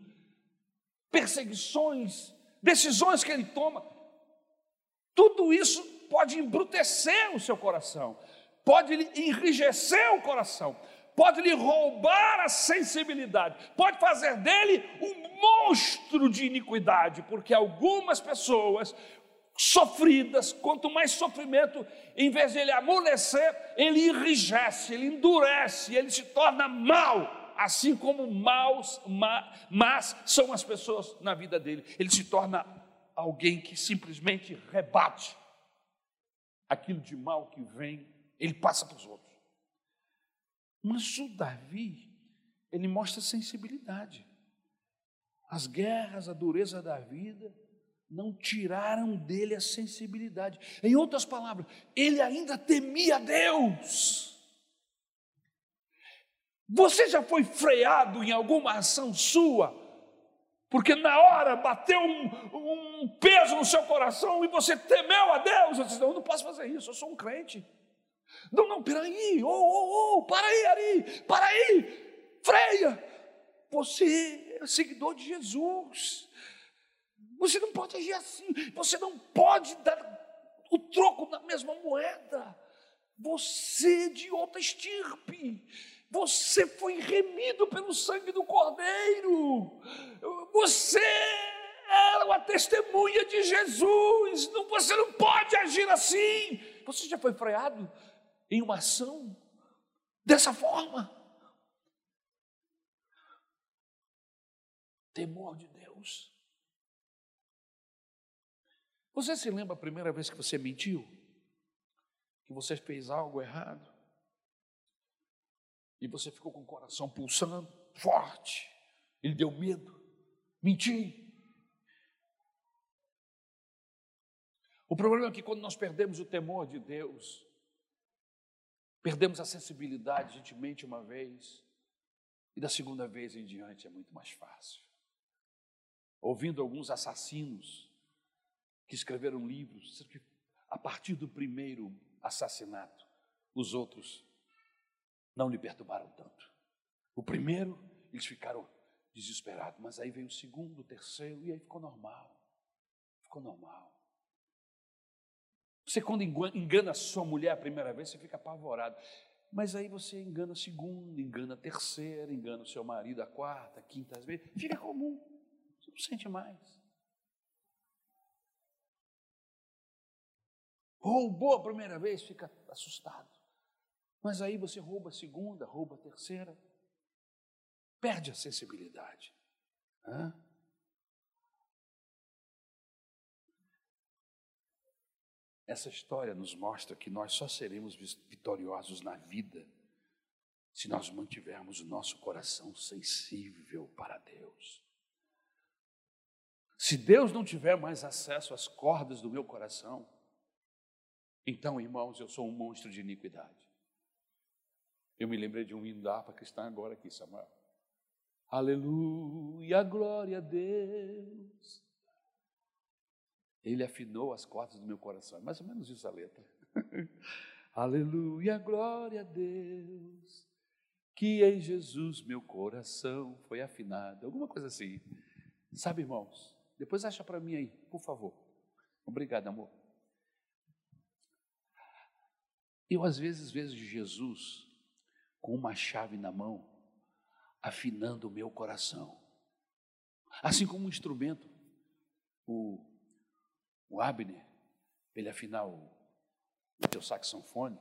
perseguições, 1.11 2.33
decisões 2.61 3.23
que 3.23 3.31
ele 3.31 3.45
toma, 3.45 3.85
tudo 5.13 5.53
isso 5.53 5.98
pode 6.09 6.37
embrutecer 6.37 7.35
o 7.35 7.39
seu 7.39 7.55
coração, 7.55 8.17
pode 8.65 8.93
enrijecer 9.15 10.13
o 10.15 10.21
coração, 10.21 10.75
pode 11.15 11.41
lhe 11.41 11.53
roubar 11.53 12.41
a 12.41 12.49
sensibilidade, 12.49 13.55
pode 13.75 13.99
fazer 13.99 14.37
dele 14.37 14.83
um 15.01 15.67
monstro 15.67 16.29
de 16.29 16.45
iniquidade, 16.45 17.21
porque 17.23 17.53
algumas 17.53 18.19
pessoas 18.19 18.95
sofridas, 19.57 20.53
quanto 20.53 20.89
mais 20.89 21.11
sofrimento, 21.11 21.85
em 22.15 22.29
vez 22.29 22.53
de 22.53 22.59
ele 22.59 22.71
amolecer, 22.71 23.53
ele 23.75 24.07
enrijece, 24.07 24.93
ele 24.93 25.07
endurece, 25.07 25.93
ele 25.93 26.09
se 26.09 26.23
torna 26.23 26.69
mal, 26.69 27.53
assim 27.57 27.93
como 27.93 28.25
maus, 28.31 29.01
mas 29.69 30.15
são 30.25 30.53
as 30.53 30.63
pessoas 30.63 31.13
na 31.19 31.33
vida 31.33 31.59
dele. 31.59 31.83
Ele 31.99 32.09
se 32.09 32.23
torna 32.23 32.65
alguém 33.13 33.59
que 33.59 33.75
simplesmente 33.75 34.57
rebate 34.71 35.35
aquilo 36.69 37.01
de 37.01 37.17
mal 37.17 37.49
que 37.49 37.61
vem, 37.61 38.07
ele 38.39 38.53
passa 38.53 38.85
para 38.85 38.95
os 38.95 39.05
outros. 39.05 39.35
Mas 40.81 41.17
o 41.17 41.27
Davi, 41.35 42.07
ele 42.71 42.87
mostra 42.87 43.19
sensibilidade. 43.19 44.25
As 45.49 45.65
guerras, 45.65 46.29
a 46.29 46.33
dureza 46.33 46.81
da 46.81 46.99
vida, 46.99 47.53
não 48.09 48.33
tiraram 48.33 49.15
dele 49.15 49.55
a 49.55 49.59
sensibilidade. 49.59 50.59
Em 50.81 50.95
outras 50.95 51.25
palavras, 51.25 51.65
ele 51.95 52.21
ainda 52.21 52.57
temia 52.57 53.19
Deus. 53.19 54.29
Você 56.67 57.09
já 57.09 57.23
foi 57.23 57.43
freado 57.43 58.23
em 58.23 58.31
alguma 58.31 58.73
ação 58.73 59.11
sua? 59.13 59.75
Porque 60.69 60.93
na 60.95 61.19
hora 61.19 61.55
bateu 61.55 61.99
um, 61.99 63.01
um 63.01 63.07
peso 63.19 63.55
no 63.55 63.65
seu 63.65 63.83
coração 63.83 64.45
e 64.45 64.47
você 64.47 64.77
temeu 64.77 65.33
a 65.33 65.39
Deus. 65.39 65.77
Você 65.77 65.83
disse: 65.85 65.99
Não, 65.99 66.09
eu 66.09 66.13
não 66.15 66.21
posso 66.21 66.43
fazer 66.43 66.67
isso, 66.67 66.89
eu 66.89 66.93
sou 66.93 67.11
um 67.11 67.15
crente. 67.15 67.65
Não, 68.51 68.67
não, 68.67 68.83
peraí, 68.83 69.43
oh, 69.43 69.47
oh, 69.47 70.17
oh, 70.17 70.23
para 70.23 70.45
aí, 70.45 70.65
Ari, 70.67 71.21
para 71.21 71.45
aí, 71.45 72.39
freia. 72.43 73.03
Você 73.71 74.57
é 74.61 74.67
seguidor 74.67 75.15
de 75.15 75.25
Jesus. 75.25 76.29
Você 77.39 77.59
não 77.59 77.71
pode 77.71 77.95
agir 77.97 78.13
assim. 78.13 78.47
Você 78.75 78.97
não 78.97 79.17
pode 79.17 79.75
dar 79.77 80.19
o 80.69 80.77
troco 80.77 81.27
na 81.27 81.39
mesma 81.39 81.73
moeda. 81.75 82.55
Você 83.17 84.05
é 84.05 84.09
de 84.09 84.31
outra 84.31 84.59
estirpe. 84.59 85.65
Você 86.09 86.65
foi 86.65 86.99
remido 86.99 87.67
pelo 87.67 87.93
sangue 87.93 88.31
do 88.31 88.43
Cordeiro. 88.43 89.79
Você 90.51 90.99
é 90.99 92.23
uma 92.23 92.39
testemunha 92.39 93.25
de 93.25 93.43
Jesus. 93.43 94.47
Você 94.69 94.95
não 94.95 95.13
pode 95.13 95.55
agir 95.55 95.87
assim. 95.89 96.59
Você 96.85 97.07
já 97.07 97.17
foi 97.17 97.33
freado? 97.33 97.89
em 98.49 98.61
uma 98.61 98.77
ação 98.77 99.35
dessa 100.25 100.53
forma. 100.53 101.15
Temor 105.13 105.55
de 105.57 105.67
Deus. 105.67 106.33
Você 109.13 109.35
se 109.35 109.51
lembra 109.51 109.75
a 109.75 109.79
primeira 109.79 110.11
vez 110.11 110.29
que 110.29 110.35
você 110.35 110.57
mentiu? 110.57 111.03
Que 112.47 112.53
você 112.53 112.75
fez 112.75 113.09
algo 113.09 113.41
errado? 113.41 113.88
E 116.01 116.07
você 116.07 116.31
ficou 116.31 116.51
com 116.51 116.61
o 116.61 116.65
coração 116.65 117.09
pulsando 117.09 117.71
forte. 117.93 118.69
Ele 119.21 119.35
deu 119.35 119.51
medo. 119.51 119.99
Mentir. 120.61 121.27
O 124.87 124.95
problema 124.95 125.27
é 125.27 125.31
que 125.31 125.43
quando 125.43 125.61
nós 125.61 125.75
perdemos 125.75 126.19
o 126.19 126.25
temor 126.25 126.65
de 126.65 126.79
Deus, 126.79 127.45
Perdemos 129.01 129.39
a 129.39 129.45
sensibilidade, 129.45 130.33
a 130.33 130.37
gente 130.37 130.53
mente 130.53 130.85
uma 130.85 131.01
vez, 131.01 131.63
e 132.55 132.59
da 132.59 132.67
segunda 132.67 133.07
vez 133.07 133.35
em 133.35 133.45
diante 133.45 133.87
é 133.87 133.89
muito 133.89 134.13
mais 134.13 134.29
fácil. 134.31 134.83
Ouvindo 136.21 136.61
alguns 136.61 136.89
assassinos 136.89 137.89
que 138.85 138.95
escreveram 138.95 139.47
livros, 139.47 140.05
a 140.69 140.77
partir 140.77 141.15
do 141.15 141.29
primeiro 141.29 141.97
assassinato, 142.21 143.05
os 143.55 143.73
outros 143.73 144.25
não 145.35 145.49
lhe 145.49 145.57
perturbaram 145.57 146.09
tanto. 146.11 146.49
O 147.15 147.23
primeiro, 147.23 147.77
eles 148.11 148.25
ficaram 148.25 148.67
desesperados, 149.13 149.79
mas 149.79 149.99
aí 149.99 150.11
veio 150.11 150.27
o 150.27 150.31
segundo, 150.31 150.79
o 150.79 150.83
terceiro, 150.83 151.43
e 151.43 151.51
aí 151.51 151.59
ficou 151.59 151.81
normal. 151.81 152.39
Ficou 153.23 153.41
normal. 153.41 153.93
Você, 155.85 156.01
quando 156.01 156.21
engana 156.21 156.93
sua 156.93 157.25
mulher 157.25 157.51
a 157.51 157.57
primeira 157.57 157.91
vez, 157.91 158.09
você 158.09 158.17
fica 158.19 158.35
apavorado. 158.35 158.95
Mas 159.51 159.75
aí 159.75 159.87
você 159.87 160.21
engana 160.21 160.53
a 160.53 160.55
segunda, 160.55 161.19
engana 161.19 161.55
a 161.55 161.57
terceira, 161.57 162.31
engana 162.31 162.61
o 162.61 162.67
seu 162.67 162.83
marido 162.83 163.23
a 163.23 163.25
quarta, 163.25 163.79
a 163.79 163.83
quinta 163.83 164.19
vez. 164.19 164.41
Fica 164.55 164.77
comum. 164.77 165.19
Você 165.79 165.89
não 165.89 165.97
sente 165.97 166.29
mais. 166.29 166.79
Roubou 170.99 171.55
a 171.55 171.63
primeira 171.63 171.97
vez, 171.97 172.21
fica 172.21 172.51
assustado. 172.69 173.38
Mas 174.21 174.41
aí 174.41 174.57
você 174.57 174.79
rouba 174.79 175.09
a 175.09 175.13
segunda, 175.13 175.65
rouba 175.65 175.95
a 175.95 175.97
terceira. 175.97 176.57
Perde 178.01 178.31
a 178.31 178.35
sensibilidade. 178.35 179.33
Hã? 180.05 180.33
Essa 185.65 185.89
história 185.89 186.33
nos 186.33 186.55
mostra 186.55 186.95
que 186.95 187.09
nós 187.09 187.33
só 187.33 187.47
seremos 187.47 187.95
vitoriosos 188.27 189.01
na 189.01 189.15
vida 189.17 189.67
se 190.73 190.87
nós 190.87 191.09
mantivermos 191.09 191.79
o 191.79 191.85
nosso 191.85 192.17
coração 192.19 192.73
sensível 192.75 193.87
para 193.95 194.17
Deus. 194.17 194.83
Se 196.77 196.97
Deus 196.97 197.31
não 197.31 197.43
tiver 197.43 197.75
mais 197.75 198.03
acesso 198.03 198.53
às 198.53 198.67
cordas 198.67 199.21
do 199.21 199.29
meu 199.29 199.43
coração, 199.43 200.07
então, 201.45 201.79
irmãos, 201.79 202.19
eu 202.19 202.27
sou 202.27 202.47
um 202.47 202.51
monstro 202.51 202.89
de 202.89 203.01
iniquidade. 203.01 203.68
Eu 205.19 205.27
me 205.27 205.35
lembrei 205.35 205.65
de 205.65 205.75
um 205.75 205.85
hino 205.85 206.01
da 206.01 206.15
harpa 206.15 206.31
cristã 206.31 206.63
agora 206.63 206.93
aqui, 206.93 207.11
Samuel. 207.11 207.45
Aleluia, 208.47 209.83
glória 209.83 210.37
a 210.37 210.41
Deus. 210.41 211.83
Ele 213.63 213.83
afinou 213.83 214.31
as 214.31 214.45
cordas 214.45 214.79
do 214.79 214.87
meu 214.87 214.97
coração. 214.97 215.37
É 215.37 215.41
mais 215.41 215.59
ou 215.59 215.67
menos 215.67 215.89
isso 215.89 216.07
a 216.07 216.11
letra. 216.11 216.43
Aleluia, 217.75 218.57
glória 218.57 219.21
a 219.21 219.23
Deus. 219.23 220.47
Que 221.15 221.43
em 221.43 221.59
Jesus 221.59 222.21
meu 222.23 222.41
coração 222.41 223.37
foi 223.49 223.59
afinado. 223.59 224.25
Alguma 224.25 224.47
coisa 224.47 224.67
assim. 224.67 225.01
Sabe, 225.73 226.01
irmãos? 226.01 226.57
Depois 226.77 227.03
acha 227.03 227.25
para 227.25 227.41
mim 227.41 227.55
aí, 227.55 227.67
por 227.91 227.99
favor. 227.99 228.33
Obrigado, 229.05 229.47
amor. 229.47 229.69
Eu 232.89 233.03
às 233.03 233.19
vezes 233.19 233.51
vejo 233.51 233.75
Jesus 233.75 234.68
com 235.41 235.55
uma 235.55 235.75
chave 235.75 236.17
na 236.17 236.31
mão, 236.31 236.67
afinando 237.61 238.27
o 238.27 238.31
meu 238.31 238.49
coração. 238.49 239.19
Assim 240.43 240.65
como 240.65 240.85
um 240.85 240.89
instrumento, 240.89 241.49
o, 242.45 242.85
o 243.89 244.01
Abner, 244.01 244.45
ele 245.15 245.29
afinar 245.29 245.65
o, 245.65 245.89
o 246.83 246.87
teu 246.87 247.01
saxofone, 247.01 247.79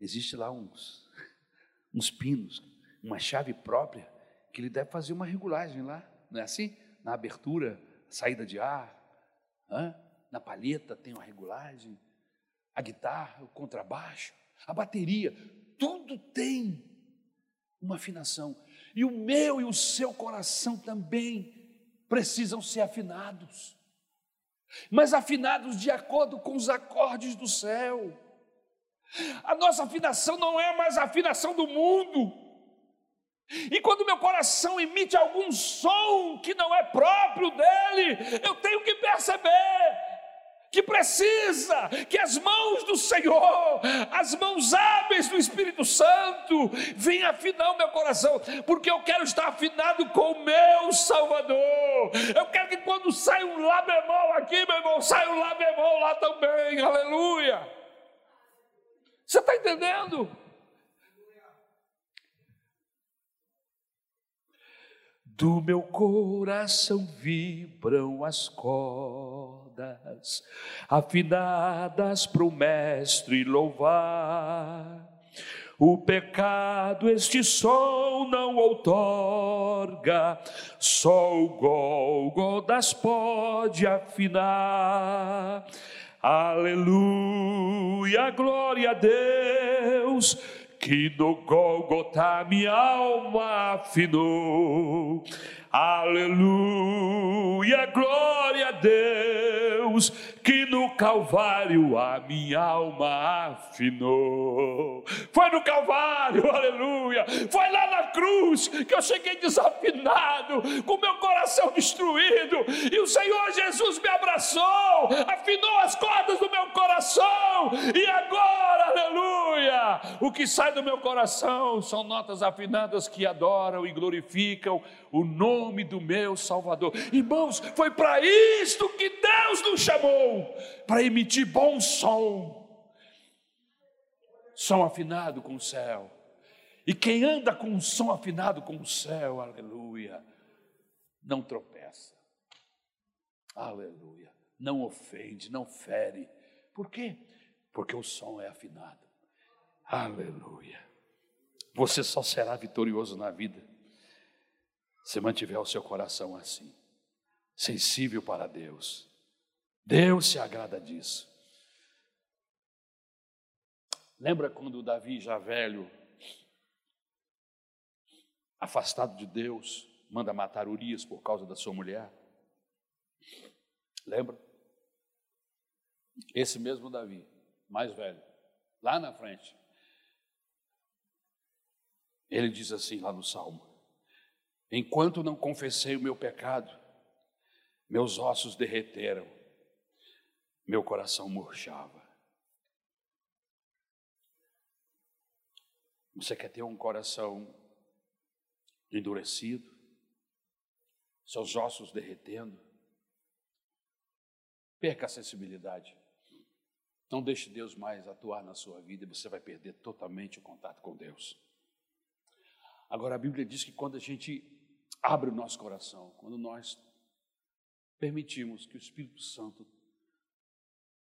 existe 0.00 0.36
lá 0.36 0.50
uns, 0.50 1.08
uns 1.94 2.10
pinos, 2.10 2.62
uma 3.02 3.18
chave 3.18 3.52
própria, 3.52 4.10
que 4.52 4.60
ele 4.60 4.70
deve 4.70 4.90
fazer 4.90 5.12
uma 5.12 5.26
regulagem 5.26 5.82
lá, 5.82 6.08
não 6.30 6.40
é 6.40 6.44
assim? 6.44 6.76
Na 7.04 7.14
abertura, 7.14 7.80
saída 8.08 8.44
de 8.44 8.58
ar, 8.58 8.96
na 10.30 10.40
palheta 10.40 10.96
tem 10.96 11.12
uma 11.12 11.22
regulagem, 11.22 11.98
a 12.74 12.80
guitarra, 12.80 13.42
o 13.42 13.48
contrabaixo 13.48 14.32
a 14.66 14.74
bateria, 14.74 15.32
tudo 15.78 16.18
tem 16.18 16.84
uma 17.80 17.96
afinação. 17.96 18.56
E 18.94 19.04
o 19.04 19.10
meu 19.10 19.60
e 19.60 19.64
o 19.64 19.72
seu 19.72 20.12
coração 20.12 20.76
também 20.76 21.54
precisam 22.08 22.60
ser 22.60 22.80
afinados. 22.80 23.76
Mas 24.90 25.14
afinados 25.14 25.80
de 25.80 25.90
acordo 25.90 26.38
com 26.40 26.54
os 26.56 26.68
acordes 26.68 27.34
do 27.34 27.46
céu. 27.46 28.16
A 29.42 29.54
nossa 29.54 29.84
afinação 29.84 30.36
não 30.36 30.60
é 30.60 30.76
mais 30.76 30.98
a 30.98 31.04
afinação 31.04 31.54
do 31.54 31.66
mundo. 31.66 32.32
E 33.50 33.80
quando 33.80 34.04
meu 34.04 34.18
coração 34.18 34.78
emite 34.78 35.16
algum 35.16 35.50
som 35.50 36.38
que 36.38 36.54
não 36.54 36.74
é 36.74 36.82
próprio 36.82 37.50
dele, 37.50 38.40
eu 38.42 38.54
tenho 38.56 38.84
que 38.84 38.94
perceber 38.96 40.07
que 40.70 40.82
precisa 40.82 41.88
que 42.08 42.18
as 42.18 42.38
mãos 42.38 42.84
do 42.84 42.96
Senhor, 42.96 43.80
as 44.12 44.34
mãos 44.34 44.74
hábeis 44.74 45.28
do 45.28 45.36
Espírito 45.36 45.84
Santo, 45.84 46.70
venham 46.96 47.30
afinar 47.30 47.72
o 47.72 47.78
meu 47.78 47.88
coração, 47.88 48.40
porque 48.66 48.90
eu 48.90 49.00
quero 49.02 49.24
estar 49.24 49.48
afinado 49.48 50.06
com 50.10 50.32
o 50.32 50.44
meu 50.44 50.92
Salvador. 50.92 52.10
Eu 52.34 52.46
quero 52.46 52.68
que 52.68 52.76
quando 52.78 53.10
sai 53.12 53.44
um 53.44 53.58
Lá 53.68 53.82
bemol 53.82 54.32
aqui, 54.34 54.64
meu 54.66 54.76
irmão, 54.76 55.00
saia 55.00 55.30
um 55.30 55.38
Lá 55.38 55.54
bemol 55.54 56.00
lá 56.00 56.14
também, 56.14 56.80
aleluia. 56.80 57.68
Você 59.26 59.40
está 59.40 59.54
entendendo? 59.56 60.28
Do 65.38 65.62
meu 65.62 65.80
coração 65.82 67.06
vibram 67.20 68.24
as 68.24 68.48
cordas, 68.48 70.42
afinadas 70.88 72.26
para 72.26 72.42
o 72.42 72.50
Mestre 72.50 73.44
louvar. 73.44 75.08
O 75.78 75.96
pecado 75.98 77.08
este 77.08 77.44
som 77.44 78.26
não 78.28 78.56
outorga, 78.56 80.40
só 80.76 81.32
o 81.40 81.50
Golgotas 81.50 82.92
pode 82.92 83.86
afinar. 83.86 85.64
Aleluia, 86.20 87.48
glória 88.32 88.90
a 88.90 88.94
Deus 88.94 90.57
que 90.88 91.12
no 91.18 91.34
Golgotá 91.34 92.46
minha 92.48 92.72
alma 92.72 93.74
afinou. 93.74 95.22
Aleluia, 95.70 97.04
glória 97.92 98.68
a 98.68 98.72
Deus, 98.72 99.57
que 100.42 100.66
no 100.66 100.90
Calvário 100.90 101.98
a 101.98 102.20
minha 102.20 102.60
alma 102.60 103.48
afinou. 103.48 105.04
Foi 105.32 105.50
no 105.50 105.62
Calvário, 105.62 106.48
aleluia. 106.54 107.24
Foi 107.50 107.70
lá 107.70 107.86
na 107.90 108.02
cruz 108.08 108.68
que 108.68 108.94
eu 108.94 109.02
cheguei 109.02 109.36
desafinado, 109.36 110.62
com 110.84 110.98
meu 110.98 111.14
coração 111.16 111.72
destruído, 111.74 112.64
e 112.92 113.00
o 113.00 113.06
Senhor 113.06 113.52
Jesus 113.52 113.98
me 114.00 114.08
abraçou, 114.08 115.08
afinou 115.26 115.78
as 115.78 115.94
cordas 115.94 116.38
do 116.38 116.50
meu 116.50 116.66
coração, 116.66 117.70
e 117.94 118.06
agora, 118.06 118.84
aleluia, 118.90 120.00
o 120.20 120.30
que 120.30 120.46
sai 120.46 120.72
do 120.72 120.82
meu 120.82 120.98
coração 120.98 121.80
são 121.82 122.04
notas 122.04 122.42
afinadas 122.42 123.08
que 123.08 123.26
adoram 123.26 123.86
e 123.86 123.92
glorificam 123.92 124.82
o 125.10 125.24
nome 125.24 125.84
do 125.84 126.00
meu 126.00 126.36
Salvador. 126.36 126.92
Irmãos, 127.12 127.58
foi 127.74 127.90
para 127.90 128.20
isto 128.20 128.88
que 128.90 129.08
Deus 129.08 129.62
nos 129.62 129.80
chamou 129.80 130.54
para 130.86 131.02
emitir 131.02 131.46
bom 131.46 131.80
som, 131.80 132.66
som 134.54 134.84
afinado 134.84 135.42
com 135.42 135.54
o 135.54 135.60
céu. 135.60 136.10
E 136.86 136.94
quem 136.94 137.24
anda 137.24 137.54
com 137.54 137.68
um 137.68 137.80
som 137.80 138.10
afinado 138.10 138.62
com 138.62 138.76
o 138.76 138.86
céu, 138.86 139.40
aleluia, 139.40 140.24
não 141.22 141.42
tropeça, 141.42 142.14
aleluia, 143.54 144.32
não 144.58 144.82
ofende, 144.82 145.50
não 145.50 145.66
fere. 145.66 146.28
Por 146.74 146.90
quê? 146.90 147.16
Porque 147.72 147.94
o 147.94 148.02
som 148.02 148.40
é 148.40 148.48
afinado, 148.48 149.06
aleluia. 149.84 150.82
Você 151.74 152.02
só 152.02 152.22
será 152.22 152.56
vitorioso 152.56 153.16
na 153.16 153.30
vida 153.30 153.67
se 155.08 155.22
mantiver 155.22 155.58
o 155.58 155.64
seu 155.64 155.82
coração 155.82 156.36
assim, 156.36 156.70
sensível 157.56 158.22
para 158.22 158.46
Deus. 158.46 159.08
Deus 159.82 160.26
se 160.26 160.38
agrada 160.38 160.78
disso. 160.78 161.26
Lembra 164.20 164.50
quando 164.50 164.82
Davi, 164.82 165.18
já 165.18 165.38
velho, 165.38 165.90
afastado 168.60 169.16
de 169.16 169.24
Deus, 169.24 169.88
manda 170.10 170.34
matar 170.34 170.68
Urias 170.68 171.06
por 171.06 171.22
causa 171.22 171.46
da 171.46 171.56
sua 171.56 171.72
mulher? 171.72 172.12
Lembra? 174.06 174.38
Esse 176.34 176.58
mesmo 176.58 176.90
Davi, 176.90 177.26
mais 177.66 177.96
velho, 177.96 178.22
lá 178.82 179.00
na 179.00 179.10
frente, 179.14 179.56
ele 182.28 182.50
diz 182.50 182.72
assim 182.72 183.00
lá 183.00 183.10
no 183.10 183.24
Salmo: 183.24 183.67
Enquanto 184.70 185.22
não 185.22 185.34
confessei 185.34 185.96
o 185.96 186.00
meu 186.00 186.14
pecado, 186.14 186.70
meus 187.88 188.18
ossos 188.18 188.54
derreteram, 188.54 189.26
meu 190.66 190.84
coração 190.84 191.28
murchava. 191.28 192.06
Você 196.14 196.36
quer 196.36 196.50
ter 196.50 196.62
um 196.62 196.76
coração 196.76 197.54
endurecido, 198.92 199.72
seus 201.24 201.56
ossos 201.56 201.90
derretendo? 201.92 202.60
Perca 204.78 205.06
a 205.06 205.08
sensibilidade. 205.08 205.96
Não 207.10 207.22
deixe 207.22 207.48
Deus 207.48 207.74
mais 207.74 208.06
atuar 208.06 208.42
na 208.42 208.54
sua 208.54 208.82
vida 208.82 209.04
e 209.04 209.08
você 209.08 209.28
vai 209.28 209.40
perder 209.40 209.72
totalmente 209.74 210.38
o 210.38 210.42
contato 210.42 210.82
com 210.82 210.94
Deus. 210.94 211.40
Agora 212.90 213.14
a 213.14 213.18
Bíblia 213.18 213.46
diz 213.46 213.64
que 213.64 213.72
quando 213.72 213.96
a 213.96 214.00
gente 214.00 214.57
abre 215.02 215.30
o 215.30 215.34
nosso 215.34 215.58
coração, 215.58 216.10
quando 216.18 216.36
nós 216.36 216.78
permitimos 217.98 218.66
que 218.66 218.76
o 218.76 218.78
Espírito 218.78 219.20
Santo 219.20 219.66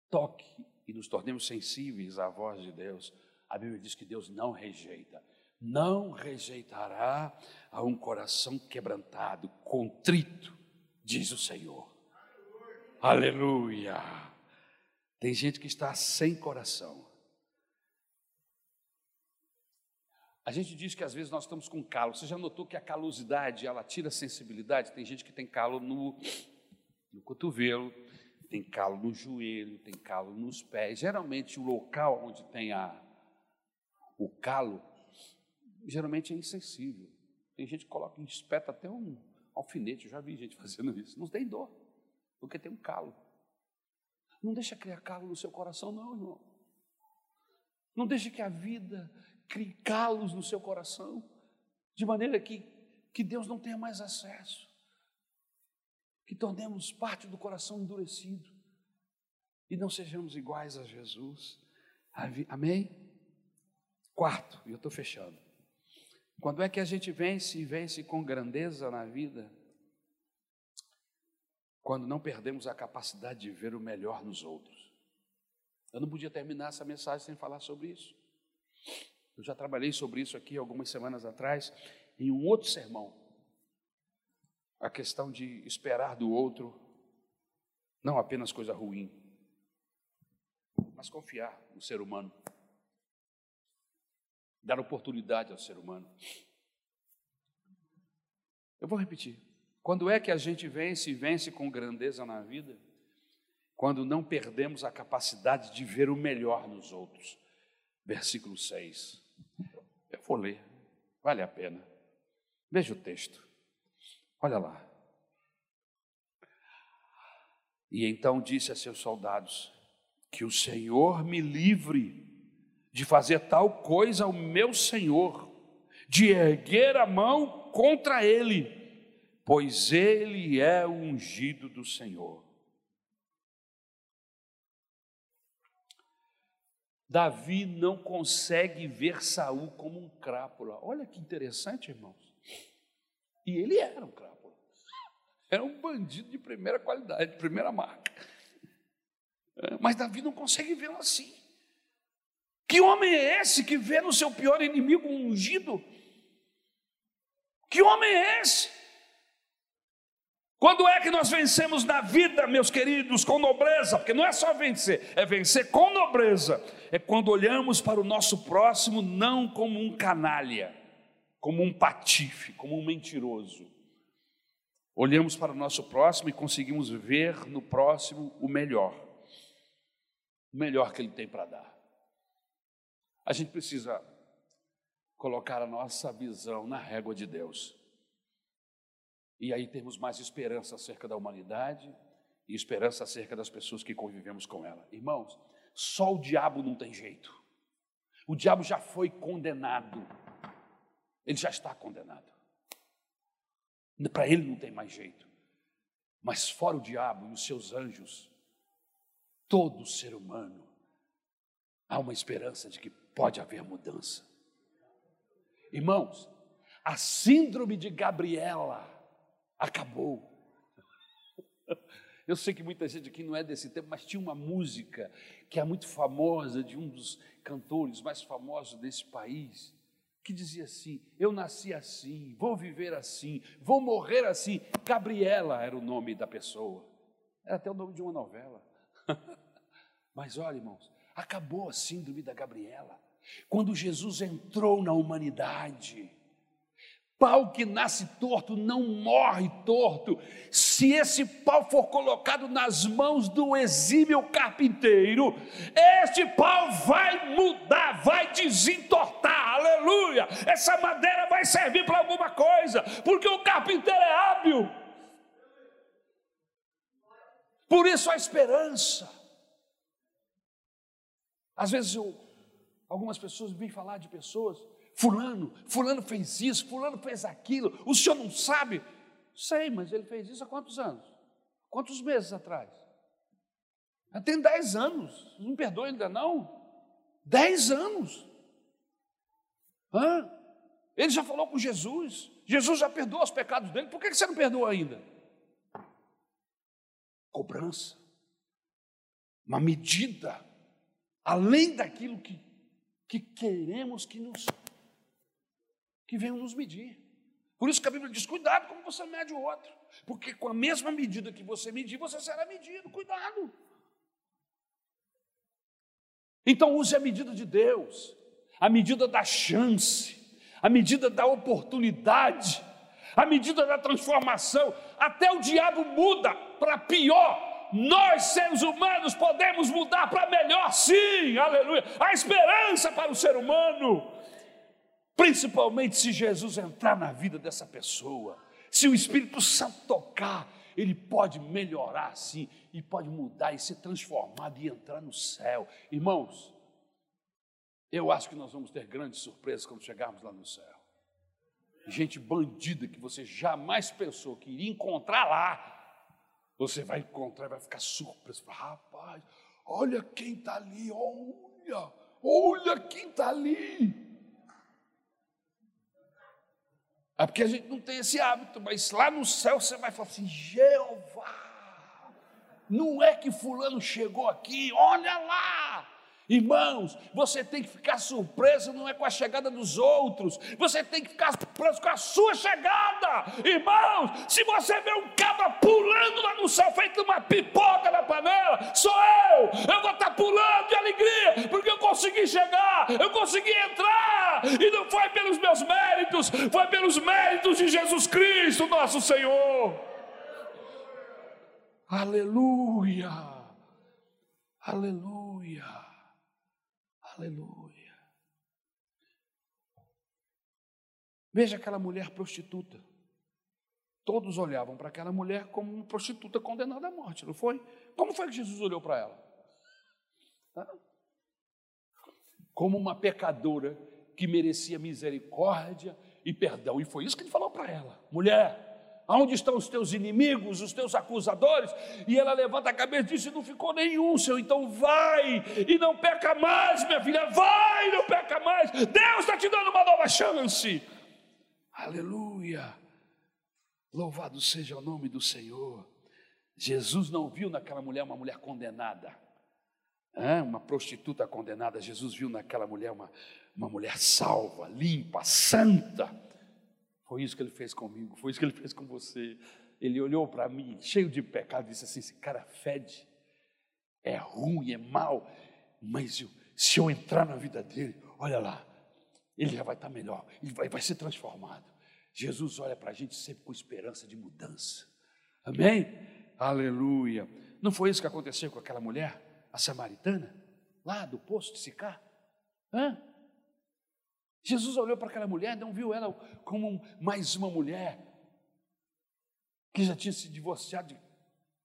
toque 0.10 0.46
e 0.88 0.94
nos 0.94 1.08
tornemos 1.08 1.46
sensíveis 1.46 2.18
à 2.18 2.30
voz 2.30 2.62
de 2.62 2.72
Deus, 2.72 3.14
a 3.50 3.58
Bíblia 3.58 3.80
diz 3.80 3.96
que 3.96 4.06
Deus 4.06 4.30
não 4.30 4.52
rejeita, 4.52 5.24
não 5.60 6.12
rejeitará 6.12 7.38
a 7.72 7.84
um 7.84 7.96
coração 7.96 8.58
quebrantado, 8.58 9.50
contrito, 9.64 10.58
diz 11.04 11.32
o 11.32 11.38
Senhor. 11.38 11.92
Aleluia. 13.02 13.98
Tem 15.20 15.34
gente 15.34 15.60
que 15.60 15.68
está 15.68 15.94
sem 15.94 16.36
coração. 16.36 17.09
A 20.50 20.52
gente 20.52 20.76
diz 20.76 20.96
que 20.96 21.04
às 21.04 21.14
vezes 21.14 21.30
nós 21.30 21.44
estamos 21.44 21.70
com 21.70 21.84
calo. 21.84 22.16
Você 22.16 22.26
já 22.26 22.36
notou 22.36 22.66
que 22.66 22.76
a 22.76 22.82
calosidade, 22.82 23.68
ela 23.68 23.84
tira 23.84 24.08
a 24.08 24.12
sensibilidade? 24.12 24.92
Tem 24.94 25.06
gente 25.06 25.24
que 25.24 25.32
tem 25.32 25.46
calo 25.46 25.80
no, 25.80 26.18
no 27.14 27.22
cotovelo, 27.22 27.94
tem 28.50 28.64
calo 28.64 28.98
no 28.98 29.14
joelho, 29.14 29.78
tem 29.78 29.94
calo 29.94 30.34
nos 30.34 30.64
pés. 30.64 30.98
Geralmente 30.98 31.60
o 31.60 31.64
local 31.64 32.26
onde 32.26 32.44
tem 32.46 32.72
a, 32.72 33.00
o 34.18 34.28
calo, 34.28 34.82
geralmente 35.86 36.34
é 36.34 36.36
insensível. 36.36 37.08
Tem 37.56 37.68
gente 37.68 37.86
que 37.86 37.92
coloca, 37.92 38.20
espeta 38.24 38.72
até 38.72 38.90
um 38.90 39.22
alfinete, 39.54 40.06
eu 40.06 40.12
já 40.12 40.20
vi 40.20 40.36
gente 40.36 40.58
fazendo 40.58 41.00
isso. 41.00 41.20
Não 41.20 41.28
tem 41.28 41.48
dor, 41.48 41.70
porque 42.40 42.58
tem 42.58 42.72
um 42.72 42.78
calo. 42.78 43.16
Não 44.42 44.56
deixa 44.56 44.76
criar 44.76 45.00
calo 45.02 45.28
no 45.28 45.36
seu 45.36 45.52
coração, 45.52 45.92
não, 45.92 46.12
irmão. 46.16 46.42
Não 47.96 48.08
deixe 48.08 48.32
que 48.32 48.42
a 48.42 48.50
vida 48.50 49.12
crie 49.50 49.74
calos 49.84 50.34
no 50.34 50.42
seu 50.42 50.62
coração, 50.62 51.28
de 51.94 52.06
maneira 52.06 52.40
que, 52.40 52.66
que 53.14 53.26
Deus 53.26 53.48
não 53.48 53.60
tenha 53.60 53.78
mais 53.78 54.00
acesso 54.00 54.70
que 56.30 56.36
tornemos 56.36 56.92
parte 56.92 57.26
do 57.26 57.40
coração 57.40 57.82
endurecido 57.82 58.48
e 59.68 59.76
não 59.76 59.90
sejamos 59.90 60.36
iguais 60.36 60.78
a 60.78 60.84
Jesus. 60.84 61.60
Amém? 62.48 62.96
Quarto, 64.14 64.62
e 64.68 64.70
eu 64.70 64.76
estou 64.76 64.92
fechando. 64.92 65.36
Quando 66.40 66.62
é 66.62 66.70
que 66.70 66.80
a 66.80 66.86
gente 66.86 67.12
vence 67.12 67.58
e 67.58 67.66
vence 67.66 68.04
com 68.04 68.24
grandeza 68.24 68.92
na 68.92 69.06
vida? 69.06 69.52
Quando 71.82 72.06
não 72.06 72.20
perdemos 72.20 72.68
a 72.68 72.76
capacidade 72.76 73.40
de 73.40 73.50
ver 73.50 73.74
o 73.74 73.80
melhor 73.80 74.24
nos 74.24 74.44
outros. 74.44 74.94
Eu 75.92 76.00
não 76.00 76.08
podia 76.08 76.30
terminar 76.30 76.68
essa 76.68 76.86
mensagem 76.86 77.26
sem 77.26 77.36
falar 77.36 77.60
sobre 77.60 77.88
isso. 77.88 78.16
Eu 79.40 79.44
já 79.44 79.56
trabalhei 79.56 79.94
sobre 79.94 80.20
isso 80.20 80.36
aqui 80.36 80.58
algumas 80.58 80.90
semanas 80.90 81.24
atrás, 81.24 81.72
em 82.20 82.30
um 82.30 82.46
outro 82.46 82.68
sermão 82.68 83.18
a 84.82 84.90
questão 84.90 85.32
de 85.32 85.66
esperar 85.66 86.18
do 86.18 86.30
outro 86.30 86.78
não 88.04 88.18
apenas 88.18 88.52
coisa 88.52 88.74
ruim, 88.74 89.10
mas 90.94 91.10
confiar 91.10 91.58
no 91.74 91.82
ser 91.82 92.02
humano, 92.02 92.30
dar 94.62 94.78
oportunidade 94.78 95.54
ao 95.54 95.58
ser 95.58 95.78
humano. 95.78 96.14
Eu 98.82 98.90
vou 98.90 99.00
repetir. 99.00 99.40
Quando 99.82 100.10
é 100.10 100.20
que 100.20 100.32
a 100.32 100.38
gente 100.38 100.68
vence 100.68 101.12
e 101.12 101.14
vence 101.14 101.50
com 101.50 101.72
grandeza 101.72 102.26
na 102.26 102.42
vida? 102.42 102.78
Quando 103.78 104.04
não 104.04 104.22
perdemos 104.22 104.84
a 104.84 104.92
capacidade 104.92 105.74
de 105.74 105.86
ver 105.86 106.10
o 106.10 106.16
melhor 106.18 106.68
nos 106.68 106.92
outros. 106.92 107.40
Versículo 108.06 108.58
6. 108.58 109.29
Eu 110.12 110.22
vou 110.28 110.38
ler, 110.38 110.62
vale 111.24 111.42
a 111.42 111.48
pena. 111.48 111.84
Veja 112.72 112.94
o 112.94 112.96
texto. 112.96 113.44
Olha 114.42 114.58
lá. 114.58 114.86
E 117.92 118.06
então 118.06 118.40
disse 118.40 118.72
a 118.72 118.76
seus 118.76 119.00
soldados: 119.00 119.74
Que 120.32 120.44
o 120.44 120.52
Senhor 120.52 121.24
me 121.24 121.42
livre 121.42 122.28
de 122.92 123.06
fazer 123.06 123.40
tal 123.42 123.82
coisa 123.82 124.26
ao 124.26 124.34
meu 124.34 124.74
Senhor, 124.74 125.50
de 126.08 126.30
erguer 126.30 126.98
a 126.98 127.06
mão 127.06 127.72
contra 127.72 128.26
ele, 128.26 128.66
pois 129.46 129.92
ele 129.92 130.60
é 130.60 130.86
o 130.86 130.92
ungido 130.92 131.70
do 131.70 131.86
Senhor. 131.86 132.49
Davi 137.10 137.66
não 137.66 137.98
consegue 137.98 138.86
ver 138.86 139.24
Saul 139.24 139.72
como 139.72 140.00
um 140.00 140.10
crápula. 140.20 140.78
Olha 140.84 141.08
que 141.08 141.20
interessante, 141.20 141.90
irmãos. 141.90 142.32
E 143.46 143.58
ele 143.58 143.80
era 143.80 144.06
um 144.06 144.12
crápula. 144.12 144.54
Era 145.50 145.64
um 145.64 145.82
bandido 145.82 146.30
de 146.30 146.38
primeira 146.38 146.80
qualidade, 146.80 147.32
de 147.32 147.38
primeira 147.38 147.72
marca. 147.72 148.14
É, 149.58 149.78
mas 149.80 149.96
Davi 149.96 150.22
não 150.22 150.32
consegue 150.32 150.76
vê-lo 150.76 150.98
assim. 150.98 151.34
Que 152.68 152.80
homem 152.80 153.12
é 153.12 153.42
esse 153.42 153.64
que 153.64 153.76
vê 153.76 154.00
no 154.00 154.14
seu 154.14 154.32
pior 154.32 154.62
inimigo 154.62 155.08
um 155.08 155.30
ungido? 155.30 155.84
Que 157.68 157.82
homem 157.82 158.08
é 158.08 158.42
esse? 158.42 158.70
Quando 160.60 160.86
é 160.90 161.00
que 161.00 161.10
nós 161.10 161.30
vencemos 161.30 161.86
na 161.86 162.02
vida, 162.02 162.46
meus 162.46 162.70
queridos, 162.70 163.24
com 163.24 163.40
nobreza? 163.40 163.98
Porque 163.98 164.14
não 164.14 164.26
é 164.26 164.34
só 164.34 164.54
vencer, 164.54 165.14
é 165.16 165.26
vencer 165.26 165.72
com 165.72 165.90
nobreza. 165.94 166.62
É 166.92 167.00
quando 167.00 167.30
olhamos 167.30 167.80
para 167.80 167.98
o 167.98 168.04
nosso 168.04 168.44
próximo 168.44 169.02
não 169.02 169.48
como 169.48 169.80
um 169.80 169.96
canalha, 169.96 170.76
como 171.40 171.64
um 171.64 171.72
patife, 171.72 172.52
como 172.54 172.78
um 172.78 172.84
mentiroso. 172.84 173.72
Olhamos 174.94 175.38
para 175.38 175.54
o 175.54 175.56
nosso 175.56 175.82
próximo 175.86 176.28
e 176.28 176.34
conseguimos 176.34 176.90
ver 176.90 177.46
no 177.46 177.62
próximo 177.62 178.36
o 178.42 178.50
melhor, 178.50 178.94
o 180.52 180.58
melhor 180.58 180.92
que 180.92 181.02
ele 181.02 181.12
tem 181.12 181.26
para 181.26 181.46
dar. 181.46 181.74
A 183.26 183.32
gente 183.32 183.50
precisa 183.50 184.02
colocar 185.16 185.62
a 185.62 185.68
nossa 185.68 186.12
visão 186.12 186.68
na 186.68 186.78
régua 186.78 187.16
de 187.16 187.26
Deus. 187.26 187.79
E 189.40 189.54
aí 189.54 189.68
temos 189.68 189.98
mais 189.98 190.20
esperança 190.20 190.76
acerca 190.76 191.08
da 191.08 191.16
humanidade 191.16 191.94
e 192.48 192.54
esperança 192.54 193.04
acerca 193.04 193.36
das 193.36 193.50
pessoas 193.50 193.84
que 193.84 193.96
convivemos 193.96 194.46
com 194.46 194.66
ela. 194.66 194.86
Irmãos, 194.92 195.40
só 195.74 196.14
o 196.14 196.20
diabo 196.20 196.62
não 196.62 196.76
tem 196.76 196.94
jeito. 196.94 197.34
O 198.28 198.36
diabo 198.36 198.64
já 198.64 198.80
foi 198.80 199.10
condenado. 199.10 200.06
Ele 201.26 201.38
já 201.38 201.50
está 201.50 201.74
condenado. 201.74 202.30
Para 204.12 204.28
ele 204.28 204.44
não 204.44 204.58
tem 204.58 204.72
mais 204.72 204.92
jeito. 204.92 205.28
Mas 206.22 206.50
fora 206.50 206.76
o 206.76 206.82
diabo 206.82 207.30
e 207.30 207.34
os 207.34 207.46
seus 207.46 207.72
anjos, 207.72 208.30
todo 209.48 209.86
ser 209.86 210.14
humano, 210.14 210.68
há 211.88 211.98
uma 211.98 212.12
esperança 212.12 212.70
de 212.70 212.80
que 212.80 212.90
pode 212.90 213.40
haver 213.40 213.64
mudança. 213.64 214.26
Irmãos, 215.72 216.30
a 216.84 216.98
síndrome 216.98 217.78
de 217.78 217.90
Gabriela 217.90 218.99
acabou. 219.60 220.28
Eu 222.26 222.36
sei 222.36 222.54
que 222.54 222.64
muita 222.64 222.88
gente 222.88 223.10
aqui 223.10 223.24
não 223.24 223.36
é 223.36 223.44
desse 223.44 223.70
tempo, 223.70 223.88
mas 223.90 224.06
tinha 224.06 224.20
uma 224.20 224.36
música 224.36 225.12
que 225.50 225.60
é 225.60 225.64
muito 225.64 225.88
famosa, 225.88 226.64
de 226.64 226.78
um 226.78 226.88
dos 226.88 227.20
cantores 227.44 228.02
mais 228.02 228.22
famosos 228.22 228.80
desse 228.80 229.04
país, 229.04 229.76
que 230.24 230.32
dizia 230.32 230.66
assim: 230.66 231.02
Eu 231.20 231.32
nasci 231.32 231.74
assim, 231.74 232.36
vou 232.38 232.56
viver 232.56 232.94
assim, 232.94 233.42
vou 233.62 233.82
morrer 233.82 234.26
assim. 234.26 234.62
Gabriela 234.86 235.62
era 235.64 235.76
o 235.76 235.82
nome 235.82 236.14
da 236.14 236.28
pessoa, 236.28 236.88
era 237.44 237.56
até 237.56 237.70
o 237.70 237.74
nome 237.74 237.94
de 237.94 238.02
uma 238.02 238.14
novela. 238.14 238.64
Mas 240.14 240.38
olha, 240.38 240.58
irmãos, 240.58 240.92
acabou 241.16 241.68
a 241.68 241.74
síndrome 241.74 242.22
da 242.22 242.34
Gabriela. 242.34 243.00
Quando 243.50 243.76
Jesus 243.76 244.22
entrou 244.22 244.84
na 244.84 244.94
humanidade, 244.94 246.12
Pau 247.20 247.52
que 247.52 247.66
nasce 247.66 248.06
torto 248.18 248.56
não 248.56 248.82
morre 248.82 249.52
torto. 249.66 250.18
Se 250.50 250.94
esse 250.94 251.26
pau 251.26 251.70
for 251.70 251.88
colocado 251.88 252.48
nas 252.48 252.86
mãos 252.86 253.28
do 253.28 253.58
exímio 253.58 254.24
carpinteiro, 254.30 255.36
este 256.02 256.26
pau 256.26 256.72
vai 256.88 257.36
mudar, 257.36 258.02
vai 258.04 258.32
desentortar, 258.32 259.56
aleluia. 259.56 260.30
Essa 260.48 260.78
madeira 260.78 261.28
vai 261.28 261.44
servir 261.44 261.86
para 261.86 261.98
alguma 261.98 262.30
coisa, 262.30 262.82
porque 263.04 263.28
o 263.28 263.44
carpinteiro 263.44 264.00
é 264.00 264.14
hábil. 264.14 264.70
Por 267.68 267.86
isso 267.86 268.10
a 268.10 268.16
esperança. 268.16 269.12
Às 271.54 271.72
vezes 271.72 271.94
eu, 271.96 272.18
algumas 272.88 273.18
pessoas 273.18 273.52
vêm 273.52 273.68
falar 273.68 273.98
de 273.98 274.08
pessoas 274.08 274.58
Fulano, 275.00 275.54
Fulano 275.66 276.02
fez 276.02 276.42
isso, 276.42 276.68
Fulano 276.68 276.98
fez 276.98 277.24
aquilo, 277.24 277.82
o 277.86 277.96
senhor 277.96 278.16
não 278.16 278.30
sabe? 278.30 278.84
Sei, 279.34 279.70
mas 279.70 279.94
ele 279.94 280.04
fez 280.04 280.28
isso 280.28 280.44
há 280.44 280.46
quantos 280.46 280.78
anos? 280.78 281.10
Quantos 281.70 282.02
meses 282.02 282.34
atrás? 282.34 282.70
Já 284.14 284.20
tem 284.20 284.42
dez 284.42 284.76
anos, 284.76 285.38
não 285.40 285.56
perdoa 285.56 285.88
ainda 285.88 286.10
não? 286.10 286.54
Dez 287.24 287.72
anos. 287.72 288.28
Hã? 289.94 290.30
Ele 290.98 291.10
já 291.10 291.24
falou 291.24 291.48
com 291.48 291.58
Jesus, 291.58 292.30
Jesus 292.46 292.78
já 292.78 292.90
perdoou 292.90 293.24
os 293.24 293.32
pecados 293.32 293.72
dele, 293.72 293.88
por 293.88 294.02
que 294.02 294.14
você 294.14 294.28
não 294.28 294.36
perdoa 294.36 294.70
ainda? 294.70 295.02
Cobrança, 297.32 297.96
uma 299.48 299.62
medida, 299.62 300.46
além 301.24 301.74
daquilo 301.74 302.20
que, 302.20 302.38
que 303.08 303.22
queremos 303.22 304.06
que 304.06 304.20
nos 304.20 304.46
que 306.10 306.18
venham 306.18 306.38
nos 306.38 306.56
medir. 306.56 306.98
Por 307.60 307.70
isso 307.70 307.80
que 307.80 307.88
a 307.88 307.92
Bíblia 307.92 308.12
diz: 308.12 308.26
cuidado 308.26 308.68
como 308.68 308.82
você 308.82 309.06
mede 309.06 309.32
o 309.32 309.40
outro, 309.40 309.72
porque 310.08 310.34
com 310.34 310.48
a 310.50 310.54
mesma 310.54 310.92
medida 310.92 311.32
que 311.32 311.44
você 311.44 311.72
medir, 311.72 311.98
você 311.98 312.20
será 312.20 312.48
medido. 312.48 312.90
Cuidado. 312.90 313.54
Então, 316.44 316.76
use 316.76 316.96
a 316.96 317.00
medida 317.00 317.32
de 317.36 317.46
Deus, 317.46 318.16
a 318.60 318.68
medida 318.70 319.08
da 319.08 319.24
chance, 319.24 320.18
a 320.60 320.68
medida 320.68 321.12
da 321.12 321.28
oportunidade, 321.28 322.66
à 323.16 323.24
medida 323.24 323.64
da 323.68 323.78
transformação, 323.78 324.74
até 324.98 325.32
o 325.32 325.40
diabo 325.40 325.86
muda 325.86 326.34
para 326.60 326.76
pior. 326.76 327.70
Nós, 327.72 328.24
seres 328.24 328.64
humanos, 328.64 329.14
podemos 329.14 329.70
mudar 329.70 330.10
para 330.10 330.28
melhor, 330.28 330.74
sim, 330.74 331.38
aleluia. 331.38 331.84
A 332.00 332.14
esperança 332.14 332.92
para 332.92 333.12
o 333.12 333.16
ser 333.16 333.38
humano, 333.38 334.12
principalmente 335.20 335.98
se 335.98 336.14
Jesus 336.14 336.58
entrar 336.58 336.98
na 336.98 337.12
vida 337.12 337.38
dessa 337.38 337.66
pessoa, 337.66 338.38
se 338.72 338.88
o 338.88 338.96
Espírito 338.96 339.42
Santo 339.42 339.86
tocar, 339.86 340.48
ele 340.78 340.96
pode 340.96 341.40
melhorar 341.40 342.16
sim, 342.16 342.48
e 342.72 342.82
pode 342.82 343.10
mudar 343.10 343.52
e 343.52 343.60
ser 343.60 343.76
transformado 343.76 344.58
e 344.62 344.68
entrar 344.70 345.02
no 345.02 345.12
céu. 345.12 345.68
Irmãos, 345.92 346.56
eu 347.92 348.14
acho 348.14 348.30
que 348.30 348.36
nós 348.36 348.54
vamos 348.54 348.72
ter 348.72 348.86
grandes 348.86 349.20
surpresas 349.20 349.66
quando 349.66 349.84
chegarmos 349.84 350.24
lá 350.24 350.32
no 350.32 350.46
céu 350.46 350.80
gente 351.88 352.20
bandida 352.20 352.88
que 352.88 353.00
você 353.00 353.26
jamais 353.26 353.90
pensou 353.90 354.36
que 354.36 354.52
iria 354.52 354.70
encontrar 354.70 355.28
lá, 355.28 356.06
você 356.56 356.84
vai 356.84 357.00
encontrar 357.00 357.48
e 357.48 357.50
vai 357.50 357.60
ficar 357.60 357.80
surpreso. 357.80 358.44
Rapaz, 358.48 359.24
olha 359.66 360.04
quem 360.04 360.34
está 360.34 360.58
ali, 360.58 360.92
olha, 360.92 361.92
olha 362.22 362.80
quem 362.82 363.10
está 363.10 363.30
ali. 363.30 364.09
É 367.20 367.26
porque 367.26 367.44
a 367.44 367.48
gente 367.48 367.68
não 367.68 367.82
tem 367.82 367.98
esse 367.98 368.18
hábito, 368.22 368.62
mas 368.62 368.92
lá 368.92 369.12
no 369.12 369.26
céu 369.26 369.60
você 369.60 369.76
vai 369.76 369.92
falar 369.92 370.08
assim: 370.08 370.26
Jeová, 370.26 371.36
não 372.70 373.04
é 373.04 373.14
que 373.14 373.30
Fulano 373.30 373.82
chegou 373.82 374.30
aqui, 374.30 374.72
olha 374.74 375.18
lá. 375.20 375.89
Irmãos, 376.30 376.96
você 377.12 377.44
tem 377.44 377.64
que 377.64 377.70
ficar 377.70 377.98
surpreso 377.98 378.72
não 378.72 378.88
é 378.88 378.94
com 378.94 379.04
a 379.04 379.10
chegada 379.10 379.50
dos 379.50 379.80
outros, 379.80 380.40
você 380.60 380.84
tem 380.84 381.02
que 381.02 381.10
ficar 381.10 381.32
surpreso 381.32 381.82
com 381.82 381.90
a 381.90 381.98
sua 381.98 382.36
chegada. 382.36 383.26
Irmãos, 383.44 384.32
se 384.32 384.44
você 384.44 384.80
vê 384.82 384.94
um 384.94 385.10
cabra 385.16 385.50
pulando 385.50 386.22
lá 386.22 386.36
no 386.36 386.48
céu, 386.48 386.72
feito 386.74 387.02
uma 387.02 387.20
pipoca 387.20 387.90
na 387.90 388.04
panela, 388.04 388.76
sou 388.76 388.94
eu, 388.94 389.50
eu 389.74 389.82
vou 389.82 389.90
estar 389.90 390.12
pulando 390.12 390.68
de 390.68 390.76
alegria, 390.76 391.48
porque 391.50 391.72
eu 391.72 391.80
consegui 391.80 392.28
chegar, 392.28 392.86
eu 392.92 393.10
consegui 393.10 393.52
entrar, 393.52 394.42
e 394.62 394.70
não 394.70 394.88
foi 394.88 395.10
pelos 395.10 395.40
meus 395.40 395.64
méritos, 395.64 396.30
foi 396.30 396.68
pelos 396.68 397.00
méritos 397.00 397.58
de 397.58 397.70
Jesus 397.70 398.06
Cristo, 398.06 398.68
nosso 398.68 399.02
Senhor. 399.02 399.74
Aleluia, 401.88 403.10
aleluia. 404.62 405.79
Aleluia. 407.20 407.94
Veja 411.34 411.58
aquela 411.58 411.78
mulher 411.78 412.12
prostituta. 412.12 412.82
Todos 414.06 414.38
olhavam 414.38 414.78
para 414.78 414.88
aquela 414.88 415.12
mulher 415.12 415.48
como 415.48 415.70
uma 415.74 415.86
prostituta 415.86 416.40
condenada 416.40 416.88
à 416.88 416.92
morte, 416.92 417.26
não 417.26 417.34
foi? 417.34 417.60
Como 417.98 418.14
foi 418.14 418.28
que 418.28 418.38
Jesus 418.38 418.62
olhou 418.62 418.80
para 418.80 419.00
ela? 419.00 420.68
Como 422.54 422.78
uma 422.78 422.96
pecadora 422.96 423.78
que 424.16 424.26
merecia 424.26 424.80
misericórdia 424.80 425.98
e 426.24 426.34
perdão. 426.34 426.80
E 426.80 426.86
foi 426.86 427.04
isso 427.04 427.18
que 427.18 427.24
ele 427.24 427.30
falou 427.30 427.52
para 427.52 427.70
ela: 427.70 428.02
mulher, 428.10 428.69
Aonde 429.10 429.34
estão 429.34 429.58
os 429.58 429.68
teus 429.68 429.92
inimigos, 429.92 430.62
os 430.62 430.72
teus 430.72 430.94
acusadores? 430.94 431.74
E 432.08 432.20
ela 432.20 432.32
levanta 432.32 432.70
a 432.70 432.74
cabeça 432.74 433.12
e 433.12 433.18
diz: 433.18 433.26
Não 433.34 433.44
ficou 433.44 433.74
nenhum, 433.74 434.16
Senhor. 434.20 434.38
Então 434.38 434.70
vai 434.70 435.44
e 435.68 435.80
não 435.80 435.98
peca 435.98 436.36
mais, 436.36 436.86
minha 436.86 437.04
filha. 437.04 437.28
Vai 437.32 437.88
e 437.88 437.92
não 437.92 438.06
peca 438.06 438.40
mais. 438.40 438.70
Deus 438.70 439.20
está 439.22 439.36
te 439.36 439.50
dando 439.50 439.72
uma 439.72 439.84
nova 439.84 440.08
chance. 440.08 440.84
Aleluia. 441.74 442.72
Louvado 443.92 444.40
seja 444.40 444.78
o 444.78 444.82
nome 444.82 445.10
do 445.10 445.20
Senhor. 445.20 445.90
Jesus 446.56 447.10
não 447.10 447.28
viu 447.28 447.50
naquela 447.50 447.82
mulher 447.82 448.04
uma 448.04 448.16
mulher 448.16 448.38
condenada, 448.38 449.18
uma 450.46 450.60
prostituta 450.60 451.28
condenada. 451.28 451.82
Jesus 451.82 452.14
viu 452.14 452.30
naquela 452.30 452.68
mulher 452.68 452.92
uma, 452.92 453.10
uma 453.58 453.70
mulher 453.70 453.98
salva, 453.98 454.68
limpa, 454.68 455.24
santa 455.24 456.29
foi 457.10 457.24
isso 457.24 457.36
que 457.36 457.42
ele 457.42 457.50
fez 457.50 457.74
comigo, 457.74 458.16
foi 458.18 458.30
isso 458.30 458.40
que 458.40 458.46
ele 458.46 458.54
fez 458.54 458.72
com 458.72 458.86
você. 458.86 459.36
Ele 459.82 460.00
olhou 460.00 460.28
para 460.28 460.48
mim, 460.48 460.80
cheio 460.80 461.10
de 461.10 461.24
pecado, 461.24 461.66
e 461.66 461.70
disse 461.72 461.84
assim: 461.84 462.00
esse 462.00 462.14
cara 462.20 462.46
fede, 462.46 463.08
é 464.04 464.16
ruim, 464.16 464.72
é 464.72 464.78
mal, 464.78 465.28
mas 465.82 466.22
eu, 466.22 466.30
se 466.56 466.80
eu 466.80 466.90
entrar 466.92 467.26
na 467.26 467.36
vida 467.36 467.64
dele, 467.64 467.96
olha 468.20 468.38
lá, 468.38 468.64
ele 469.36 469.56
já 469.56 469.64
vai 469.64 469.74
estar 469.74 469.90
melhor, 469.90 470.24
ele 470.44 470.54
vai, 470.54 470.70
vai 470.70 470.82
ser 470.82 470.96
transformado. 470.96 471.66
Jesus 472.14 472.60
olha 472.60 472.76
para 472.76 472.92
a 472.92 472.94
gente 472.94 473.16
sempre 473.16 473.44
com 473.44 473.52
esperança 473.52 474.08
de 474.08 474.16
mudança. 474.16 474.86
Amém? 475.44 475.88
Aleluia. 476.38 477.28
Não 477.62 477.72
foi 477.72 477.90
isso 477.90 478.02
que 478.02 478.08
aconteceu 478.08 478.52
com 478.52 478.60
aquela 478.60 478.80
mulher, 478.80 479.48
a 479.52 479.58
samaritana, 479.58 480.36
lá 480.86 481.06
do 481.06 481.18
poço 481.18 481.54
de 481.54 481.60
Sicá? 481.60 482.00
Hã? 482.72 483.02
Jesus 484.44 484.78
olhou 484.78 484.98
para 484.98 485.10
aquela 485.10 485.28
mulher, 485.28 485.56
não 485.56 485.74
viu 485.74 485.94
ela 485.94 486.12
como 486.44 486.82
mais 487.00 487.36
uma 487.36 487.50
mulher 487.50 488.00
que 489.74 489.84
já 489.84 489.96
tinha 489.96 490.14
se 490.14 490.30
divorciado 490.30 490.90
de, 490.90 491.00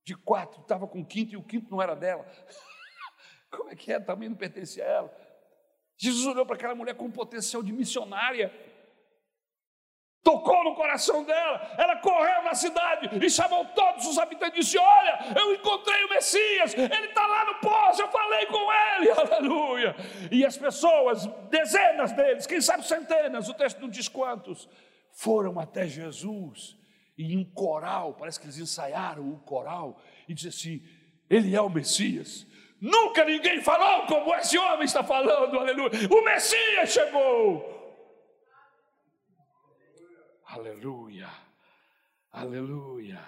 de 0.04 0.16
quatro, 0.16 0.60
estava 0.60 0.86
com 0.86 1.00
o 1.00 1.06
quinto 1.06 1.34
e 1.34 1.36
o 1.36 1.42
quinto 1.42 1.70
não 1.70 1.80
era 1.80 1.94
dela. 1.94 2.26
Como 3.50 3.70
é 3.70 3.76
que 3.76 3.92
é? 3.92 4.00
Também 4.00 4.28
não 4.28 4.36
pertencia 4.36 4.84
a 4.84 4.88
ela. 4.88 5.24
Jesus 5.96 6.26
olhou 6.26 6.44
para 6.44 6.56
aquela 6.56 6.74
mulher 6.74 6.94
com 6.96 7.10
potencial 7.10 7.62
de 7.62 7.72
missionária 7.72 8.52
tocou 10.24 10.64
no 10.64 10.74
coração 10.74 11.22
dela. 11.22 11.74
Ela 11.76 11.96
correu 11.96 12.42
na 12.42 12.54
cidade 12.54 13.10
e 13.24 13.30
chamou 13.30 13.64
todos 13.66 14.06
os 14.06 14.18
habitantes 14.18 14.56
e 14.56 14.60
disse: 14.62 14.78
Olha, 14.78 15.18
eu 15.38 15.54
encontrei 15.54 16.02
o 16.04 16.08
Messias, 16.08 16.74
ele 16.74 17.06
está 17.06 17.26
lá 17.26 17.44
no 17.44 17.54
poço, 17.56 18.00
eu 18.00 18.08
falei 18.08 18.46
com 18.46 18.72
ele, 18.72 19.10
aleluia. 19.12 19.94
E 20.32 20.44
as 20.44 20.56
pessoas, 20.56 21.26
dezenas 21.50 22.10
deles, 22.12 22.46
quem 22.46 22.60
sabe 22.60 22.84
centenas, 22.84 23.48
o 23.48 23.54
texto 23.54 23.80
não 23.80 23.88
diz 23.88 24.08
quantos, 24.08 24.68
foram 25.12 25.60
até 25.60 25.86
Jesus 25.86 26.76
e 27.16 27.34
em 27.34 27.38
um 27.38 27.44
coral, 27.44 28.14
parece 28.14 28.40
que 28.40 28.46
eles 28.46 28.58
ensaiaram 28.58 29.30
o 29.30 29.38
coral, 29.40 30.00
e 30.28 30.34
disse 30.34 30.48
assim: 30.48 30.82
Ele 31.28 31.54
é 31.54 31.60
o 31.60 31.68
Messias. 31.68 32.46
Nunca 32.80 33.24
ninguém 33.24 33.62
falou 33.62 34.06
como 34.06 34.34
esse 34.34 34.58
homem 34.58 34.84
está 34.84 35.02
falando, 35.02 35.58
aleluia. 35.58 35.90
O 36.10 36.22
Messias 36.24 36.90
chegou. 36.90 37.73
Aleluia, 40.54 41.28
aleluia. 42.30 43.20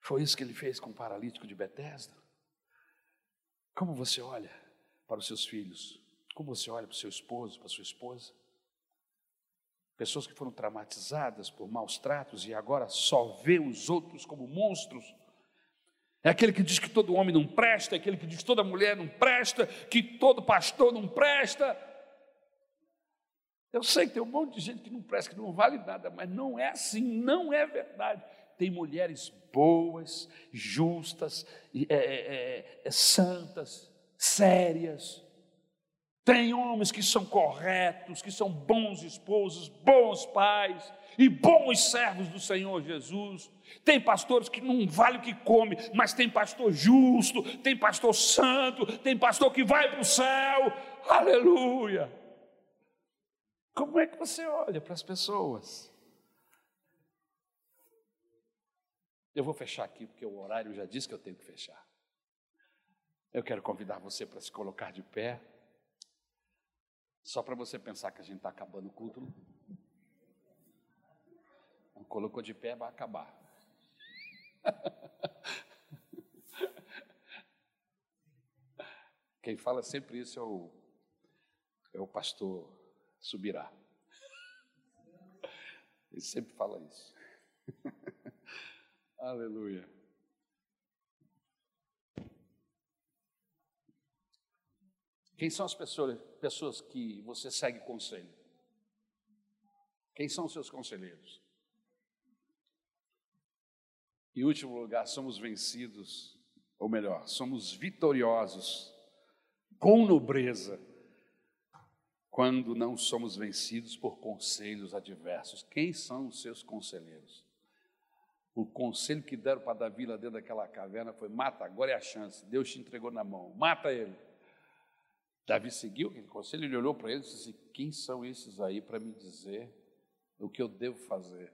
Foi 0.00 0.22
isso 0.22 0.36
que 0.36 0.42
ele 0.42 0.52
fez 0.52 0.78
com 0.78 0.90
o 0.90 0.94
paralítico 0.94 1.46
de 1.46 1.54
Betesda. 1.54 2.14
Como 3.74 3.94
você 3.94 4.20
olha 4.20 4.50
para 5.08 5.16
os 5.16 5.26
seus 5.26 5.46
filhos? 5.46 5.98
Como 6.34 6.54
você 6.54 6.70
olha 6.70 6.86
para 6.86 6.92
o 6.92 6.96
seu 6.96 7.08
esposo, 7.08 7.58
para 7.58 7.68
a 7.68 7.70
sua 7.70 7.80
esposa? 7.80 8.34
Pessoas 9.96 10.26
que 10.26 10.34
foram 10.34 10.52
traumatizadas 10.52 11.48
por 11.48 11.72
maus 11.72 11.96
tratos 11.96 12.46
e 12.46 12.52
agora 12.52 12.86
só 12.90 13.40
vê 13.42 13.58
os 13.58 13.88
outros 13.88 14.26
como 14.26 14.46
monstros. 14.46 15.14
É 16.22 16.28
aquele 16.28 16.52
que 16.52 16.62
diz 16.62 16.78
que 16.78 16.90
todo 16.90 17.14
homem 17.14 17.32
não 17.32 17.46
presta, 17.46 17.96
é 17.96 17.98
aquele 17.98 18.18
que 18.18 18.26
diz 18.26 18.40
que 18.40 18.44
toda 18.44 18.62
mulher 18.62 18.94
não 18.94 19.08
presta, 19.08 19.66
que 19.66 20.02
todo 20.02 20.42
pastor 20.42 20.92
não 20.92 21.08
presta. 21.08 21.89
Eu 23.72 23.82
sei 23.82 24.06
que 24.06 24.14
tem 24.14 24.22
um 24.22 24.26
monte 24.26 24.54
de 24.54 24.60
gente 24.60 24.82
que 24.82 24.90
não 24.90 25.00
presta, 25.00 25.30
que 25.30 25.40
não 25.40 25.52
vale 25.52 25.78
nada, 25.78 26.10
mas 26.10 26.28
não 26.28 26.58
é 26.58 26.70
assim, 26.70 27.00
não 27.00 27.52
é 27.52 27.66
verdade. 27.66 28.22
Tem 28.58 28.70
mulheres 28.70 29.32
boas, 29.52 30.28
justas, 30.52 31.46
é, 31.74 31.80
é, 31.88 31.96
é, 31.96 32.80
é, 32.84 32.90
santas, 32.90 33.90
sérias. 34.18 35.24
Tem 36.24 36.52
homens 36.52 36.92
que 36.92 37.02
são 37.02 37.24
corretos, 37.24 38.20
que 38.20 38.30
são 38.30 38.50
bons 38.50 39.02
esposos, 39.02 39.68
bons 39.68 40.26
pais 40.26 40.92
e 41.16 41.28
bons 41.28 41.90
servos 41.90 42.28
do 42.28 42.38
Senhor 42.38 42.82
Jesus. 42.82 43.50
Tem 43.84 44.00
pastores 44.00 44.48
que 44.48 44.60
não 44.60 44.86
vale 44.86 45.18
o 45.18 45.22
que 45.22 45.34
come, 45.34 45.76
mas 45.94 46.12
tem 46.12 46.28
pastor 46.28 46.72
justo, 46.72 47.42
tem 47.58 47.76
pastor 47.76 48.14
santo, 48.14 48.86
tem 48.98 49.16
pastor 49.16 49.52
que 49.52 49.64
vai 49.64 49.90
para 49.90 50.00
o 50.00 50.04
céu. 50.04 50.72
Aleluia. 51.08 52.19
Como 53.74 53.98
é 53.98 54.06
que 54.06 54.16
você 54.16 54.46
olha 54.46 54.80
para 54.80 54.94
as 54.94 55.02
pessoas? 55.02 55.90
Eu 59.34 59.44
vou 59.44 59.54
fechar 59.54 59.84
aqui, 59.84 60.06
porque 60.06 60.26
o 60.26 60.38
horário 60.38 60.74
já 60.74 60.84
disse 60.84 61.08
que 61.08 61.14
eu 61.14 61.18
tenho 61.18 61.36
que 61.36 61.44
fechar. 61.44 61.86
Eu 63.32 63.44
quero 63.44 63.62
convidar 63.62 63.98
você 63.98 64.26
para 64.26 64.40
se 64.40 64.50
colocar 64.50 64.90
de 64.90 65.04
pé, 65.04 65.40
só 67.22 67.42
para 67.42 67.54
você 67.54 67.78
pensar 67.78 68.10
que 68.10 68.20
a 68.20 68.24
gente 68.24 68.38
está 68.38 68.48
acabando 68.48 68.88
o 68.88 68.92
culto. 68.92 69.20
Não 71.94 72.02
colocou 72.04 72.42
de 72.42 72.52
pé, 72.52 72.74
vai 72.74 72.88
acabar. 72.88 73.38
Quem 79.40 79.56
fala 79.56 79.82
sempre 79.82 80.18
isso 80.18 80.38
é 80.38 80.42
o, 80.42 80.70
é 81.94 82.00
o 82.00 82.06
pastor 82.06 82.79
subirá. 83.20 83.70
Ele 86.10 86.20
sempre 86.20 86.52
fala 86.54 86.80
isso. 86.80 87.14
Aleluia. 89.18 89.88
Quem 95.36 95.48
são 95.48 95.64
as 95.64 95.74
pessoas, 95.74 96.18
pessoas 96.40 96.80
que 96.80 97.20
você 97.22 97.50
segue 97.50 97.80
conselho? 97.80 98.28
Quem 100.14 100.28
são 100.28 100.44
os 100.44 100.52
seus 100.52 100.68
conselheiros? 100.68 101.40
Em 104.34 104.44
último 104.44 104.78
lugar, 104.78 105.06
somos 105.06 105.38
vencidos, 105.38 106.38
ou 106.78 106.88
melhor, 106.88 107.26
somos 107.26 107.72
vitoriosos 107.72 108.94
com 109.78 110.06
nobreza 110.06 110.78
quando 112.30 112.74
não 112.74 112.96
somos 112.96 113.36
vencidos 113.36 113.96
por 113.96 114.18
conselhos 114.18 114.94
adversos. 114.94 115.62
Quem 115.64 115.92
são 115.92 116.28
os 116.28 116.40
seus 116.40 116.62
conselheiros? 116.62 117.44
O 118.54 118.64
conselho 118.64 119.22
que 119.22 119.36
deram 119.36 119.60
para 119.60 119.74
Davi 119.74 120.06
lá 120.06 120.16
dentro 120.16 120.32
daquela 120.32 120.68
caverna 120.68 121.12
foi: 121.12 121.28
mata, 121.28 121.64
agora 121.64 121.92
é 121.92 121.94
a 121.94 122.00
chance, 122.00 122.44
Deus 122.46 122.70
te 122.70 122.78
entregou 122.78 123.10
na 123.10 123.24
mão, 123.24 123.52
mata 123.54 123.92
ele. 123.92 124.16
Davi 125.46 125.70
seguiu 125.70 126.08
aquele 126.10 126.28
conselho, 126.28 126.64
ele 126.64 126.76
olhou 126.76 126.94
para 126.94 127.10
ele 127.10 127.20
e 127.20 127.22
disse: 127.22 127.52
Quem 127.72 127.90
são 127.90 128.24
esses 128.24 128.60
aí 128.60 128.80
para 128.80 129.00
me 129.00 129.12
dizer 129.12 129.72
o 130.38 130.48
que 130.48 130.62
eu 130.62 130.68
devo 130.68 130.96
fazer? 130.96 131.52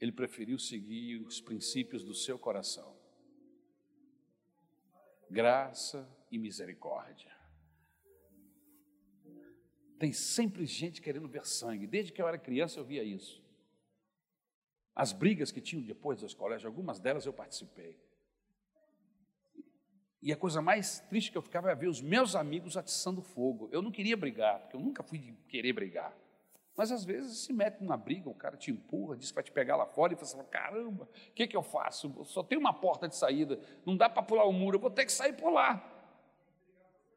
Ele 0.00 0.12
preferiu 0.12 0.58
seguir 0.58 1.20
os 1.22 1.40
princípios 1.40 2.02
do 2.02 2.14
seu 2.14 2.38
coração. 2.38 2.96
Graça 5.30 6.08
e 6.30 6.38
misericórdia. 6.38 7.33
Tem 9.98 10.12
sempre 10.12 10.66
gente 10.66 11.00
querendo 11.00 11.28
ver 11.28 11.46
sangue. 11.46 11.86
Desde 11.86 12.12
que 12.12 12.20
eu 12.20 12.28
era 12.28 12.38
criança 12.38 12.80
eu 12.80 12.84
via 12.84 13.02
isso. 13.02 13.42
As 14.94 15.12
brigas 15.12 15.50
que 15.50 15.60
tinham 15.60 15.82
depois 15.82 16.20
dos 16.20 16.34
colégios, 16.34 16.66
algumas 16.66 17.00
delas 17.00 17.26
eu 17.26 17.32
participei. 17.32 17.98
E 20.22 20.32
a 20.32 20.36
coisa 20.36 20.62
mais 20.62 21.00
triste 21.00 21.30
que 21.30 21.36
eu 21.36 21.42
ficava 21.42 21.68
era 21.68 21.76
ver 21.76 21.88
os 21.88 22.00
meus 22.00 22.34
amigos 22.34 22.76
atiçando 22.76 23.20
fogo. 23.20 23.68
Eu 23.70 23.82
não 23.82 23.90
queria 23.90 24.16
brigar, 24.16 24.60
porque 24.60 24.76
eu 24.76 24.80
nunca 24.80 25.02
fui 25.02 25.18
de 25.18 25.32
querer 25.48 25.72
brigar. 25.72 26.16
Mas 26.76 26.90
às 26.90 27.04
vezes 27.04 27.38
se 27.38 27.52
mete 27.52 27.80
numa 27.80 27.96
briga, 27.96 28.28
o 28.28 28.34
cara 28.34 28.56
te 28.56 28.70
empurra, 28.70 29.16
diz 29.16 29.30
que 29.30 29.34
vai 29.34 29.44
te 29.44 29.52
pegar 29.52 29.76
lá 29.76 29.86
fora 29.86 30.12
e 30.12 30.16
você 30.16 30.32
fala: 30.34 30.48
caramba, 30.48 31.04
o 31.04 31.32
que, 31.34 31.46
que 31.46 31.56
eu 31.56 31.62
faço? 31.62 32.12
Eu 32.16 32.24
só 32.24 32.42
tem 32.42 32.58
uma 32.58 32.72
porta 32.72 33.06
de 33.06 33.14
saída, 33.14 33.60
não 33.84 33.96
dá 33.96 34.08
para 34.08 34.22
pular 34.22 34.44
o 34.44 34.52
muro, 34.52 34.76
eu 34.76 34.80
vou 34.80 34.90
ter 34.90 35.04
que 35.04 35.12
sair 35.12 35.34
por 35.34 35.50
lá. 35.50 35.90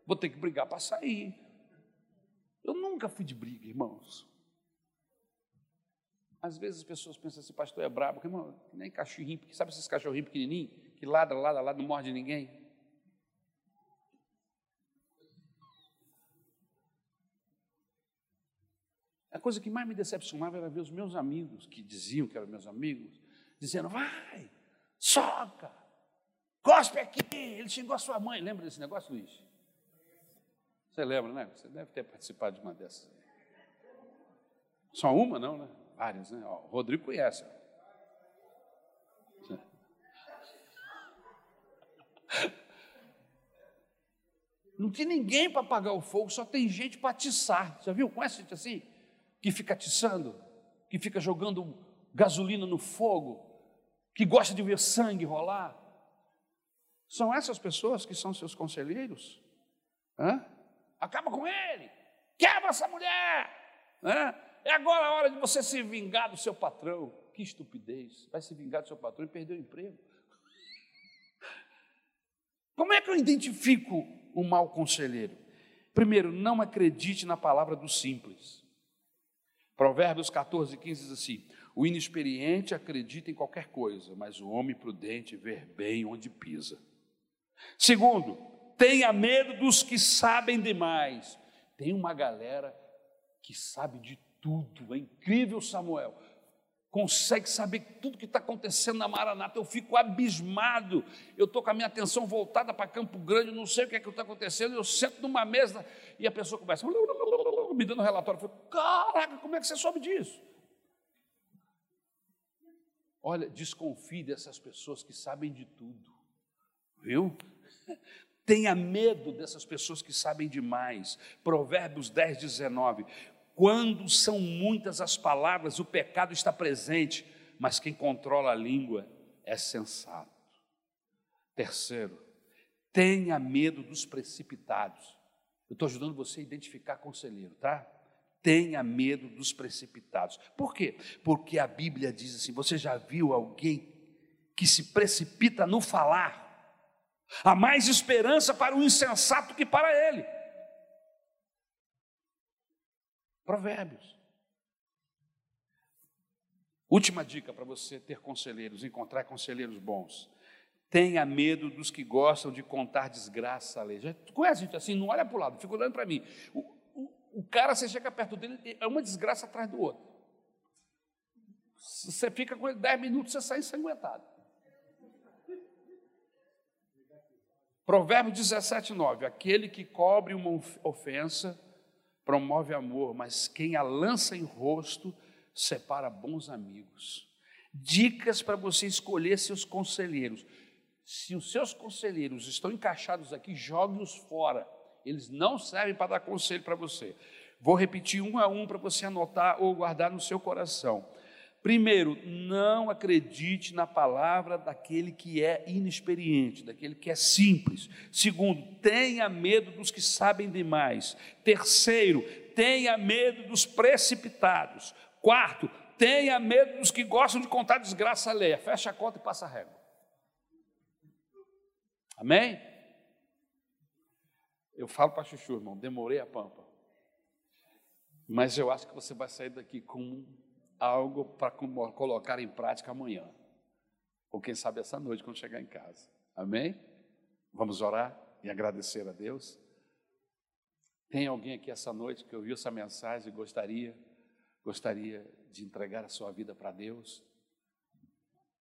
Vou 0.06 0.16
ter 0.16 0.30
que 0.30 0.38
brigar 0.38 0.68
para 0.68 0.80
sair. 0.80 1.34
Eu 2.68 2.74
nunca 2.74 3.08
fui 3.08 3.24
de 3.24 3.34
briga, 3.34 3.66
irmãos. 3.66 4.28
Às 6.42 6.58
vezes 6.58 6.82
as 6.82 6.84
pessoas 6.84 7.18
pensam 7.18 7.40
assim, 7.40 7.54
pastor 7.54 7.84
é 7.84 7.90
brabo, 7.90 8.20
que, 8.20 8.28
irmão, 8.28 8.60
que 8.70 8.76
nem 8.76 8.92
cachorrinho, 8.92 9.40
sabe 9.54 9.72
esses 9.72 9.88
cachorrinhos 9.88 10.26
pequenininhos, 10.26 10.72
que 10.98 11.06
ladra, 11.06 11.38
ladra, 11.38 11.62
ladra, 11.62 11.82
não 11.82 11.88
morde 11.88 12.12
ninguém? 12.12 12.68
A 19.32 19.40
coisa 19.40 19.62
que 19.62 19.70
mais 19.70 19.88
me 19.88 19.96
decepcionava 19.96 20.58
era 20.58 20.70
ver 20.70 20.82
os 20.82 20.92
meus 20.92 21.16
amigos, 21.16 21.66
que 21.66 21.82
diziam 21.82 22.28
que 22.28 22.38
eram 22.38 22.48
meus 22.48 22.68
amigos, 22.68 23.22
dizendo, 23.60 23.88
vai, 23.88 24.52
soca, 25.00 25.72
cospe 26.62 27.00
aqui, 27.00 27.24
ele 27.34 27.70
xingou 27.70 27.96
a 27.96 28.00
sua 28.00 28.20
mãe. 28.20 28.42
Lembra 28.42 28.66
desse 28.66 28.80
negócio, 28.80 29.14
Luiz? 29.14 29.47
Você 30.98 31.06
lembra, 31.06 31.32
né? 31.32 31.48
Você 31.54 31.68
deve 31.68 31.92
ter 31.92 32.04
participado 32.04 32.56
de 32.56 32.62
uma 32.64 32.74
dessas. 32.74 33.08
Só 34.92 35.16
uma, 35.16 35.38
não, 35.38 35.60
né? 35.60 35.70
Várias, 35.96 36.32
né? 36.32 36.42
Ó, 36.44 36.64
o 36.64 36.70
Rodrigo 36.70 37.06
conhece. 37.06 37.46
Não 44.76 44.90
tem 44.90 45.06
ninguém 45.06 45.52
para 45.52 45.62
apagar 45.62 45.94
o 45.94 46.02
fogo, 46.02 46.32
só 46.32 46.44
tem 46.44 46.68
gente 46.68 46.98
para 46.98 47.12
atiçar. 47.12 47.80
Já 47.84 47.94
viu? 47.94 48.10
Conhece 48.10 48.42
gente 48.42 48.56
assim? 48.56 48.82
Que 49.40 49.52
fica 49.52 49.76
atiçando, 49.76 50.34
que 50.90 50.98
fica 50.98 51.20
jogando 51.20 51.78
gasolina 52.12 52.66
no 52.66 52.80
fogo, 52.80 53.46
que 54.16 54.26
gosta 54.26 54.56
de 54.56 54.64
ver 54.64 54.80
sangue 54.80 55.26
rolar. 55.26 55.78
São 57.08 57.32
essas 57.32 57.60
pessoas 57.60 58.04
que 58.04 58.16
são 58.16 58.34
seus 58.34 58.56
conselheiros? 58.56 59.40
Hã? 60.18 60.57
Acaba 61.00 61.32
com 61.32 61.48
ele, 61.48 61.90
quebra 62.38 62.70
essa 62.70 62.88
mulher. 62.88 63.98
Né? 64.02 64.36
É 64.64 64.74
agora 64.74 65.06
a 65.06 65.14
hora 65.14 65.30
de 65.30 65.40
você 65.40 65.64
se 65.64 65.82
vingar 65.82 66.30
do 66.30 66.38
seu 66.38 66.54
patrão. 66.54 67.14
Que 67.34 67.44
estupidez, 67.44 68.28
vai 68.32 68.42
se 68.42 68.54
vingar 68.56 68.82
do 68.82 68.88
seu 68.88 68.98
patrão 68.98 69.26
e 69.26 69.30
perder 69.30 69.54
o 69.54 69.60
emprego. 69.60 69.98
Como 72.76 72.94
é 72.94 73.02
que 73.02 73.10
eu 73.10 73.16
identifico 73.16 74.08
um 74.36 74.48
mau 74.48 74.70
conselheiro? 74.70 75.38
Primeiro, 75.94 76.32
não 76.32 76.62
acredite 76.62 77.26
na 77.26 77.36
palavra 77.36 77.76
do 77.76 77.90
simples. 77.90 78.64
Provérbios 79.76 80.30
14, 80.30 80.78
15 80.78 81.04
diz 81.04 81.12
assim: 81.12 81.48
O 81.76 81.88
inexperiente 81.88 82.76
acredita 82.76 83.32
em 83.32 83.34
qualquer 83.34 83.70
coisa, 83.70 84.16
mas 84.16 84.40
o 84.40 84.50
homem 84.50 84.76
prudente 84.76 85.36
vê 85.36 85.66
bem 85.76 86.06
onde 86.06 86.30
pisa. 86.30 86.80
Segundo, 87.78 88.38
tenha 88.78 89.12
medo 89.12 89.58
dos 89.60 89.84
que 89.84 89.98
sabem 89.98 90.62
demais. 90.62 91.38
Tem 91.76 91.94
uma 91.94 92.14
galera 92.14 92.76
que 93.42 93.54
sabe 93.54 94.00
de 94.00 94.20
tudo, 94.42 94.94
é 94.94 94.98
incrível, 94.98 95.60
Samuel. 95.62 96.18
Consegue 96.90 97.48
saber 97.50 97.82
tudo 98.02 98.18
que 98.18 98.26
está 98.26 98.40
acontecendo 98.40 98.98
na 98.98 99.08
Maranata. 99.08 99.60
Eu 99.60 99.66
fico 99.66 99.96
abismado. 99.98 101.04
Eu 101.38 101.46
estou 101.46 101.62
com 101.62 101.70
a 101.70 101.74
minha 101.74 101.86
atenção 101.86 102.26
voltada 102.26 102.74
para 102.74 102.88
Campo 102.88 103.20
Grande, 103.20 103.52
não 103.52 103.66
sei 103.66 103.86
o 103.86 103.90
que 103.90 103.96
é 103.96 104.00
que 104.00 104.10
está 104.10 104.24
acontecendo. 104.24 104.74
Eu 104.74 104.84
sento 104.84 105.22
numa 105.22 105.46
mesa 105.46 105.86
e 106.18 106.26
a 106.26 106.32
pessoa 106.32 106.58
começa 106.58 106.88
me 106.88 107.86
dando 107.86 108.02
relatório. 108.02 108.42
Eu 108.42 108.50
falo, 108.50 108.62
caraca, 108.70 109.38
como 109.38 109.56
é 109.56 109.60
que 109.60 109.68
você 109.68 109.76
soube 109.76 110.00
disso? 110.00 110.42
Olha, 113.22 113.50
desconfie 113.50 114.24
dessas 114.24 114.58
pessoas 114.58 115.04
que 115.04 115.12
sabem 115.14 115.52
de 115.52 115.66
tudo, 115.66 116.10
viu? 117.02 117.38
Tenha 118.48 118.74
medo 118.74 119.34
dessas 119.34 119.66
pessoas 119.66 120.02
que 120.02 120.14
sabem 120.14 120.48
demais. 120.48 121.20
Provérbios 121.44 122.10
10, 122.10 122.38
19. 122.38 123.06
Quando 123.54 124.08
são 124.10 124.40
muitas 124.40 125.02
as 125.02 125.18
palavras, 125.18 125.80
o 125.80 125.86
pecado 125.86 126.32
está 126.32 126.54
presente, 126.54 127.26
mas 127.60 127.78
quem 127.78 127.94
controla 127.94 128.54
a 128.54 128.56
língua 128.56 129.06
é 129.44 129.58
sensato. 129.58 130.32
Terceiro, 131.56 132.18
tenha 132.94 133.38
medo 133.38 133.84
dos 133.84 134.06
precipitados. 134.06 135.18
Eu 135.70 135.74
estou 135.74 135.86
ajudando 135.86 136.16
você 136.16 136.40
a 136.40 136.44
identificar 136.44 136.96
conselheiro, 136.96 137.54
tá? 137.56 137.86
Tenha 138.42 138.82
medo 138.82 139.28
dos 139.28 139.52
precipitados. 139.52 140.40
Por 140.56 140.74
quê? 140.74 140.98
Porque 141.22 141.60
a 141.60 141.68
Bíblia 141.68 142.14
diz 142.14 142.34
assim: 142.34 142.54
você 142.54 142.78
já 142.78 142.96
viu 142.96 143.34
alguém 143.34 143.94
que 144.56 144.66
se 144.66 144.94
precipita 144.94 145.68
no 145.68 145.82
falar? 145.82 146.47
Há 147.44 147.56
mais 147.56 147.88
esperança 147.88 148.54
para 148.54 148.76
o 148.76 148.84
insensato 148.84 149.54
que 149.54 149.66
para 149.66 149.92
ele. 150.08 150.26
Provérbios. 153.46 154.18
Última 156.90 157.24
dica 157.24 157.54
para 157.54 157.66
você 157.66 158.00
ter 158.00 158.20
conselheiros, 158.20 158.84
encontrar 158.84 159.26
conselheiros 159.26 159.78
bons. 159.78 160.30
Tenha 160.90 161.26
medo 161.26 161.70
dos 161.70 161.92
que 161.92 162.04
gostam 162.04 162.52
de 162.52 162.64
contar 162.64 163.10
desgraça 163.10 163.82
a 163.82 163.84
lei. 163.84 164.00
Conhece 164.34 164.62
gente 164.62 164.76
assim? 164.76 164.96
Não 164.96 165.08
olha 165.08 165.26
para 165.26 165.36
o 165.36 165.40
lado, 165.40 165.60
fica 165.60 165.74
olhando 165.74 165.92
para 165.92 166.06
mim. 166.06 166.24
O, 166.54 166.60
o, 166.94 167.14
o, 167.34 167.44
cara, 167.44 167.76
você 167.76 167.90
chega 167.90 168.10
perto 168.10 168.38
dele, 168.38 168.78
é 168.80 168.88
uma 168.88 169.02
desgraça 169.02 169.46
atrás 169.46 169.70
do 169.70 169.80
outro. 169.80 170.02
Você 171.76 172.32
fica 172.32 172.56
com 172.56 172.70
ele 172.70 172.80
dez 172.80 173.00
minutos, 173.00 173.34
você 173.34 173.42
sai 173.42 173.60
ensanguentado. 173.60 174.24
Provérbio 177.88 178.34
17, 178.34 178.94
9: 178.94 179.26
Aquele 179.26 179.70
que 179.70 179.86
cobre 179.86 180.34
uma 180.34 180.62
ofensa 180.84 181.58
promove 182.26 182.74
amor, 182.74 183.16
mas 183.16 183.48
quem 183.48 183.78
a 183.78 183.82
lança 183.82 184.36
em 184.36 184.44
rosto 184.44 185.16
separa 185.56 186.10
bons 186.10 186.50
amigos. 186.50 187.26
Dicas 187.74 188.42
para 188.42 188.58
você 188.58 188.86
escolher 188.86 189.40
seus 189.40 189.64
conselheiros. 189.64 190.46
Se 191.06 191.34
os 191.34 191.50
seus 191.50 191.74
conselheiros 191.74 192.50
estão 192.50 192.70
encaixados 192.70 193.32
aqui, 193.32 193.56
jogue-os 193.56 194.16
fora. 194.16 194.68
Eles 195.06 195.30
não 195.30 195.58
servem 195.58 195.96
para 195.96 196.08
dar 196.08 196.20
conselho 196.20 196.64
para 196.64 196.76
você. 196.76 197.16
Vou 197.62 197.76
repetir 197.76 198.22
um 198.22 198.38
a 198.38 198.48
um 198.48 198.68
para 198.68 198.78
você 198.78 199.06
anotar 199.06 199.64
ou 199.64 199.74
guardar 199.74 200.12
no 200.12 200.20
seu 200.20 200.42
coração. 200.42 201.08
Primeiro, 201.62 202.18
não 202.26 202.90
acredite 202.90 203.74
na 203.74 203.86
palavra 203.86 204.58
daquele 204.58 205.12
que 205.12 205.44
é 205.44 205.64
inexperiente, 205.68 206.64
daquele 206.64 206.96
que 206.96 207.10
é 207.10 207.16
simples. 207.16 207.90
Segundo, 208.12 208.76
tenha 208.76 209.28
medo 209.28 209.72
dos 209.72 209.92
que 209.92 210.02
sabem 210.02 210.50
demais. 210.50 211.18
Terceiro, 211.44 212.22
tenha 212.56 212.98
medo 212.98 213.48
dos 213.48 213.66
precipitados. 213.66 214.94
Quarto, 215.22 215.70
tenha 215.98 216.40
medo 216.40 216.80
dos 216.80 216.92
que 216.92 217.04
gostam 217.04 217.42
de 217.42 217.48
contar 217.48 217.80
desgraça 217.80 218.30
alheia. 218.30 218.58
Fecha 218.58 218.92
a 218.92 218.94
conta 218.94 219.18
e 219.18 219.22
passa 219.22 219.46
a 219.46 219.50
régua. 219.50 219.76
Amém? 222.16 222.60
Eu 224.76 224.88
falo 224.88 225.12
para 225.12 225.24
Chuchu, 225.24 225.54
irmão, 225.56 225.76
demorei 225.76 226.20
a 226.20 226.26
pampa. 226.26 226.66
Mas 228.28 228.58
eu 228.58 228.70
acho 228.70 228.88
que 228.88 228.94
você 228.94 229.14
vai 229.14 229.28
sair 229.28 229.50
daqui 229.50 229.82
com 229.82 230.26
algo 230.80 231.26
para 231.26 231.52
colocar 231.52 232.40
em 232.40 232.48
prática 232.48 232.92
amanhã. 232.92 233.30
Ou 234.32 234.42
quem 234.42 234.56
sabe 234.56 234.80
essa 234.80 235.00
noite 235.00 235.24
quando 235.24 235.38
chegar 235.38 235.62
em 235.62 235.66
casa. 235.66 236.10
Amém? 236.36 236.80
Vamos 237.54 237.82
orar 237.82 238.18
e 238.44 238.50
agradecer 238.50 239.08
a 239.08 239.12
Deus. 239.12 239.60
Tem 241.10 241.26
alguém 241.26 241.54
aqui 241.54 241.72
essa 241.72 241.94
noite 241.94 242.26
que 242.26 242.36
ouviu 242.36 242.54
essa 242.54 242.70
mensagem 242.70 243.32
e 243.32 243.36
gostaria, 243.36 243.98
gostaria 244.64 245.26
de 245.52 245.64
entregar 245.64 246.04
a 246.04 246.10
sua 246.10 246.32
vida 246.32 246.54
para 246.54 246.72
Deus, 246.72 247.24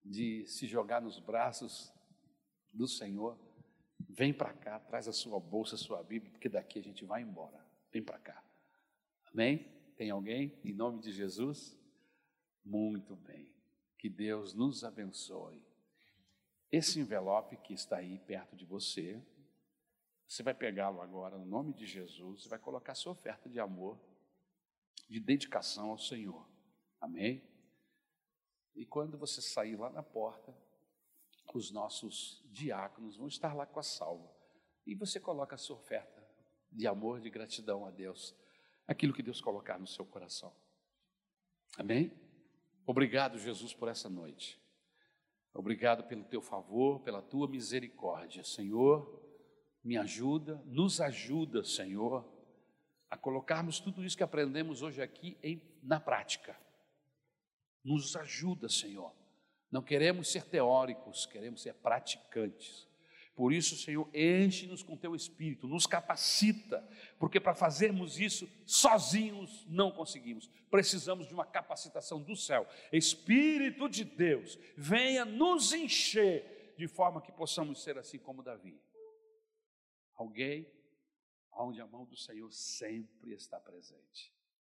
de 0.05 0.47
se 0.47 0.67
jogar 0.67 1.03
nos 1.03 1.19
braços 1.19 1.93
do 2.73 2.87
Senhor? 2.87 3.37
Vem 4.09 4.33
para 4.33 4.53
cá, 4.55 4.79
traz 4.79 5.09
a 5.09 5.13
sua 5.13 5.41
bolsa, 5.41 5.75
a 5.75 5.79
sua 5.79 6.03
Bíblia, 6.03 6.31
porque 6.31 6.49
daqui 6.49 6.79
a 6.79 6.83
gente 6.83 7.05
vai 7.05 7.23
embora. 7.23 7.67
Vem 7.91 8.03
para 8.03 8.19
cá. 8.19 8.43
Amém? 9.33 9.69
Tem 9.97 10.11
alguém? 10.11 10.59
Em 10.65 10.73
nome 10.73 11.01
de 11.01 11.11
Jesus? 11.11 11.77
Muito 12.67 13.15
bem. 13.15 13.55
Que 13.97 14.11
Deus 14.11 14.53
nos 14.53 14.83
abençoe. 14.83 15.65
Esse 16.71 16.99
envelope 16.99 17.57
que 17.59 17.73
está 17.73 17.99
aí 17.99 18.19
perto 18.19 18.57
de 18.57 18.65
você, 18.65 19.23
você 20.27 20.43
vai 20.43 20.53
pegá-lo 20.53 21.01
agora, 21.01 21.39
no 21.39 21.47
nome 21.47 21.73
de 21.73 21.87
Jesus, 21.87 22.45
e 22.45 22.49
vai 22.49 22.59
colocar 22.59 22.97
sua 22.97 23.13
oferta 23.13 23.49
de 23.49 23.61
amor, 23.61 23.97
de 25.09 25.21
dedicação 25.21 25.91
ao 25.91 25.99
Senhor. 25.99 26.45
Amém? 27.01 27.41
E 28.75 28.85
quando 28.85 29.17
você 29.17 29.41
sair 29.41 29.77
lá 29.77 29.89
na 29.89 30.03
porta, 30.03 30.53
os 31.55 31.71
nossos 31.71 32.43
diáconos 32.51 33.17
vão 33.17 33.29
estar 33.29 33.55
lá 33.55 33.65
com 33.65 33.79
a 33.79 33.85
salva. 33.85 34.29
E 34.85 34.93
você 34.93 35.21
coloca 35.21 35.55
a 35.55 35.59
sua 35.59 35.77
oferta 35.77 36.21
de 36.73 36.89
amor, 36.89 37.21
de 37.21 37.31
gratidão 37.31 37.87
a 37.87 37.93
Deus, 37.93 38.35
aquilo 38.89 39.15
que 39.15 39.23
Deus 39.23 39.41
colocar 39.41 39.79
no 39.79 39.87
seu 39.87 40.05
coração. 40.05 40.53
Amém? 41.79 42.26
Obrigado, 42.87 43.39
Jesus, 43.39 43.75
por 43.75 43.89
essa 43.89 44.09
noite. 44.09 44.59
Obrigado 45.53 46.05
pelo 46.05 46.25
teu 46.25 46.41
favor, 46.41 47.01
pela 47.01 47.21
tua 47.21 47.49
misericórdia, 47.49 48.45
Senhor 48.45 49.27
me 49.87 49.97
ajuda, 49.97 50.61
nos 50.67 51.01
ajuda, 51.01 51.63
Senhor, 51.63 52.27
a 53.09 53.17
colocarmos 53.17 53.79
tudo 53.79 54.05
isso 54.05 54.17
que 54.17 54.25
aprendemos 54.25 54.83
hoje 54.83 55.01
aqui 55.01 55.39
em, 55.41 55.63
na 55.81 56.01
prática. 56.01 56.59
Nos 57.85 58.17
ajuda, 58.17 58.69
Senhor. 58.69 59.13
Não 59.71 59.81
queremos 59.81 60.29
ser 60.33 60.43
teóricos, 60.43 61.25
queremos 61.25 61.63
ser 61.63 61.73
praticantes. 61.75 62.89
Por 63.37 63.53
isso, 63.53 63.77
Senhor, 63.77 64.09
enche-nos 64.15 64.83
com 64.83 64.97
teu 64.97 65.15
espírito, 65.15 65.69
nos 65.69 65.87
capacita, 65.87 66.83
porque 67.19 67.39
para 67.39 67.55
fazermos 67.55 68.19
isso 68.19 68.49
sozinhos 68.65 69.65
não 69.69 69.93
conseguimos. 69.93 70.49
Precisamos 70.71 71.29
de 71.29 71.35
uma 71.35 71.45
capacitação 71.45 72.21
do 72.21 72.35
céu. 72.35 72.67
Espírito 72.91 73.89
de 73.89 74.05
Deus, 74.05 74.59
venha 74.77 75.25
nos 75.25 75.73
encher 75.73 76.75
de 76.79 76.89
forma 76.89 77.21
que 77.21 77.31
possamos 77.31 77.83
ser 77.83 77.99
assim 77.99 78.19
como 78.19 78.43
Davi 78.43 78.81
alguém 80.17 80.67
onde 81.53 81.81
a 81.81 81.87
mão 81.87 82.05
do 82.05 82.17
Senhor 82.17 82.51
sempre 82.53 83.33
está 83.33 83.59
presente. 83.61 84.35